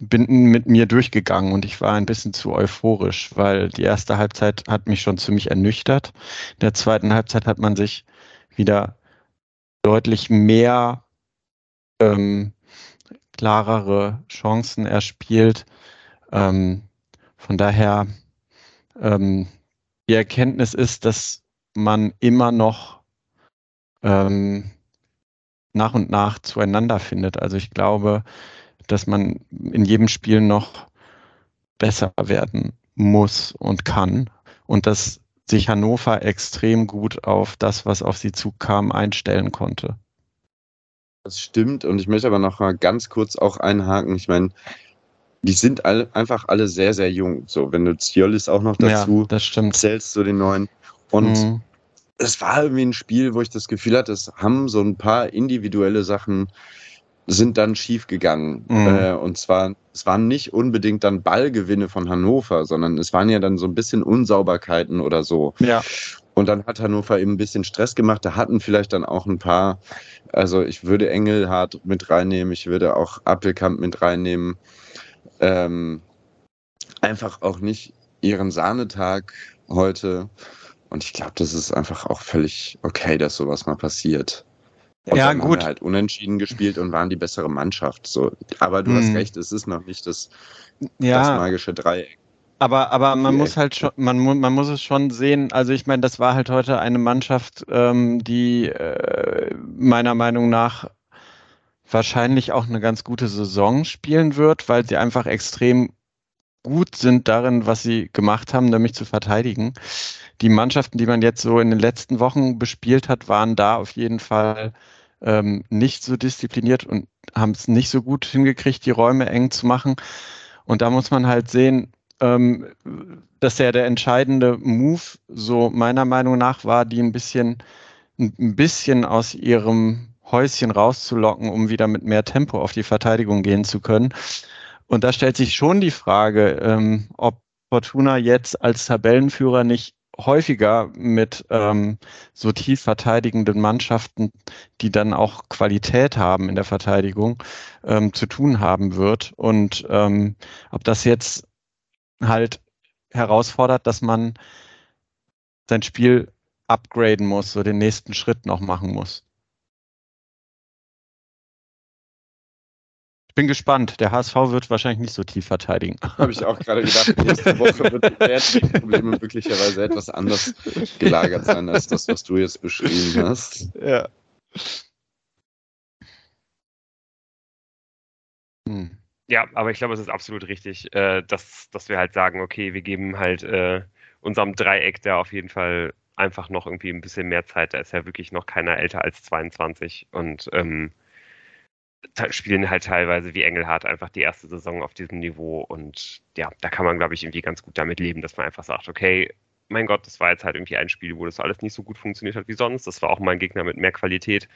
bin 0.00 0.26
mit 0.26 0.66
mir 0.66 0.86
durchgegangen 0.86 1.52
und 1.52 1.64
ich 1.64 1.80
war 1.80 1.92
ein 1.92 2.06
bisschen 2.06 2.32
zu 2.32 2.52
euphorisch, 2.52 3.30
weil 3.36 3.68
die 3.68 3.82
erste 3.82 4.18
Halbzeit 4.18 4.64
hat 4.68 4.88
mich 4.88 5.02
schon 5.02 5.18
ziemlich 5.18 5.50
ernüchtert. 5.50 6.12
In 6.54 6.60
der 6.62 6.74
zweiten 6.74 7.12
Halbzeit 7.12 7.46
hat 7.46 7.58
man 7.58 7.76
sich 7.76 8.04
wieder 8.56 8.96
deutlich 9.82 10.30
mehr 10.30 11.04
ähm, 12.00 12.52
klarere 13.32 14.22
Chancen 14.28 14.86
erspielt. 14.86 15.66
Ähm, 16.30 16.82
von 17.36 17.58
daher, 17.58 18.06
ähm, 19.00 19.48
die 20.08 20.14
Erkenntnis 20.14 20.74
ist, 20.74 21.04
dass 21.04 21.42
man 21.74 22.12
immer 22.20 22.52
noch 22.52 23.00
ähm, 24.02 24.70
nach 25.72 25.94
und 25.94 26.10
nach 26.10 26.38
zueinander 26.38 26.98
findet. 26.98 27.40
Also 27.40 27.56
ich 27.56 27.70
glaube, 27.70 28.24
dass 28.86 29.06
man 29.06 29.40
in 29.50 29.84
jedem 29.84 30.08
Spiel 30.08 30.40
noch 30.40 30.86
besser 31.78 32.12
werden 32.20 32.72
muss 32.94 33.52
und 33.52 33.84
kann 33.84 34.28
und 34.66 34.86
dass 34.86 35.21
sich 35.52 35.68
Hannover 35.68 36.22
extrem 36.22 36.86
gut 36.86 37.24
auf 37.24 37.56
das, 37.56 37.86
was 37.86 38.02
auf 38.02 38.16
sie 38.16 38.32
zukam, 38.32 38.90
einstellen 38.90 39.52
konnte. 39.52 39.96
Das 41.24 41.38
stimmt 41.38 41.84
und 41.84 42.00
ich 42.00 42.08
möchte 42.08 42.26
aber 42.26 42.38
noch 42.38 42.58
mal 42.58 42.76
ganz 42.76 43.08
kurz 43.08 43.36
auch 43.36 43.58
einhaken. 43.58 44.16
Ich 44.16 44.28
meine, 44.28 44.48
die 45.42 45.52
sind 45.52 45.84
alle, 45.84 46.08
einfach 46.14 46.46
alle 46.48 46.68
sehr, 46.68 46.94
sehr 46.94 47.12
jung. 47.12 47.44
So, 47.46 47.70
wenn 47.70 47.84
du 47.84 47.96
Ziolis 47.96 48.48
auch 48.48 48.62
noch 48.62 48.76
dazu 48.76 49.20
ja, 49.20 49.26
das 49.28 49.44
stimmt. 49.44 49.76
zählst 49.76 50.12
zu 50.12 50.24
den 50.24 50.38
neuen. 50.38 50.68
Und 51.10 51.32
Mhm. 51.32 51.60
es 52.18 52.40
war 52.40 52.62
irgendwie 52.62 52.86
ein 52.86 52.92
Spiel, 52.92 53.34
wo 53.34 53.42
ich 53.42 53.50
das 53.50 53.68
Gefühl 53.68 53.96
hatte, 53.96 54.12
es 54.12 54.32
haben 54.36 54.68
so 54.68 54.80
ein 54.80 54.96
paar 54.96 55.32
individuelle 55.32 56.02
Sachen 56.02 56.48
sind 57.26 57.56
dann 57.56 57.74
schief 57.76 58.06
gegangen. 58.06 58.64
Mhm. 58.68 58.86
Äh, 58.86 59.12
und 59.12 59.38
zwar, 59.38 59.74
es 59.94 60.06
waren 60.06 60.28
nicht 60.28 60.52
unbedingt 60.52 61.04
dann 61.04 61.22
Ballgewinne 61.22 61.88
von 61.88 62.08
Hannover, 62.08 62.64
sondern 62.64 62.98
es 62.98 63.12
waren 63.12 63.28
ja 63.28 63.38
dann 63.38 63.58
so 63.58 63.66
ein 63.66 63.74
bisschen 63.74 64.02
Unsauberkeiten 64.02 65.00
oder 65.00 65.22
so. 65.22 65.54
Ja, 65.60 65.82
Und 66.34 66.48
dann 66.48 66.64
hat 66.66 66.80
Hannover 66.80 67.18
eben 67.20 67.32
ein 67.32 67.36
bisschen 67.36 67.64
Stress 67.64 67.94
gemacht. 67.94 68.24
Da 68.24 68.36
hatten 68.36 68.60
vielleicht 68.60 68.92
dann 68.92 69.04
auch 69.04 69.26
ein 69.26 69.38
paar, 69.38 69.78
also 70.32 70.62
ich 70.62 70.84
würde 70.84 71.10
Engelhardt 71.10 71.80
mit 71.84 72.08
reinnehmen, 72.10 72.52
ich 72.52 72.66
würde 72.66 72.96
auch 72.96 73.20
Appelkamp 73.24 73.78
mit 73.78 74.00
reinnehmen. 74.02 74.56
Ähm, 75.40 76.00
einfach 77.00 77.42
auch 77.42 77.60
nicht 77.60 77.92
ihren 78.20 78.50
Sahnetag 78.50 79.34
heute. 79.68 80.30
Und 80.88 81.04
ich 81.04 81.12
glaube, 81.12 81.32
das 81.36 81.54
ist 81.54 81.72
einfach 81.72 82.06
auch 82.06 82.20
völlig 82.20 82.78
okay, 82.82 83.18
dass 83.18 83.36
sowas 83.36 83.66
mal 83.66 83.76
passiert. 83.76 84.44
Und 85.04 85.16
Ja, 85.18 85.26
dann 85.26 85.40
haben 85.40 85.48
gut. 85.48 85.54
wir 85.54 85.64
halt 85.64 85.82
unentschieden 85.82 86.38
gespielt 86.38 86.78
und 86.78 86.92
waren 86.92 87.10
die 87.10 87.16
bessere 87.16 87.48
Mannschaft. 87.50 88.06
So. 88.06 88.32
Aber 88.60 88.82
du 88.82 88.94
hast 88.94 89.14
Hm. 89.14 89.14
recht, 89.14 89.36
es 89.36 89.52
ist 89.52 89.66
noch 89.66 89.84
nicht 89.84 90.06
das, 90.06 90.30
das 91.10 91.32
ja, 91.32 91.32
magische 91.32 91.74
Dreieck. 91.74 92.18
aber, 92.58 92.92
aber 92.92 93.16
man 93.16 93.34
muss 93.34 93.56
halt 93.56 93.74
schon, 93.74 93.90
man, 93.96 94.18
man 94.18 94.52
muss 94.52 94.68
es 94.68 94.80
schon 94.82 95.10
sehen. 95.10 95.52
Also 95.52 95.72
ich 95.72 95.86
meine, 95.86 96.00
das 96.00 96.18
war 96.20 96.34
halt 96.34 96.48
heute 96.48 96.78
eine 96.78 96.98
Mannschaft, 96.98 97.64
ähm, 97.68 98.22
die 98.22 98.68
äh, 98.68 99.54
meiner 99.56 100.14
Meinung 100.14 100.48
nach 100.48 100.88
wahrscheinlich 101.90 102.52
auch 102.52 102.66
eine 102.68 102.80
ganz 102.80 103.04
gute 103.04 103.28
Saison 103.28 103.84
spielen 103.84 104.36
wird, 104.36 104.68
weil 104.68 104.86
sie 104.86 104.96
einfach 104.96 105.26
extrem 105.26 105.90
gut 106.62 106.96
sind 106.96 107.28
darin, 107.28 107.66
was 107.66 107.82
sie 107.82 108.10
gemacht 108.12 108.54
haben, 108.54 108.66
nämlich 108.66 108.94
zu 108.94 109.04
verteidigen. 109.04 109.74
Die 110.40 110.48
Mannschaften, 110.48 110.98
die 110.98 111.06
man 111.06 111.22
jetzt 111.22 111.42
so 111.42 111.60
in 111.60 111.70
den 111.70 111.78
letzten 111.78 112.20
Wochen 112.20 112.58
bespielt 112.58 113.08
hat, 113.08 113.28
waren 113.28 113.56
da 113.56 113.76
auf 113.76 113.92
jeden 113.92 114.18
Fall 114.20 114.72
ähm, 115.20 115.64
nicht 115.70 116.04
so 116.04 116.16
diszipliniert 116.16 116.84
und 116.84 117.08
haben 117.34 117.52
es 117.52 117.68
nicht 117.68 117.90
so 117.90 118.02
gut 118.02 118.24
hingekriegt, 118.24 118.84
die 118.86 118.90
Räume 118.90 119.28
eng 119.28 119.50
zu 119.50 119.66
machen. 119.66 119.96
Und 120.64 120.82
da 120.82 120.90
muss 120.90 121.10
man 121.10 121.26
halt 121.26 121.50
sehen, 121.50 121.92
ähm, 122.20 122.66
dass 123.40 123.58
ja 123.58 123.72
der 123.72 123.86
entscheidende 123.86 124.58
Move, 124.58 125.02
so 125.28 125.70
meiner 125.70 126.04
Meinung 126.04 126.38
nach, 126.38 126.64
war, 126.64 126.84
die 126.84 127.00
ein 127.00 127.12
bisschen, 127.12 127.58
ein 128.18 128.56
bisschen 128.56 129.04
aus 129.04 129.34
ihrem 129.34 130.08
Häuschen 130.30 130.70
rauszulocken, 130.70 131.50
um 131.50 131.68
wieder 131.68 131.88
mit 131.88 132.04
mehr 132.04 132.24
Tempo 132.24 132.60
auf 132.60 132.72
die 132.72 132.84
Verteidigung 132.84 133.42
gehen 133.42 133.64
zu 133.64 133.80
können. 133.80 134.14
Und 134.92 135.04
da 135.04 135.12
stellt 135.14 135.38
sich 135.38 135.54
schon 135.54 135.80
die 135.80 135.90
Frage, 135.90 136.50
ähm, 136.62 137.08
ob 137.16 137.40
Fortuna 137.70 138.18
jetzt 138.18 138.60
als 138.60 138.84
Tabellenführer 138.84 139.64
nicht 139.64 139.96
häufiger 140.18 140.90
mit 140.94 141.46
ähm, 141.48 141.96
so 142.34 142.52
tief 142.52 142.82
verteidigenden 142.82 143.58
Mannschaften, 143.58 144.32
die 144.82 144.90
dann 144.90 145.14
auch 145.14 145.48
Qualität 145.48 146.18
haben 146.18 146.50
in 146.50 146.56
der 146.56 146.64
Verteidigung, 146.64 147.42
ähm, 147.84 148.12
zu 148.12 148.26
tun 148.26 148.60
haben 148.60 148.94
wird. 148.94 149.32
Und 149.36 149.86
ähm, 149.88 150.36
ob 150.70 150.84
das 150.84 151.04
jetzt 151.04 151.48
halt 152.22 152.60
herausfordert, 153.12 153.86
dass 153.86 154.02
man 154.02 154.34
sein 155.70 155.80
Spiel 155.80 156.30
upgraden 156.66 157.26
muss, 157.26 157.50
so 157.50 157.62
den 157.62 157.78
nächsten 157.78 158.12
Schritt 158.12 158.44
noch 158.44 158.60
machen 158.60 158.92
muss. 158.92 159.24
Ich 163.32 163.34
bin 163.34 163.46
gespannt. 163.46 163.98
Der 163.98 164.12
HSV 164.12 164.34
wird 164.34 164.68
wahrscheinlich 164.68 164.98
nicht 164.98 165.14
so 165.14 165.24
tief 165.24 165.46
verteidigen. 165.46 165.96
Habe 166.18 166.32
ich 166.32 166.44
auch 166.44 166.58
gerade 166.58 166.82
gedacht, 166.82 167.16
nächste 167.24 167.58
Woche 167.58 167.90
wird 167.90 168.54
die 168.54 168.60
Probleme 168.60 169.12
möglicherweise 169.12 169.84
etwas 169.84 170.10
anders 170.10 170.54
gelagert 170.98 171.46
sein 171.46 171.70
als 171.70 171.86
das, 171.86 172.08
was 172.08 172.22
du 172.24 172.36
jetzt 172.36 172.60
beschrieben 172.60 173.24
hast. 173.24 173.70
Ja. 173.74 174.06
Hm. 178.68 178.98
Ja, 179.28 179.46
aber 179.54 179.70
ich 179.70 179.78
glaube, 179.78 179.94
es 179.94 180.00
ist 180.00 180.10
absolut 180.10 180.46
richtig, 180.46 180.94
äh, 180.94 181.22
dass, 181.22 181.70
dass 181.70 181.88
wir 181.88 181.96
halt 181.96 182.12
sagen, 182.12 182.42
okay, 182.42 182.74
wir 182.74 182.82
geben 182.82 183.18
halt 183.18 183.42
äh, 183.44 183.80
unserem 184.20 184.54
Dreieck 184.54 185.00
da 185.00 185.18
auf 185.18 185.32
jeden 185.32 185.48
Fall 185.48 185.94
einfach 186.16 186.50
noch 186.50 186.66
irgendwie 186.66 186.90
ein 186.90 187.00
bisschen 187.00 187.28
mehr 187.28 187.46
Zeit. 187.46 187.72
Da 187.72 187.78
ist 187.78 187.94
ja 187.94 188.04
wirklich 188.04 188.30
noch 188.30 188.44
keiner 188.44 188.76
älter 188.76 189.02
als 189.02 189.22
22 189.22 190.08
und 190.12 190.50
ähm, 190.52 190.92
spielen 192.30 192.70
halt 192.70 192.84
teilweise 192.84 193.34
wie 193.34 193.42
Engelhardt 193.42 193.86
einfach 193.86 194.08
die 194.10 194.22
erste 194.22 194.48
Saison 194.48 194.82
auf 194.82 194.94
diesem 194.94 195.18
Niveau. 195.20 195.60
Und 195.62 196.22
ja, 196.36 196.50
da 196.60 196.68
kann 196.68 196.84
man, 196.86 196.98
glaube 196.98 197.14
ich, 197.14 197.24
irgendwie 197.24 197.42
ganz 197.42 197.62
gut 197.62 197.78
damit 197.78 198.00
leben, 198.00 198.22
dass 198.22 198.36
man 198.36 198.46
einfach 198.46 198.64
sagt, 198.64 198.88
okay, 198.88 199.32
mein 199.72 199.86
Gott, 199.86 200.06
das 200.06 200.20
war 200.20 200.30
jetzt 200.30 200.44
halt 200.44 200.56
irgendwie 200.56 200.76
ein 200.76 200.88
Spiel, 200.88 201.16
wo 201.16 201.24
das 201.24 201.40
alles 201.40 201.62
nicht 201.62 201.72
so 201.72 201.82
gut 201.82 201.98
funktioniert 201.98 202.36
hat 202.36 202.48
wie 202.48 202.52
sonst. 202.52 202.86
Das 202.86 203.02
war 203.02 203.10
auch 203.10 203.18
mal 203.18 203.32
ein 203.32 203.38
Gegner 203.38 203.64
mit 203.64 203.76
mehr 203.76 203.92
Qualität. 203.92 204.48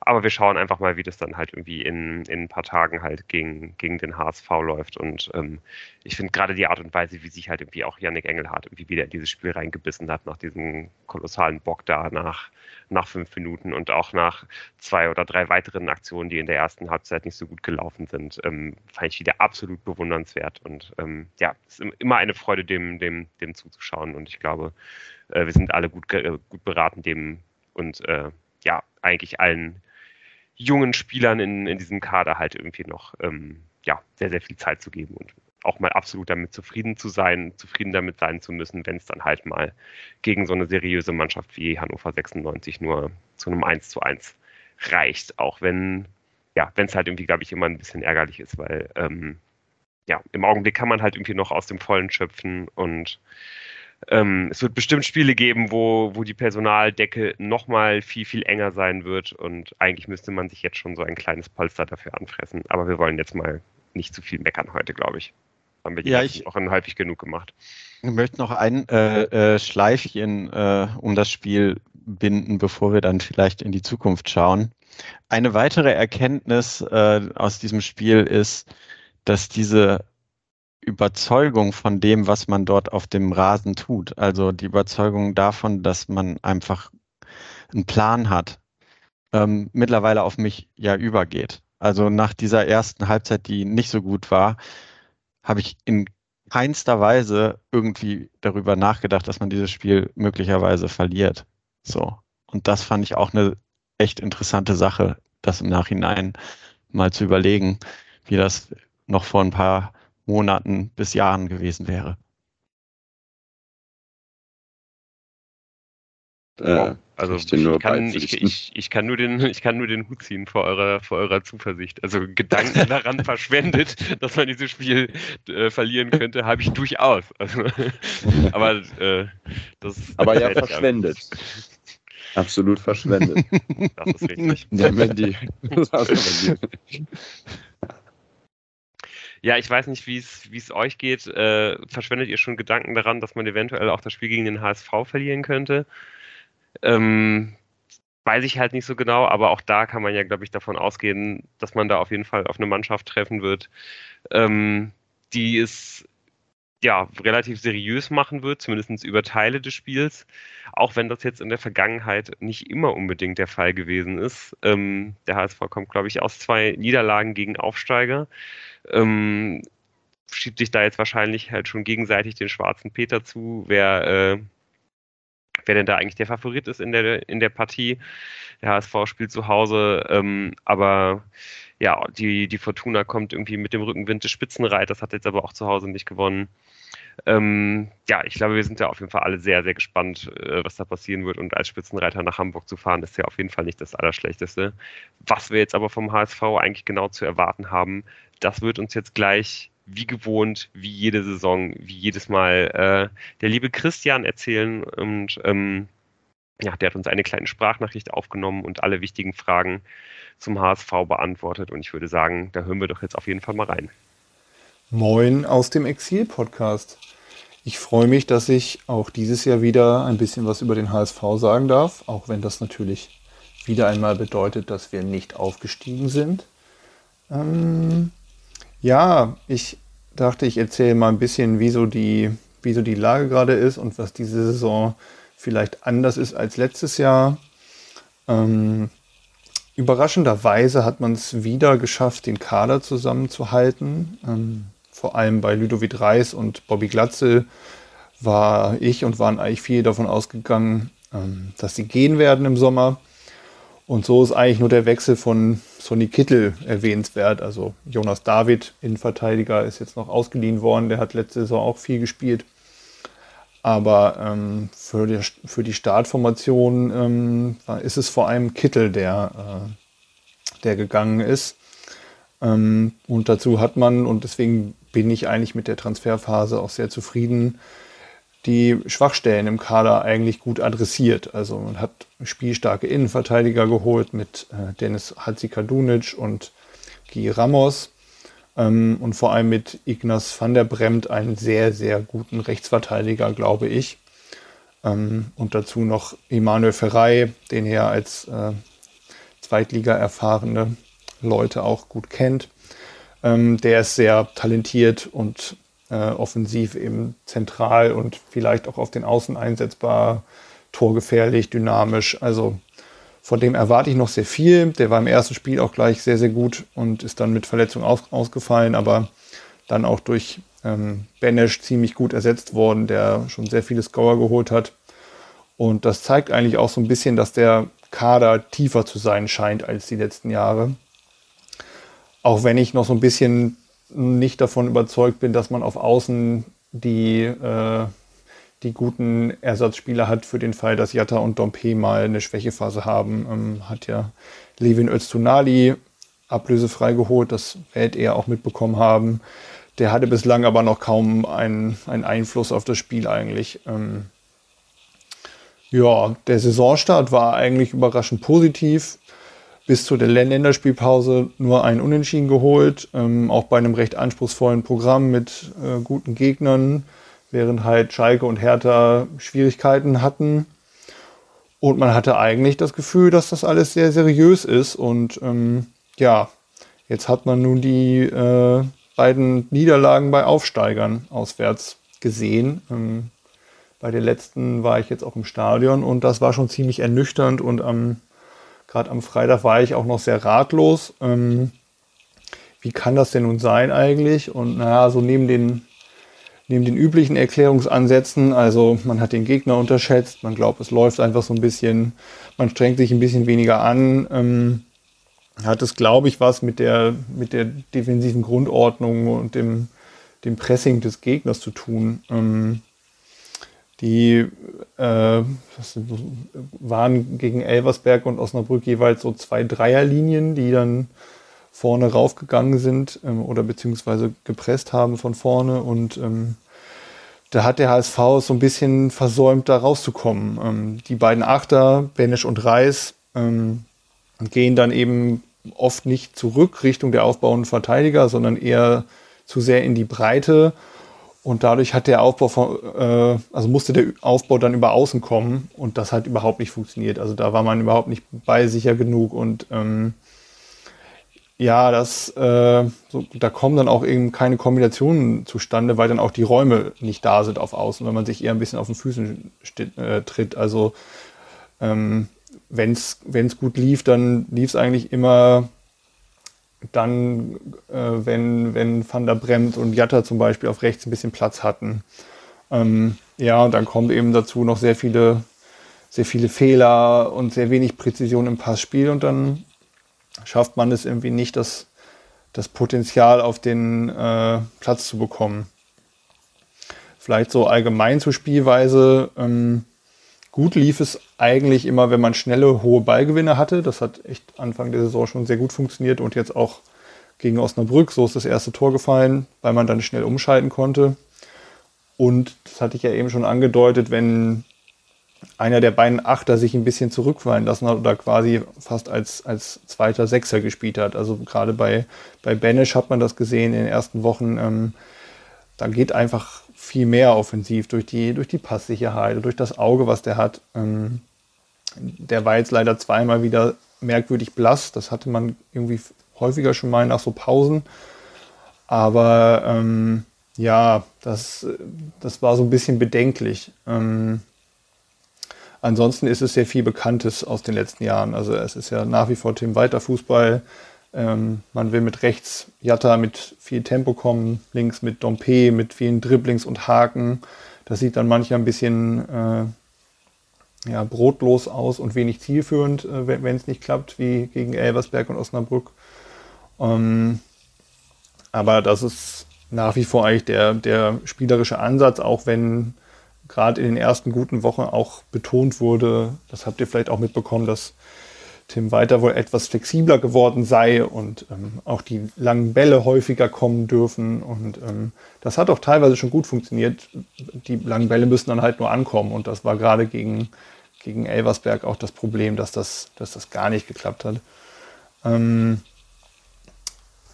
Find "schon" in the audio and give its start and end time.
60.76-60.96, 142.38-142.56, 171.68-171.84, 323.28-323.46, 386.32-386.48, 495.06-495.26, 503.10-503.24, 526.54-526.70, 575.96-576.10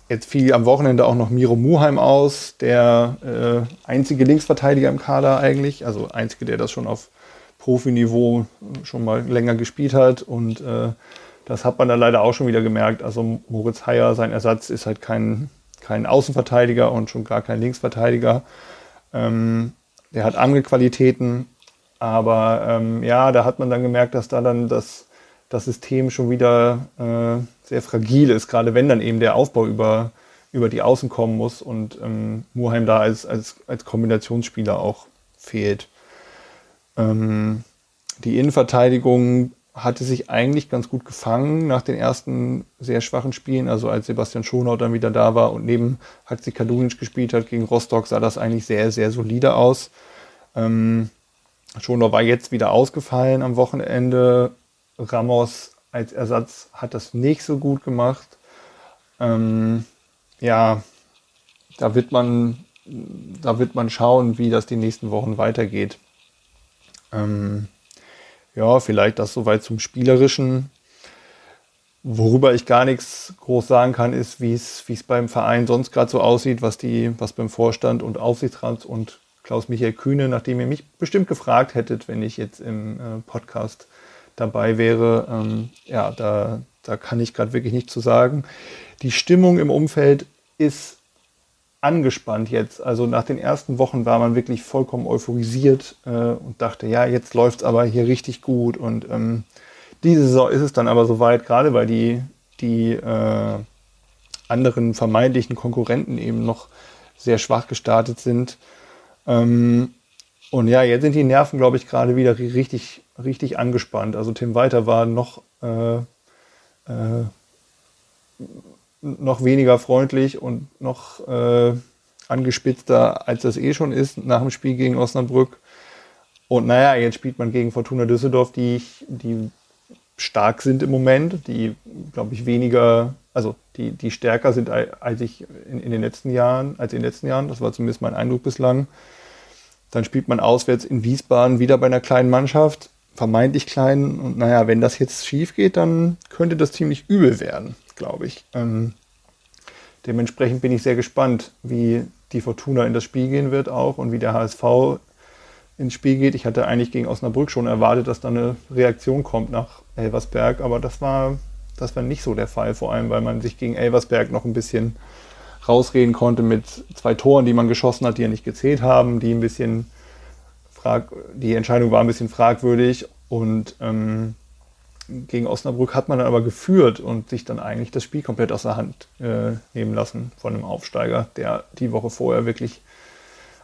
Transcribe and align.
jetzt 0.09 0.27
fiel 0.27 0.53
am 0.53 0.65
Wochenende 0.65 1.05
auch 1.07 1.15
noch 1.15 1.31
Miro 1.31 1.57
Muheim 1.57 1.99
aus, 1.99 2.57
der 2.59 3.17
äh, 3.23 3.89
einzige 3.89 4.25
Linksverteidiger 4.25 4.89
im 4.89 4.99
Kader 4.99 5.39
eigentlich. 5.39 5.87
Also 5.87 6.09
einzige, 6.09 6.45
der 6.45 6.57
das 6.57 6.71
schon 6.71 6.87
auf 6.87 7.11
Profiniveau 7.59 8.47
schon 8.83 9.05
mal 9.05 9.23
länger 9.23 9.55
gespielt 9.55 9.95
hat. 9.95 10.23
Und 10.23 10.61
äh, 10.61 10.93
das 11.45 11.65
hat 11.65 11.79
man 11.79 11.89
dann 11.89 12.01
leider 12.01 12.23
auch 12.23 12.33
schon 12.33 12.47
wieder 12.47 12.63
gemerkt. 12.63 13.03
Also 13.03 13.41
Moritz 13.49 13.87
Heyer, 13.87 14.15
sein 14.15 14.33
Ersatz, 14.33 14.71
ist 14.71 14.87
halt 14.87 15.01
kein, 15.01 15.51
kein 15.81 16.07
Außenverteidiger 16.07 16.91
und 16.93 17.11
schon 17.11 17.25
gar 17.25 17.43
kein 17.43 17.61
Linksverteidiger. 17.61 18.43
Ähm, 19.13 19.73
der 20.11 20.25
hat 20.25 20.37
andere 20.37 20.63
Qualitäten, 20.63 21.47
aber 21.99 22.65
ähm, 22.67 23.03
ja, 23.03 23.33
da 23.33 23.45
hat 23.45 23.59
man 23.59 23.69
dann 23.69 23.83
gemerkt, 23.83 24.15
dass 24.15 24.29
da 24.29 24.41
dann 24.41 24.69
das, 24.69 25.07
das 25.49 25.67
System 25.67 26.11
schon 26.11 26.31
wieder 26.31 26.87
äh, 26.99 27.45
sehr 27.69 27.83
fragil 27.83 28.31
ist, 28.31 28.49
gerade 28.49 28.75
wenn 28.75 28.89
dann 28.89 29.01
eben 29.01 29.21
der 29.21 29.35
Aufbau 29.35 29.66
über, 29.66 30.12
über 30.53 30.69
die 30.69 30.83
Außen 30.83 31.09
kommen 31.09 31.37
muss 31.37 31.62
und 31.62 31.99
ähm, 32.03 32.45
Murheim 32.55 32.87
da 32.87 32.99
als, 32.99 33.27
als, 33.27 33.57
als 33.66 33.85
Kombinationsspieler 33.85 34.79
auch 34.79 35.07
fehlt. 35.37 35.89
Ähm, 36.97 37.64
die 38.25 38.39
Innenverteidigung 38.39 39.53
hatte 39.75 40.03
sich 40.03 40.29
eigentlich 40.29 40.69
ganz 40.69 40.89
gut 40.89 41.05
gefangen 41.05 41.69
nach 41.69 41.83
den 41.83 41.97
ersten 41.97 42.64
sehr 42.81 43.01
schwachen 43.01 43.33
Spielen. 43.33 43.69
Also 43.69 43.89
als 43.89 44.07
Sebastian 44.07 44.43
Schonau 44.43 44.77
dann 44.77 44.93
wieder 44.93 45.11
da 45.11 45.35
war 45.35 45.53
und 45.53 45.64
neben 45.64 45.99
Hatzi 46.27 46.51
Kadunic 46.51 46.99
gespielt 46.99 47.33
hat 47.33 47.49
gegen 47.49 47.64
Rostock, 47.64 48.07
sah 48.07 48.19
das 48.19 48.39
eigentlich 48.39 48.66
sehr, 48.66 48.91
sehr 48.91 49.11
solide 49.11 49.55
aus. 49.55 49.91
Ähm, 50.57 51.11
Schonau 51.81 52.11
war 52.11 52.23
jetzt 52.23 52.51
wieder 52.51 52.73
ausgefallen 52.73 53.43
am 53.43 53.57
Wochenende. 53.57 54.53
Ramos 54.99 55.73
als 55.93 56.12
Ersatz 56.12 56.68
hat 56.72 56.95
das 56.95 57.14
nicht 57.14 57.43
so 57.43 57.59
gut 57.59 57.84
gemacht. 57.84 58.36
Ähm, 59.20 59.84
ja, 60.41 60.82
da 61.78 61.95
wird 61.95 62.12
man, 62.12 62.64
da 62.84 63.59
wird 63.59 63.74
man 63.74 63.91
schauen, 63.91 64.39
wie 64.39 64.51
das 64.51 64.66
die 64.66 64.76
nächsten 64.76 65.11
Wochen 65.11 65.39
weitergeht. 65.39 65.99
Ähm, 67.12 67.68
ja, 68.55 68.80
vielleicht 68.80 69.18
das 69.18 69.32
soweit 69.32 69.62
zum 69.62 69.78
Spielerischen. 69.78 70.70
Worüber 72.03 72.55
ich 72.55 72.64
gar 72.64 72.84
nichts 72.84 73.34
groß 73.41 73.66
sagen 73.66 73.93
kann, 73.93 74.12
ist, 74.12 74.41
wie 74.41 74.55
es 74.55 75.03
beim 75.07 75.28
Verein 75.28 75.66
sonst 75.66 75.91
gerade 75.91 76.11
so 76.11 76.20
aussieht, 76.20 76.62
was, 76.62 76.78
die, 76.78 77.12
was 77.18 77.32
beim 77.32 77.49
Vorstand 77.49 78.03
und 78.03 78.18
Aufsichtsrat 78.18 78.84
und 78.84 79.20
Klaus-Michael 79.43 79.95
Kühne, 79.95 80.28
nachdem 80.28 80.61
ihr 80.61 80.66
mich 80.66 80.86
bestimmt 80.93 81.26
gefragt 81.26 81.74
hättet, 81.74 82.07
wenn 82.07 82.22
ich 82.22 82.36
jetzt 82.36 82.61
im 82.61 83.01
äh, 83.01 83.20
Podcast 83.26 83.89
dabei 84.41 84.78
wäre, 84.78 85.26
ähm, 85.30 85.70
ja, 85.84 86.11
da, 86.11 86.62
da 86.82 86.97
kann 86.97 87.20
ich 87.20 87.34
gerade 87.34 87.53
wirklich 87.53 87.72
nichts 87.72 87.93
zu 87.93 88.01
sagen. 88.01 88.45
Die 89.03 89.11
Stimmung 89.11 89.59
im 89.59 89.70
Umfeld 89.70 90.26
ist 90.59 90.99
angespannt 91.80 92.51
jetzt. 92.51 92.82
Also 92.82 93.07
nach 93.07 93.24
den 93.24 93.39
ersten 93.39 93.78
Wochen 93.78 94.05
war 94.05 94.18
man 94.18 94.34
wirklich 94.34 94.62
vollkommen 94.62 95.07
euphorisiert 95.07 95.97
äh, 96.05 96.11
und 96.11 96.57
dachte, 96.59 96.86
ja, 96.86 97.07
jetzt 97.07 97.34
läuft 97.34 97.61
es 97.61 97.64
aber 97.64 97.84
hier 97.84 98.07
richtig 98.07 98.43
gut. 98.43 98.76
Und 98.76 99.09
ähm, 99.11 99.45
diese 100.03 100.26
Saison 100.26 100.51
ist 100.51 100.61
es 100.61 100.72
dann 100.72 100.89
aber 100.89 101.07
soweit, 101.07 101.47
gerade 101.47 101.72
weil 101.72 101.86
die, 101.86 102.22
die 102.61 102.93
äh, 102.93 103.59
anderen 104.49 104.95
vermeintlichen 104.95 105.55
Konkurrenten 105.55 106.18
eben 106.18 106.45
noch 106.45 106.68
sehr 107.16 107.39
schwach 107.39 107.68
gestartet 107.68 108.18
sind. 108.18 108.57
Ähm, 109.26 109.95
und 110.51 110.68
ja, 110.68 110.82
jetzt 110.82 111.03
sind 111.03 111.14
die 111.14 111.24
Nerven, 111.24 111.59
glaube 111.59 111.76
ich, 111.76 111.86
gerade 111.86 112.16
wieder 112.16 112.39
richtig, 112.39 113.03
richtig 113.23 113.59
angespannt. 113.59 114.16
Also 114.16 114.33
Tim 114.33 114.55
Walter 114.55 114.87
war 114.87 115.07
noch 115.07 115.43
äh, 115.62 115.97
äh, 115.97 117.25
noch 119.01 119.45
weniger 119.45 119.79
freundlich 119.79 120.41
und 120.41 120.69
noch 120.81 121.27
äh, 121.29 121.75
angespitzter, 122.29 123.29
als 123.29 123.43
das 123.43 123.57
eh 123.57 123.75
schon 123.75 123.93
ist 123.93 124.19
nach 124.19 124.41
dem 124.41 124.51
Spiel 124.51 124.75
gegen 124.75 124.97
Osnabrück. 124.97 125.59
Und 126.49 126.66
naja, 126.66 126.95
jetzt 126.95 127.14
spielt 127.14 127.39
man 127.39 127.53
gegen 127.53 127.73
Fortuna 127.73 128.07
Düsseldorf, 128.07 128.53
die, 128.53 128.83
die 129.07 129.51
stark 130.16 130.62
sind 130.62 130.83
im 130.83 130.91
Moment, 130.91 131.47
die, 131.47 131.77
glaube 132.12 132.35
ich, 132.35 132.47
weniger, 132.47 133.14
also 133.35 133.55
die, 133.77 133.93
die 133.93 134.11
stärker 134.11 134.53
sind 134.53 134.71
als 134.71 135.21
ich 135.21 135.47
in, 135.71 135.81
in, 135.81 135.91
den 135.91 136.01
letzten 136.01 136.31
Jahren, 136.31 136.75
als 136.79 136.93
in 136.93 137.01
den 137.01 137.05
letzten 137.05 137.29
Jahren. 137.29 137.49
Das 137.49 137.61
war 137.61 137.73
zumindest 137.73 138.03
mein 138.03 138.14
Eindruck 138.14 138.43
bislang. 138.43 138.89
Dann 139.91 140.05
spielt 140.05 140.29
man 140.29 140.41
auswärts 140.41 140.85
in 140.85 141.05
Wiesbaden 141.05 141.61
wieder 141.61 141.79
bei 141.79 141.87
einer 141.87 142.01
kleinen 142.01 142.31
Mannschaft, 142.31 142.91
vermeintlich 143.19 143.66
klein. 143.66 144.19
Und 144.19 144.39
naja, 144.39 144.66
wenn 144.66 144.81
das 144.81 144.99
jetzt 144.99 145.27
schief 145.27 145.55
geht, 145.55 145.77
dann 145.77 146.16
könnte 146.31 146.57
das 146.57 146.73
ziemlich 146.73 147.05
übel 147.09 147.41
werden 147.41 147.75
glaube 147.99 148.27
ich. 148.27 148.45
Ähm, 148.55 148.95
dementsprechend 150.07 150.62
bin 150.62 150.73
ich 150.73 150.83
sehr 150.83 150.97
gespannt, 150.97 151.53
wie 151.62 152.05
die 152.33 152.41
Fortuna 152.41 152.87
in 152.87 152.95
das 152.95 153.05
Spiel 153.05 153.29
gehen 153.29 153.51
wird 153.51 153.69
auch 153.69 153.99
und 153.99 154.12
wie 154.12 154.19
der 154.19 154.33
HSV 154.33 154.62
ins 155.77 155.93
Spiel 155.93 156.16
geht. 156.16 156.35
Ich 156.35 156.47
hatte 156.47 156.66
eigentlich 156.66 156.91
gegen 156.91 157.07
Osnabrück 157.07 157.51
schon 157.51 157.66
erwartet, 157.66 158.09
dass 158.09 158.21
da 158.21 158.29
eine 158.29 158.57
Reaktion 158.71 159.23
kommt 159.23 159.51
nach 159.51 159.83
Elversberg, 159.97 160.61
aber 160.61 160.81
das 160.81 161.01
war, 161.01 161.39
das 161.77 161.95
war 161.95 162.03
nicht 162.03 162.23
so 162.23 162.35
der 162.35 162.49
Fall, 162.49 162.75
vor 162.75 162.93
allem 162.93 163.11
weil 163.11 163.21
man 163.21 163.41
sich 163.41 163.59
gegen 163.59 163.75
Elversberg 163.75 164.33
noch 164.33 164.45
ein 164.45 164.55
bisschen 164.55 164.97
rausreden 165.69 166.14
konnte 166.14 166.43
mit 166.43 166.64
zwei 166.95 167.14
Toren, 167.14 167.45
die 167.45 167.53
man 167.53 167.69
geschossen 167.69 168.07
hat, 168.07 168.16
die 168.16 168.23
ja 168.23 168.29
nicht 168.29 168.45
gezählt 168.45 168.81
haben, 168.81 169.21
die 169.21 169.33
ein 169.33 169.41
bisschen 169.41 169.87
frag 170.89 171.12
die 171.34 171.55
Entscheidung 171.55 171.91
war 171.91 172.01
ein 172.01 172.07
bisschen 172.07 172.30
fragwürdig 172.30 173.07
und 173.28 173.76
ähm, 173.78 174.34
gegen 175.07 175.47
Osnabrück 175.47 175.95
hat 175.95 176.09
man 176.09 176.18
dann 176.18 176.26
aber 176.26 176.43
geführt 176.43 176.99
und 176.99 177.28
sich 177.28 177.45
dann 177.45 177.59
eigentlich 177.59 177.91
das 177.91 178.05
Spiel 178.05 178.22
komplett 178.22 178.53
aus 178.53 178.62
der 178.62 178.76
Hand 178.76 179.07
äh, 179.20 179.53
nehmen 179.74 179.95
lassen 179.95 180.32
von 180.39 180.55
einem 180.55 180.64
Aufsteiger, 180.64 181.28
der 181.36 181.64
die 181.78 181.93
Woche 181.93 182.09
vorher 182.09 182.47
wirklich 182.47 182.80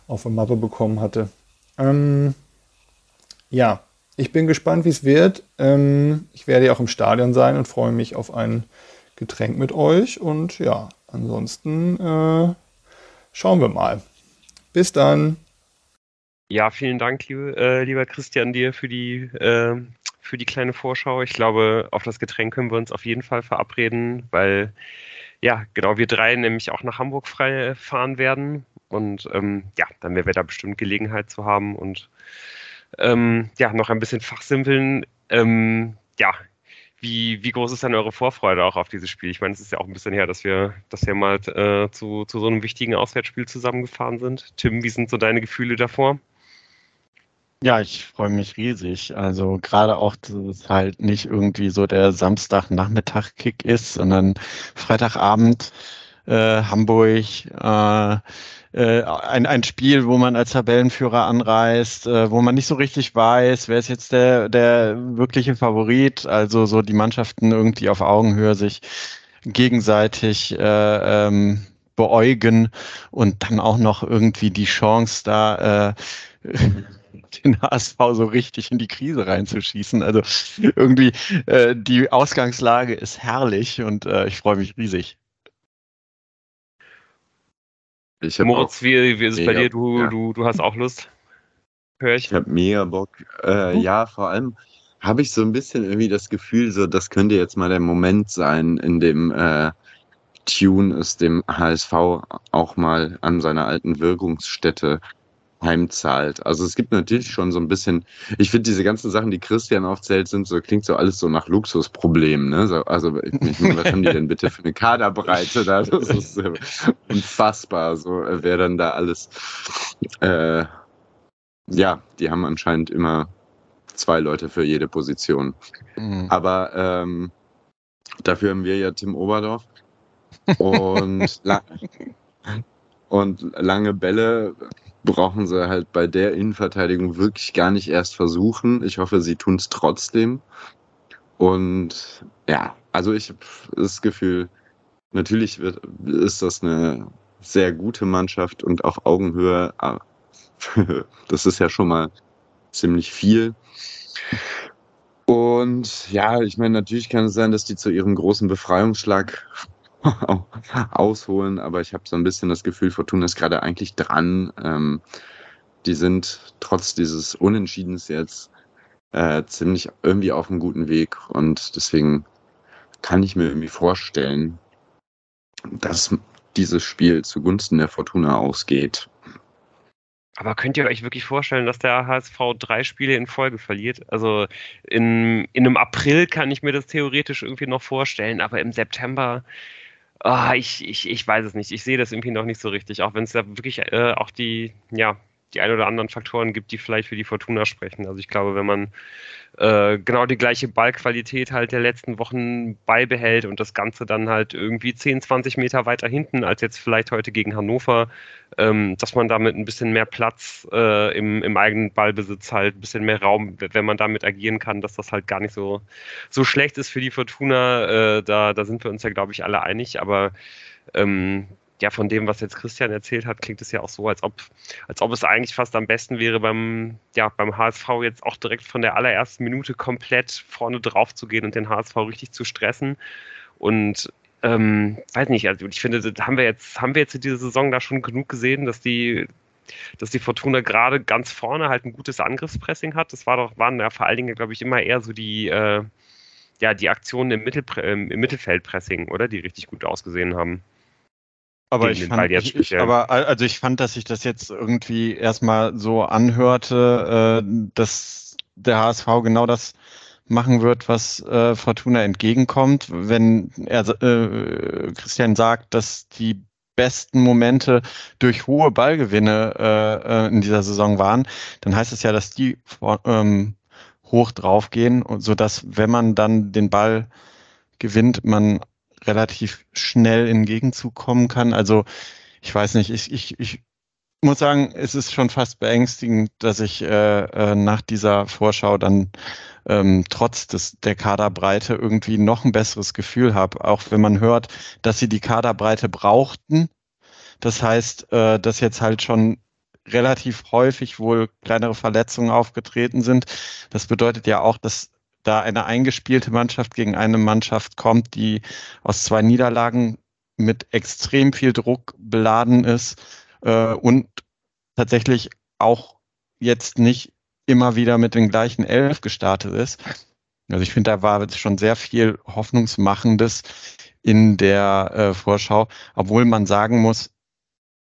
auf 0.07 0.23
der 0.23 0.33
Mappe 0.33 0.57
bekommen 0.57 1.01
hatte. 1.01 1.31
Ähm, 1.79 2.35
ja, 3.49 3.81
ich 4.17 4.31
bin 4.31 4.47
gespannt, 4.47 4.85
wie 4.85 4.91
es 4.91 5.05
wird. 5.05 5.43
Ähm, 5.57 6.29
ich 6.35 6.47
werde 6.47 6.67
ja 6.67 6.73
auch 6.73 6.81
im 6.81 6.89
Stadion 6.89 7.33
sein 7.33 7.57
und 7.57 7.69
freue 7.69 7.93
mich 7.93 8.17
auf 8.17 8.35
ein 8.35 8.65
Getränk 9.17 9.57
mit 9.57 9.73
euch. 9.73 10.21
Und 10.21 10.59
ja, 10.59 10.91
ansonsten 11.07 11.99
äh, 12.01 12.55
schauen 13.33 13.61
wir 13.61 13.69
mal. 13.69 14.03
Bis 14.75 14.93
dann. 14.93 15.39
Ja, 16.49 16.71
vielen 16.71 16.99
Dank, 16.99 17.29
äh, 17.31 17.85
lieber 17.85 18.07
Christian, 18.07 18.53
dir 18.53 18.73
für 18.73 18.89
die, 18.89 19.23
äh, 19.41 19.81
für 20.21 20.39
die 20.39 20.45
kleine 20.45 20.73
Vorschau. 20.73 21.23
Ich 21.23 21.33
glaube, 21.33 21.89
auf 21.91 22.03
das 22.03 22.19
Getränk 22.19 22.55
können 22.55 22.71
wir 22.71 22.79
uns 22.79 22.93
auf 22.93 23.07
jeden 23.07 23.23
Fall 23.23 23.43
verabreden, 23.43 24.29
weil 24.31 24.73
ja, 25.43 25.65
genau, 25.75 25.99
wir 25.99 26.07
drei 26.07 26.37
nämlich 26.37 26.71
auch 26.71 26.83
nach 26.83 26.99
Hamburg 26.99 27.29
frei 27.29 27.75
fahren 27.75 28.19
werden. 28.19 28.67
Und 28.89 29.29
ähm, 29.33 29.65
ja, 29.79 29.87
dann 30.01 30.15
werden 30.15 30.27
wir 30.27 30.35
da 30.35 30.43
bestimmt 30.43 30.79
Gelegenheit 30.79 31.31
zu 31.31 31.45
haben 31.45 31.77
und 31.77 32.09
ähm, 32.99 33.51
ja, 33.59 33.73
noch 33.73 33.91
ein 33.91 33.99
bisschen 33.99 34.21
fachsimpeln. 34.21 35.07
Ähm, 35.31 35.97
ja, 36.19 36.35
wie, 37.01 37.43
wie 37.45 37.53
groß 37.53 37.73
ist 37.73 37.83
denn 37.83 37.95
eure 37.95 38.13
Vorfreude 38.13 38.65
auch 38.65 38.77
auf 38.77 38.89
dieses 38.89 39.11
Spiel? 39.11 39.31
Ich 39.31 39.41
meine, 39.41 39.55
es 39.55 39.61
ist 39.61 39.73
ja 39.73 39.79
auch 39.79 39.87
ein 39.87 39.93
bisschen 39.93 40.15
her, 40.15 40.27
dass 40.27 40.45
wir, 40.45 40.75
dass 40.91 41.07
wir 41.07 41.15
mal 41.15 41.37
äh, 41.49 41.91
zu, 41.91 42.25
zu 42.27 42.41
so 42.41 42.47
einem 42.49 42.63
wichtigen 42.63 42.95
Auswärtsspiel 42.95 43.47
zusammengefahren 43.47 44.19
sind. 44.19 44.57
Tim, 44.57 44.83
wie 44.83 44.91
sind 44.91 45.11
so 45.11 45.17
deine 45.17 45.41
Gefühle 45.41 45.77
davor? 45.77 46.19
Ja, 47.65 47.81
ich 47.81 48.05
freue 48.05 48.29
mich 48.29 48.59
riesig. 48.59 49.17
Also 49.17 49.59
gerade 49.63 49.97
auch, 49.97 50.17
dass 50.17 50.33
es 50.33 50.69
halt 50.69 51.01
nicht 51.01 51.25
irgendwie 51.25 51.71
so 51.71 51.87
der 51.87 52.13
Samstagnachmittag-Kick 52.13 53.65
ist, 53.65 53.95
sondern 53.95 54.35
Freitagabend 54.75 55.73
äh, 56.27 56.63
Hamburg, 56.63 57.25
äh, 57.59 58.17
äh, 58.75 59.03
ein, 59.05 59.47
ein 59.47 59.63
Spiel, 59.63 60.05
wo 60.07 60.19
man 60.19 60.37
als 60.37 60.51
Tabellenführer 60.51 61.25
anreist, 61.25 62.07
äh, 62.07 62.31
wo 62.31 62.43
man 62.43 62.55
nicht 62.55 62.67
so 62.67 62.75
richtig 62.75 63.15
weiß, 63.15 63.69
wer 63.69 63.79
ist 63.79 63.89
jetzt 63.89 64.13
der, 64.13 64.51
der 64.51 64.97
wirkliche 65.17 65.57
Favorit. 65.57 66.27
Also 66.27 66.67
so 66.67 66.83
die 66.83 66.93
Mannschaften 66.93 67.51
irgendwie 67.51 67.89
auf 67.89 68.03
Augenhöhe 68.03 68.55
sich 68.55 68.83
gegenseitig 69.45 70.59
äh, 70.59 71.27
ähm, 71.27 71.65
beäugen 71.97 72.69
und 73.11 73.43
dann 73.43 73.59
auch 73.59 73.79
noch 73.79 74.03
irgendwie 74.03 74.51
die 74.51 74.67
Chance 74.67 75.23
da 75.25 75.89
äh, 75.89 75.95
den 77.43 77.61
HSV 77.61 77.97
so 78.13 78.25
richtig 78.25 78.71
in 78.71 78.79
die 78.79 78.89
Krise 78.89 79.27
reinzuschießen. 79.27 80.03
Also 80.03 80.23
irgendwie 80.77 81.13
äh, 81.47 81.75
die 81.77 82.11
Ausgangslage 82.13 82.95
ist 82.95 83.19
herrlich 83.19 83.83
und 83.83 84.07
äh, 84.07 84.27
ich 84.27 84.39
freue 84.39 84.57
mich 84.57 84.77
riesig. 84.77 85.19
Ich 88.21 88.39
Moritz, 88.39 88.83
wie, 88.83 89.21
wie 89.21 89.27
ist 89.27 89.39
es 89.39 89.45
bei 89.45 89.55
dir? 89.55 89.69
Du, 89.69 90.01
ja. 90.01 90.07
du, 90.09 90.33
du 90.33 90.47
hast 90.47 90.61
auch 90.61 90.77
Lust? 90.77 91.09
Hör 91.99 92.15
ich. 92.15 92.27
Ich 92.27 92.33
habe 92.33 92.51
mega 92.51 92.85
Bock. 92.85 93.11
Äh, 93.43 93.79
Ja, 93.79 94.07
vor 94.07 94.31
allem 94.31 94.57
habe 95.01 95.23
ich 95.23 95.33
so 95.33 95.43
ein 95.43 95.53
bisschen 95.53 95.85
irgendwie 95.85 96.09
das 96.09 96.31
Gefühl, 96.31 96.73
so 96.73 96.87
das 96.87 97.11
könnte 97.11 97.35
jetzt 97.35 97.57
mal 97.57 97.69
der 97.69 97.81
Moment 97.81 98.31
sein, 98.31 98.79
in 98.79 99.01
dem 99.01 99.31
äh, 99.33 99.71
Tune 100.47 100.95
es 100.97 101.17
dem 101.17 101.43
HSV 101.49 101.93
auch 102.53 102.77
mal 102.77 103.19
an 103.21 103.41
seiner 103.41 103.67
alten 103.67 103.99
Wirkungsstätte 104.01 105.01
heimzahlt. 105.65 106.45
Also 106.47 106.65
es 106.65 106.77
gibt 106.77 106.93
natürlich 106.93 107.31
schon 107.31 107.51
so 107.51 107.59
ein 107.59 107.69
bisschen, 107.69 108.05
ich 108.39 108.51
finde 108.51 108.65
diese 108.65 108.85
ganzen 108.85 109.11
Sachen, 109.11 109.31
die 109.31 109.41
Christian 109.41 109.85
aufzählt, 109.85 110.29
sind 110.29 110.47
so, 110.47 110.61
klingt 110.61 110.85
so 110.85 110.97
alles 110.97 111.19
so 111.19 111.29
nach 111.29 111.49
Luxusproblemen. 111.49 112.51
Ne? 112.51 112.69
So, 112.69 112.85
also 112.85 113.21
ich 113.23 113.61
meine, 113.61 113.77
was 113.79 113.87
haben 113.87 114.03
die 114.03 114.13
denn 114.13 114.29
bitte 114.29 114.51
für 114.51 114.63
eine 114.63 114.73
Kaderbreite 114.73 115.65
da? 115.65 115.83
Das 115.83 116.09
ist 116.09 116.39
äh, 116.39 116.53
unfassbar, 117.09 117.97
so 117.97 118.23
äh, 118.23 118.43
wer 118.43 118.59
dann 118.59 118.79
da 118.79 118.91
alles. 118.91 119.29
Äh, 120.21 120.65
ja, 121.67 122.03
die 122.19 122.31
haben 122.31 122.45
anscheinend 122.45 122.91
immer 122.91 123.29
zwei 123.95 124.21
Leute 124.21 124.49
für 124.49 124.65
jede 124.65 124.89
Position. 124.89 125.55
Mhm. 125.97 126.27
Aber 126.29 126.71
ähm, 126.75 127.31
dafür 128.23 128.51
haben 128.51 128.65
wir 128.65 128.79
ja 128.79 128.91
Tim 128.91 129.15
Oberdorf. 129.15 129.65
Und, 130.59 131.41
la 131.45 131.63
und 133.09 133.43
lange 133.57 133.95
Bälle 133.95 134.55
brauchen 135.05 135.47
sie 135.47 135.69
halt 135.69 135.93
bei 135.93 136.07
der 136.07 136.33
Innenverteidigung 136.33 137.17
wirklich 137.17 137.53
gar 137.53 137.71
nicht 137.71 137.89
erst 137.89 138.17
versuchen. 138.17 138.83
Ich 138.83 138.99
hoffe, 138.99 139.21
sie 139.21 139.37
tun 139.37 139.57
es 139.57 139.69
trotzdem. 139.69 140.41
Und 141.39 142.25
ja, 142.49 142.75
also 142.93 143.13
ich 143.13 143.29
habe 143.29 143.39
das 143.77 144.01
Gefühl, 144.01 144.49
natürlich 145.13 145.59
wird, 145.59 145.81
ist 146.05 146.43
das 146.43 146.63
eine 146.63 147.07
sehr 147.41 147.73
gute 147.73 148.07
Mannschaft 148.07 148.63
und 148.65 148.85
auf 148.85 149.05
Augenhöhe. 149.07 149.73
Das 151.29 151.45
ist 151.45 151.59
ja 151.59 151.69
schon 151.69 151.89
mal 151.89 152.11
ziemlich 152.73 153.13
viel. 153.13 153.55
Und 155.27 156.11
ja, 156.11 156.41
ich 156.41 156.59
meine, 156.59 156.75
natürlich 156.75 157.09
kann 157.09 157.25
es 157.27 157.35
sein, 157.35 157.51
dass 157.51 157.65
die 157.65 157.77
zu 157.77 157.91
ihrem 157.91 158.15
großen 158.15 158.49
Befreiungsschlag 158.49 159.47
ausholen, 160.91 161.59
aber 161.59 161.81
ich 161.81 161.95
habe 161.95 162.05
so 162.07 162.17
ein 162.17 162.25
bisschen 162.25 162.49
das 162.49 162.63
Gefühl, 162.63 162.91
Fortuna 162.91 163.25
ist 163.25 163.37
gerade 163.37 163.63
eigentlich 163.63 163.95
dran. 163.95 164.53
Ähm, 164.63 165.01
die 165.87 165.95
sind 165.95 166.55
trotz 166.61 166.95
dieses 166.95 167.35
Unentschiedens 167.35 168.09
jetzt 168.09 168.51
äh, 169.13 169.45
ziemlich 169.45 169.89
irgendwie 170.03 170.33
auf 170.33 170.51
einem 170.51 170.61
guten 170.61 170.89
Weg 170.89 171.17
und 171.31 171.77
deswegen 171.77 172.25
kann 173.03 173.23
ich 173.23 173.37
mir 173.37 173.45
irgendwie 173.45 173.69
vorstellen, 173.69 174.59
dass 175.71 176.17
dieses 176.57 176.83
Spiel 176.83 177.23
zugunsten 177.23 177.79
der 177.79 177.89
Fortuna 177.89 178.37
ausgeht. 178.37 179.09
Aber 180.37 180.55
könnt 180.55 180.77
ihr 180.77 180.87
euch 180.87 181.03
wirklich 181.03 181.25
vorstellen, 181.25 181.67
dass 181.67 181.79
der 181.79 182.07
HSV 182.07 182.39
drei 182.59 182.83
Spiele 182.83 183.15
in 183.15 183.27
Folge 183.27 183.59
verliert? 183.59 184.01
Also 184.13 184.47
in, 184.83 185.45
in 185.53 185.67
einem 185.67 185.77
April 185.77 186.27
kann 186.27 186.51
ich 186.51 186.63
mir 186.63 186.73
das 186.73 186.87
theoretisch 186.87 187.43
irgendwie 187.43 187.69
noch 187.69 187.83
vorstellen, 187.83 188.41
aber 188.41 188.61
im 188.61 188.73
September, 188.73 189.45
Oh, 190.27 190.53
ich, 190.55 190.83
ich, 190.87 191.09
ich 191.09 191.27
weiß 191.27 191.45
es 191.45 191.55
nicht. 191.55 191.71
Ich 191.71 191.85
sehe 191.85 191.99
das 191.99 192.11
irgendwie 192.13 192.31
noch 192.31 192.45
nicht 192.47 192.59
so 192.61 192.71
richtig, 192.71 193.03
auch 193.03 193.13
wenn 193.15 193.25
es 193.25 193.33
da 193.33 193.47
wirklich 193.47 193.79
äh, 193.93 194.15
auch 194.17 194.31
die, 194.31 194.73
ja, 194.91 195.19
die 195.55 195.61
ein 195.61 195.71
oder 195.71 195.87
anderen 195.87 196.09
Faktoren 196.09 196.53
gibt, 196.53 196.73
die 196.73 196.79
vielleicht 196.79 197.09
für 197.09 197.17
die 197.17 197.25
Fortuna 197.25 197.65
sprechen. 197.65 198.07
Also 198.07 198.19
ich 198.19 198.29
glaube, 198.29 198.55
wenn 198.55 198.67
man 198.67 198.89
äh, 199.59 199.99
genau 199.99 200.27
die 200.27 200.37
gleiche 200.37 200.67
Ballqualität 200.67 201.53
halt 201.53 201.71
der 201.71 201.81
letzten 201.81 202.19
Wochen 202.19 202.77
beibehält 202.87 203.45
und 203.45 203.61
das 203.61 203.73
Ganze 203.73 204.05
dann 204.05 204.29
halt 204.29 204.53
irgendwie 204.53 204.95
10, 204.95 205.21
20 205.21 205.57
Meter 205.59 205.87
weiter 205.87 206.09
hinten 206.09 206.43
als 206.43 206.61
jetzt 206.61 206.79
vielleicht 206.79 207.13
heute 207.13 207.31
gegen 207.31 207.55
Hannover, 207.55 208.09
ähm, 208.59 208.97
dass 208.99 209.15
man 209.15 209.29
damit 209.29 209.55
ein 209.55 209.65
bisschen 209.65 209.93
mehr 209.93 210.07
Platz 210.07 210.67
äh, 210.73 211.17
im, 211.17 211.43
im 211.45 211.57
eigenen 211.57 211.93
Ballbesitz 211.93 212.51
halt, 212.51 212.77
ein 212.77 212.81
bisschen 212.81 213.05
mehr 213.05 213.23
Raum, 213.23 213.57
wenn 213.59 213.85
man 213.85 213.97
damit 213.97 214.25
agieren 214.25 214.59
kann, 214.59 214.81
dass 214.81 214.95
das 214.95 215.13
halt 215.13 215.29
gar 215.29 215.41
nicht 215.41 215.55
so, 215.55 215.81
so 216.31 216.45
schlecht 216.45 216.77
ist 216.79 216.89
für 216.89 217.01
die 217.01 217.13
Fortuna. 217.13 218.19
Äh, 218.19 218.23
da, 218.25 218.55
da 218.55 218.65
sind 218.65 218.83
wir 218.83 218.91
uns 218.91 219.05
ja, 219.05 219.11
glaube 219.11 219.33
ich, 219.33 219.45
alle 219.45 219.63
einig, 219.63 220.01
aber 220.01 220.33
ähm, 220.95 221.47
ja, 221.83 221.91
von 221.91 222.09
dem, 222.09 222.27
was 222.27 222.41
jetzt 222.41 222.57
Christian 222.57 222.91
erzählt 222.91 223.27
hat, 223.27 223.43
klingt 223.43 223.61
es 223.61 223.73
ja 223.73 223.81
auch 223.81 223.89
so, 223.89 224.09
als 224.09 224.23
ob, 224.23 224.35
als 224.87 225.03
ob 225.03 225.13
es 225.13 225.25
eigentlich 225.25 225.55
fast 225.55 225.75
am 225.75 225.87
besten 225.87 226.19
wäre, 226.19 226.41
beim, 226.41 226.99
ja, 227.17 227.29
beim 227.29 227.57
HSV 227.57 227.89
jetzt 228.03 228.23
auch 228.23 228.37
direkt 228.37 228.65
von 228.65 228.81
der 228.83 228.97
allerersten 228.97 229.45
Minute 229.45 229.75
komplett 229.75 230.45
vorne 230.49 230.81
drauf 230.81 231.15
zu 231.15 231.27
gehen 231.27 231.45
und 231.45 231.55
den 231.55 231.69
HSV 231.69 231.97
richtig 231.97 232.33
zu 232.33 232.45
stressen. 232.45 232.97
Und 233.59 234.13
ähm, 234.43 234.99
weiß 235.15 235.29
nicht, 235.31 235.49
also 235.49 235.67
ich 235.67 235.81
finde, 235.81 236.01
haben 236.21 236.37
wir 236.37 236.45
jetzt, 236.45 236.81
haben 236.81 236.95
wir 236.95 237.03
jetzt 237.03 237.15
in 237.17 237.23
dieser 237.23 237.39
Saison 237.39 237.71
da 237.71 237.81
schon 237.81 238.03
genug 238.03 238.29
gesehen, 238.29 238.67
dass 238.67 238.81
die, 238.81 239.27
dass 239.99 240.11
die 240.11 240.19
Fortuna 240.21 240.61
gerade 240.61 241.03
ganz 241.03 241.33
vorne 241.33 241.69
halt 241.71 241.85
ein 241.87 241.93
gutes 241.93 242.21
Angriffspressing 242.21 242.95
hat. 242.95 243.13
Das 243.13 243.27
war 243.27 243.37
doch, 243.37 243.57
waren 243.59 243.81
ja 243.81 243.91
vor 243.91 244.07
allen 244.07 244.19
Dingen, 244.19 244.35
glaube 244.35 244.53
ich, 244.53 244.63
immer 244.63 244.83
eher 244.83 245.01
so 245.01 245.13
die, 245.13 245.49
äh, 245.49 245.83
ja, 246.61 246.75
die 246.75 246.89
Aktionen 246.89 247.33
im, 247.33 247.45
Mittel, 247.45 247.65
im 247.79 248.09
Mittelfeldpressing, 248.09 249.09
oder? 249.09 249.29
Die 249.29 249.41
richtig 249.41 249.67
gut 249.67 249.85
ausgesehen 249.85 250.37
haben. 250.37 250.63
Aber 251.75 251.91
ich, 251.91 252.05
fand, 252.07 252.31
ich, 252.31 252.55
ich, 252.55 252.79
aber 252.79 253.11
also 253.11 253.45
ich 253.45 253.59
fand, 253.59 253.81
dass 253.81 253.95
sich 253.95 254.05
das 254.05 254.25
jetzt 254.25 254.51
irgendwie 254.51 255.15
erstmal 255.15 255.77
so 255.77 256.03
anhörte, 256.03 257.43
äh, 257.43 257.69
dass 257.75 258.37
der 258.55 258.79
HSV 258.79 259.07
genau 259.23 259.47
das 259.47 259.73
machen 260.27 260.63
wird, 260.63 260.89
was 260.89 261.21
äh, 261.21 261.55
Fortuna 261.55 262.03
entgegenkommt. 262.03 262.87
Wenn 262.91 263.51
er 263.67 263.89
äh, 264.03 264.93
Christian 264.93 265.37
sagt, 265.37 265.75
dass 265.75 266.09
die 266.09 266.43
besten 266.77 267.21
Momente 267.21 267.83
durch 268.19 268.47
hohe 268.47 268.71
Ballgewinne 268.71 269.55
äh, 269.59 270.25
äh 270.25 270.29
in 270.29 270.41
dieser 270.41 270.63
Saison 270.63 270.99
waren, 270.99 271.27
dann 271.61 271.77
heißt 271.77 271.93
es 271.93 272.03
ja, 272.03 272.13
dass 272.13 272.31
die 272.31 272.59
ähm, 273.05 273.55
hoch 274.05 274.33
draufgehen, 274.33 275.05
sodass, 275.19 275.65
wenn 275.69 275.91
man 275.91 276.15
dann 276.15 276.53
den 276.53 276.71
Ball 276.71 277.09
gewinnt, 277.79 278.25
man 278.25 278.61
relativ 279.07 279.67
schnell 279.73 280.29
in 280.29 280.45
Gegenzug 280.45 280.95
kommen 280.95 281.29
kann. 281.29 281.53
Also 281.53 281.85
ich 282.43 282.55
weiß 282.55 282.75
nicht, 282.75 282.91
ich, 282.91 283.13
ich, 283.13 283.39
ich 283.39 283.63
muss 284.23 284.39
sagen, 284.39 284.73
es 284.75 284.95
ist 284.95 285.13
schon 285.13 285.31
fast 285.31 285.61
beängstigend, 285.61 286.31
dass 286.39 286.61
ich 286.61 286.83
äh, 286.83 287.25
äh, 287.25 287.55
nach 287.55 287.83
dieser 287.83 288.27
Vorschau 288.27 288.79
dann 288.79 289.11
ähm, 289.67 290.05
trotz 290.09 290.47
des, 290.47 290.79
der 290.83 290.95
Kaderbreite 290.95 291.75
irgendwie 291.75 292.19
noch 292.19 292.45
ein 292.45 292.53
besseres 292.53 292.95
Gefühl 292.95 293.35
habe, 293.35 293.65
auch 293.65 293.83
wenn 293.91 294.01
man 294.01 294.21
hört, 294.21 294.49
dass 294.83 294.99
sie 294.99 295.09
die 295.09 295.21
Kaderbreite 295.21 295.89
brauchten. 295.89 296.69
Das 297.41 297.63
heißt, 297.63 298.13
äh, 298.13 298.39
dass 298.39 298.61
jetzt 298.61 298.81
halt 298.81 299.03
schon 299.03 299.39
relativ 299.87 300.45
häufig 300.51 300.99
wohl 300.99 301.29
kleinere 301.43 301.75
Verletzungen 301.75 302.31
aufgetreten 302.31 303.03
sind. 303.03 303.27
Das 303.71 303.87
bedeutet 303.87 304.27
ja 304.27 304.41
auch, 304.41 304.57
dass 304.57 304.91
da 305.25 305.41
eine 305.41 305.65
eingespielte 305.65 306.31
Mannschaft 306.31 306.75
gegen 306.75 306.95
eine 306.95 307.19
Mannschaft 307.19 307.77
kommt, 307.77 308.15
die 308.15 308.43
aus 308.83 309.05
zwei 309.05 309.23
Niederlagen 309.23 309.99
mit 310.37 310.67
extrem 310.73 311.33
viel 311.33 311.53
Druck 311.53 311.95
beladen 311.99 312.65
ist 312.65 313.03
äh, 313.43 313.73
und 313.73 314.09
tatsächlich 314.77 315.31
auch 315.59 315.97
jetzt 316.41 316.79
nicht 316.79 317.13
immer 317.47 317.77
wieder 317.77 317.99
mit 317.99 318.15
den 318.15 318.29
gleichen 318.29 318.65
Elf 318.65 319.01
gestartet 319.01 319.55
ist. 319.55 319.83
Also 320.51 320.63
ich 320.63 320.73
finde, 320.73 320.91
da 320.91 321.03
war 321.03 321.27
schon 321.31 321.59
sehr 321.59 321.77
viel 321.77 322.19
Hoffnungsmachendes 322.27 323.43
in 324.03 324.37
der 324.37 324.91
äh, 324.95 325.15
Vorschau, 325.15 325.69
obwohl 325.95 326.25
man 326.25 326.47
sagen 326.47 326.81
muss, 326.81 327.11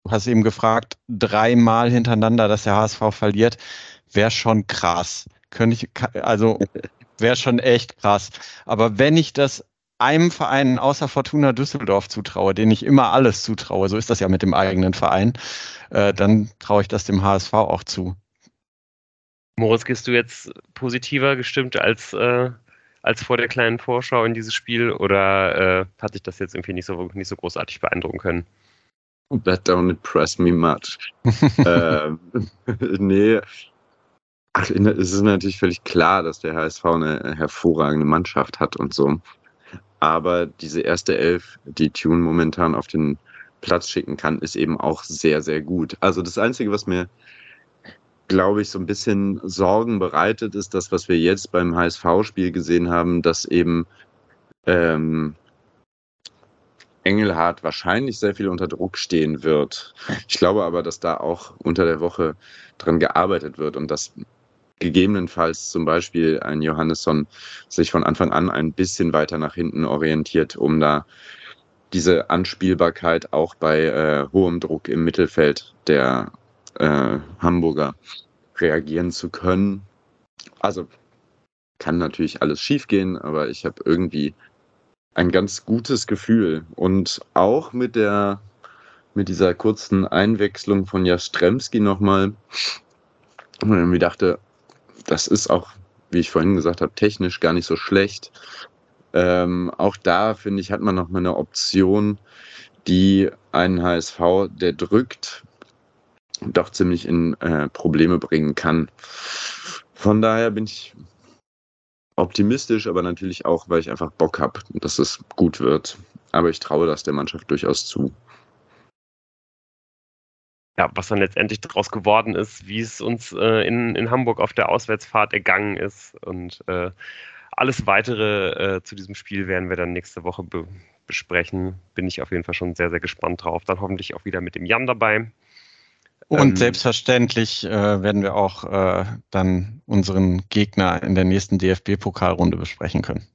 du 0.03 0.11
hast 0.11 0.27
eben 0.27 0.43
gefragt, 0.43 0.97
dreimal 1.07 1.89
hintereinander, 1.89 2.47
dass 2.47 2.63
der 2.63 2.75
HSV 2.75 3.01
verliert, 3.11 3.57
wäre 4.11 4.29
schon 4.29 4.67
krass. 4.67 5.27
Könnte 5.49 5.75
ich, 5.75 5.89
also 6.23 6.59
wäre 7.23 7.35
schon 7.35 7.57
echt 7.57 7.97
krass. 7.97 8.29
Aber 8.65 8.99
wenn 8.99 9.17
ich 9.17 9.33
das 9.33 9.65
einem 9.97 10.29
Verein 10.29 10.77
außer 10.77 11.07
Fortuna 11.07 11.53
Düsseldorf 11.53 12.09
zutraue, 12.09 12.53
den 12.53 12.69
ich 12.69 12.85
immer 12.85 13.13
alles 13.13 13.41
zutraue, 13.41 13.89
so 13.89 13.97
ist 13.97 14.09
das 14.09 14.19
ja 14.19 14.27
mit 14.27 14.43
dem 14.43 14.53
eigenen 14.53 14.93
Verein, 14.93 15.33
äh, 15.89 16.13
dann 16.13 16.51
traue 16.59 16.81
ich 16.81 16.87
das 16.87 17.05
dem 17.05 17.23
HSV 17.23 17.53
auch 17.53 17.83
zu. 17.83 18.15
Moritz, 19.55 19.85
gehst 19.85 20.07
du 20.07 20.11
jetzt 20.11 20.51
positiver 20.73 21.35
gestimmt 21.35 21.79
als, 21.79 22.13
äh, 22.13 22.51
als 23.01 23.23
vor 23.23 23.37
der 23.37 23.47
kleinen 23.47 23.79
Vorschau 23.79 24.25
in 24.25 24.33
dieses 24.33 24.53
Spiel 24.53 24.91
oder 24.91 25.81
äh, 25.81 25.85
hat 26.01 26.15
dich 26.15 26.23
das 26.23 26.39
jetzt 26.39 26.55
irgendwie 26.55 26.73
nicht 26.73 26.85
so, 26.85 27.09
nicht 27.13 27.27
so 27.27 27.35
großartig 27.35 27.79
beeindrucken 27.79 28.17
können? 28.17 28.45
That 29.45 29.67
don't 29.67 29.89
impress 29.89 30.37
me 30.37 30.51
much. 30.51 30.97
ähm, 31.65 32.19
nee. 32.99 33.39
Ach, 34.53 34.69
es 34.69 35.13
ist 35.13 35.21
natürlich 35.21 35.57
völlig 35.57 35.83
klar, 35.83 36.21
dass 36.21 36.39
der 36.39 36.53
HSV 36.53 36.85
eine 36.85 37.35
hervorragende 37.35 38.05
Mannschaft 38.05 38.59
hat 38.59 38.75
und 38.77 38.93
so. 38.93 39.19
Aber 39.99 40.45
diese 40.45 40.81
erste 40.81 41.17
Elf, 41.17 41.57
die 41.65 41.89
Tune 41.89 42.19
momentan 42.19 42.75
auf 42.75 42.85
den 42.87 43.17
Platz 43.61 43.89
schicken 43.89 44.15
kann, 44.15 44.39
ist 44.39 44.55
eben 44.55 44.79
auch 44.79 45.03
sehr, 45.03 45.41
sehr 45.41 45.61
gut. 45.61 45.97
Also 46.01 46.21
das 46.21 46.37
Einzige, 46.37 46.69
was 46.69 46.85
mir, 46.85 47.09
glaube 48.27 48.61
ich, 48.61 48.69
so 48.69 48.77
ein 48.77 48.85
bisschen 48.85 49.39
Sorgen 49.43 49.97
bereitet, 49.97 50.53
ist 50.53 50.75
das, 50.75 50.91
was 50.91 51.07
wir 51.07 51.17
jetzt 51.17 51.51
beim 51.51 51.75
HSV-Spiel 51.75 52.51
gesehen 52.51 52.91
haben, 52.91 53.23
dass 53.23 53.45
eben 53.45 53.87
ähm, 54.67 55.35
Engelhardt 57.03 57.63
wahrscheinlich 57.63 58.19
sehr 58.19 58.35
viel 58.35 58.49
unter 58.49 58.67
Druck 58.67 58.97
stehen 58.97 59.43
wird. 59.43 59.93
Ich 60.27 60.37
glaube 60.37 60.63
aber, 60.63 60.83
dass 60.83 60.99
da 60.99 61.17
auch 61.17 61.53
unter 61.57 61.85
der 61.85 61.99
Woche 61.99 62.35
dran 62.77 62.99
gearbeitet 62.99 63.57
wird 63.57 63.77
und 63.77 63.89
dass 63.89 64.13
gegebenenfalls 64.83 65.71
zum 65.71 65.85
Beispiel 65.85 66.39
ein 66.41 66.61
Johannesson 66.61 67.25
sich 67.69 67.89
von 67.89 68.03
Anfang 68.03 68.31
an 68.31 68.49
ein 68.49 68.73
bisschen 68.73 69.13
weiter 69.13 69.37
nach 69.37 69.55
hinten 69.55 69.85
orientiert, 69.85 70.55
um 70.57 70.79
da 70.79 71.05
diese 71.93 72.29
Anspielbarkeit 72.29 73.31
auch 73.31 73.55
bei 73.55 73.85
äh, 73.85 74.27
hohem 74.33 74.59
Druck 74.59 74.89
im 74.89 75.05
Mittelfeld 75.05 75.73
der 75.87 76.31
äh, 76.79 77.19
Hamburger 77.39 77.95
reagieren 78.57 79.11
zu 79.11 79.29
können. 79.29 79.83
Also 80.59 80.87
kann 81.79 81.97
natürlich 81.97 82.41
alles 82.41 82.59
schiefgehen, 82.59 83.17
aber 83.17 83.47
ich 83.49 83.65
habe 83.65 83.81
irgendwie 83.85 84.33
ein 85.13 85.31
ganz 85.31 85.65
gutes 85.65 86.07
Gefühl. 86.07 86.65
Und 86.75 87.21
auch 87.33 87.71
mit 87.71 87.95
der 87.95 88.41
mit 89.15 89.29
dieser 89.29 89.53
kurzen 89.53 90.07
Einwechslung 90.07 90.87
von 90.87 91.05
Jastremski 91.05 91.79
nochmal, 91.79 92.33
wo 93.61 93.93
ich 93.93 93.99
dachte, 93.99 94.39
das 95.05 95.27
ist 95.27 95.49
auch, 95.49 95.71
wie 96.11 96.19
ich 96.19 96.31
vorhin 96.31 96.55
gesagt 96.55 96.81
habe, 96.81 96.93
technisch 96.95 97.39
gar 97.39 97.53
nicht 97.53 97.65
so 97.65 97.75
schlecht. 97.75 98.31
Ähm, 99.13 99.71
auch 99.77 99.97
da, 99.97 100.33
finde 100.33 100.61
ich, 100.61 100.71
hat 100.71 100.81
man 100.81 100.95
nochmal 100.95 101.21
eine 101.21 101.37
Option, 101.37 102.17
die 102.87 103.29
einen 103.51 103.81
HSV, 103.81 104.19
der 104.49 104.73
drückt, 104.73 105.43
doch 106.41 106.69
ziemlich 106.69 107.07
in 107.07 107.35
äh, 107.41 107.69
Probleme 107.69 108.17
bringen 108.17 108.55
kann. 108.55 108.89
Von 109.93 110.21
daher 110.21 110.51
bin 110.51 110.65
ich 110.65 110.93
optimistisch, 112.15 112.87
aber 112.87 113.01
natürlich 113.01 113.45
auch, 113.45 113.69
weil 113.69 113.79
ich 113.79 113.89
einfach 113.89 114.11
Bock 114.11 114.39
habe, 114.39 114.59
dass 114.73 114.99
es 114.99 115.19
gut 115.35 115.59
wird. 115.59 115.97
Aber 116.31 116.49
ich 116.49 116.59
traue 116.59 116.87
das 116.87 117.03
der 117.03 117.13
Mannschaft 117.13 117.49
durchaus 117.49 117.85
zu. 117.85 118.11
Ja, 120.77 120.89
was 120.95 121.07
dann 121.07 121.19
letztendlich 121.19 121.61
daraus 121.61 121.91
geworden 121.91 122.35
ist, 122.35 122.67
wie 122.67 122.79
es 122.79 122.99
uns 122.99 123.31
äh, 123.31 123.67
in, 123.67 123.95
in 123.95 124.09
Hamburg 124.09 124.39
auf 124.39 124.53
der 124.53 124.69
Auswärtsfahrt 124.69 125.33
ergangen 125.33 125.77
ist. 125.77 126.15
Und 126.25 126.63
äh, 126.67 126.89
alles 127.51 127.85
weitere 127.85 128.77
äh, 128.77 128.83
zu 128.83 128.95
diesem 128.95 129.13
Spiel 129.13 129.47
werden 129.47 129.69
wir 129.69 129.75
dann 129.75 129.93
nächste 129.93 130.23
Woche 130.23 130.43
be 130.43 130.67
besprechen. 131.05 131.75
Bin 131.95 132.07
ich 132.07 132.21
auf 132.21 132.31
jeden 132.31 132.45
Fall 132.45 132.53
schon 132.53 132.75
sehr, 132.75 132.89
sehr 132.89 133.01
gespannt 133.01 133.43
drauf. 133.43 133.65
Dann 133.65 133.81
hoffentlich 133.81 134.15
auch 134.15 134.23
wieder 134.23 134.39
mit 134.39 134.55
dem 134.55 134.65
Jan 134.65 134.87
dabei. 134.87 135.29
Und 136.29 136.39
ähm, 136.39 136.55
selbstverständlich 136.55 137.65
äh, 137.65 138.01
werden 138.01 138.21
wir 138.21 138.35
auch 138.35 138.63
äh, 138.63 139.05
dann 139.29 139.81
unseren 139.85 140.47
Gegner 140.49 141.03
in 141.03 141.13
der 141.13 141.25
nächsten 141.25 141.57
DFB-Pokalrunde 141.57 142.57
besprechen 142.57 143.01
können. 143.01 143.27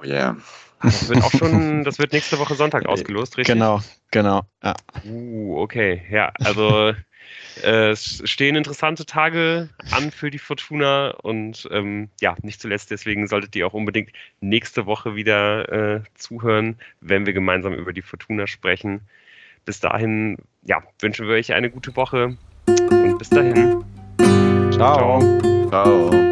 Oh 0.00 0.04
yeah. 0.04 0.36
Das 0.82 1.08
wird 1.08 1.22
auch 1.22 1.32
schon, 1.32 1.84
das 1.84 1.98
wird 1.98 2.12
nächste 2.12 2.38
Woche 2.38 2.54
Sonntag 2.54 2.86
ausgelost, 2.86 3.36
richtig? 3.36 3.54
Genau, 3.54 3.80
genau. 4.10 4.42
Ja. 4.62 4.74
Uh, 5.04 5.58
okay, 5.60 6.02
ja, 6.10 6.32
also 6.38 6.92
äh, 7.62 7.90
es 7.90 8.22
stehen 8.24 8.56
interessante 8.56 9.04
Tage 9.04 9.68
an 9.90 10.10
für 10.10 10.30
die 10.30 10.38
Fortuna 10.38 11.10
und 11.22 11.68
ähm, 11.70 12.08
ja, 12.20 12.34
nicht 12.42 12.60
zuletzt 12.60 12.90
deswegen 12.90 13.26
solltet 13.26 13.54
ihr 13.56 13.66
auch 13.66 13.74
unbedingt 13.74 14.10
nächste 14.40 14.86
Woche 14.86 15.14
wieder 15.14 15.96
äh, 15.96 16.02
zuhören, 16.14 16.78
wenn 17.00 17.26
wir 17.26 17.32
gemeinsam 17.32 17.74
über 17.74 17.92
die 17.92 18.02
Fortuna 18.02 18.46
sprechen. 18.46 19.02
Bis 19.66 19.80
dahin, 19.80 20.38
ja, 20.64 20.82
wünschen 21.00 21.26
wir 21.26 21.34
euch 21.34 21.52
eine 21.52 21.70
gute 21.70 21.94
Woche 21.94 22.36
und 22.66 23.18
bis 23.18 23.28
dahin. 23.28 23.84
Ciao. 24.72 25.20
Ciao. 25.20 25.68
Ciao. 25.68 26.29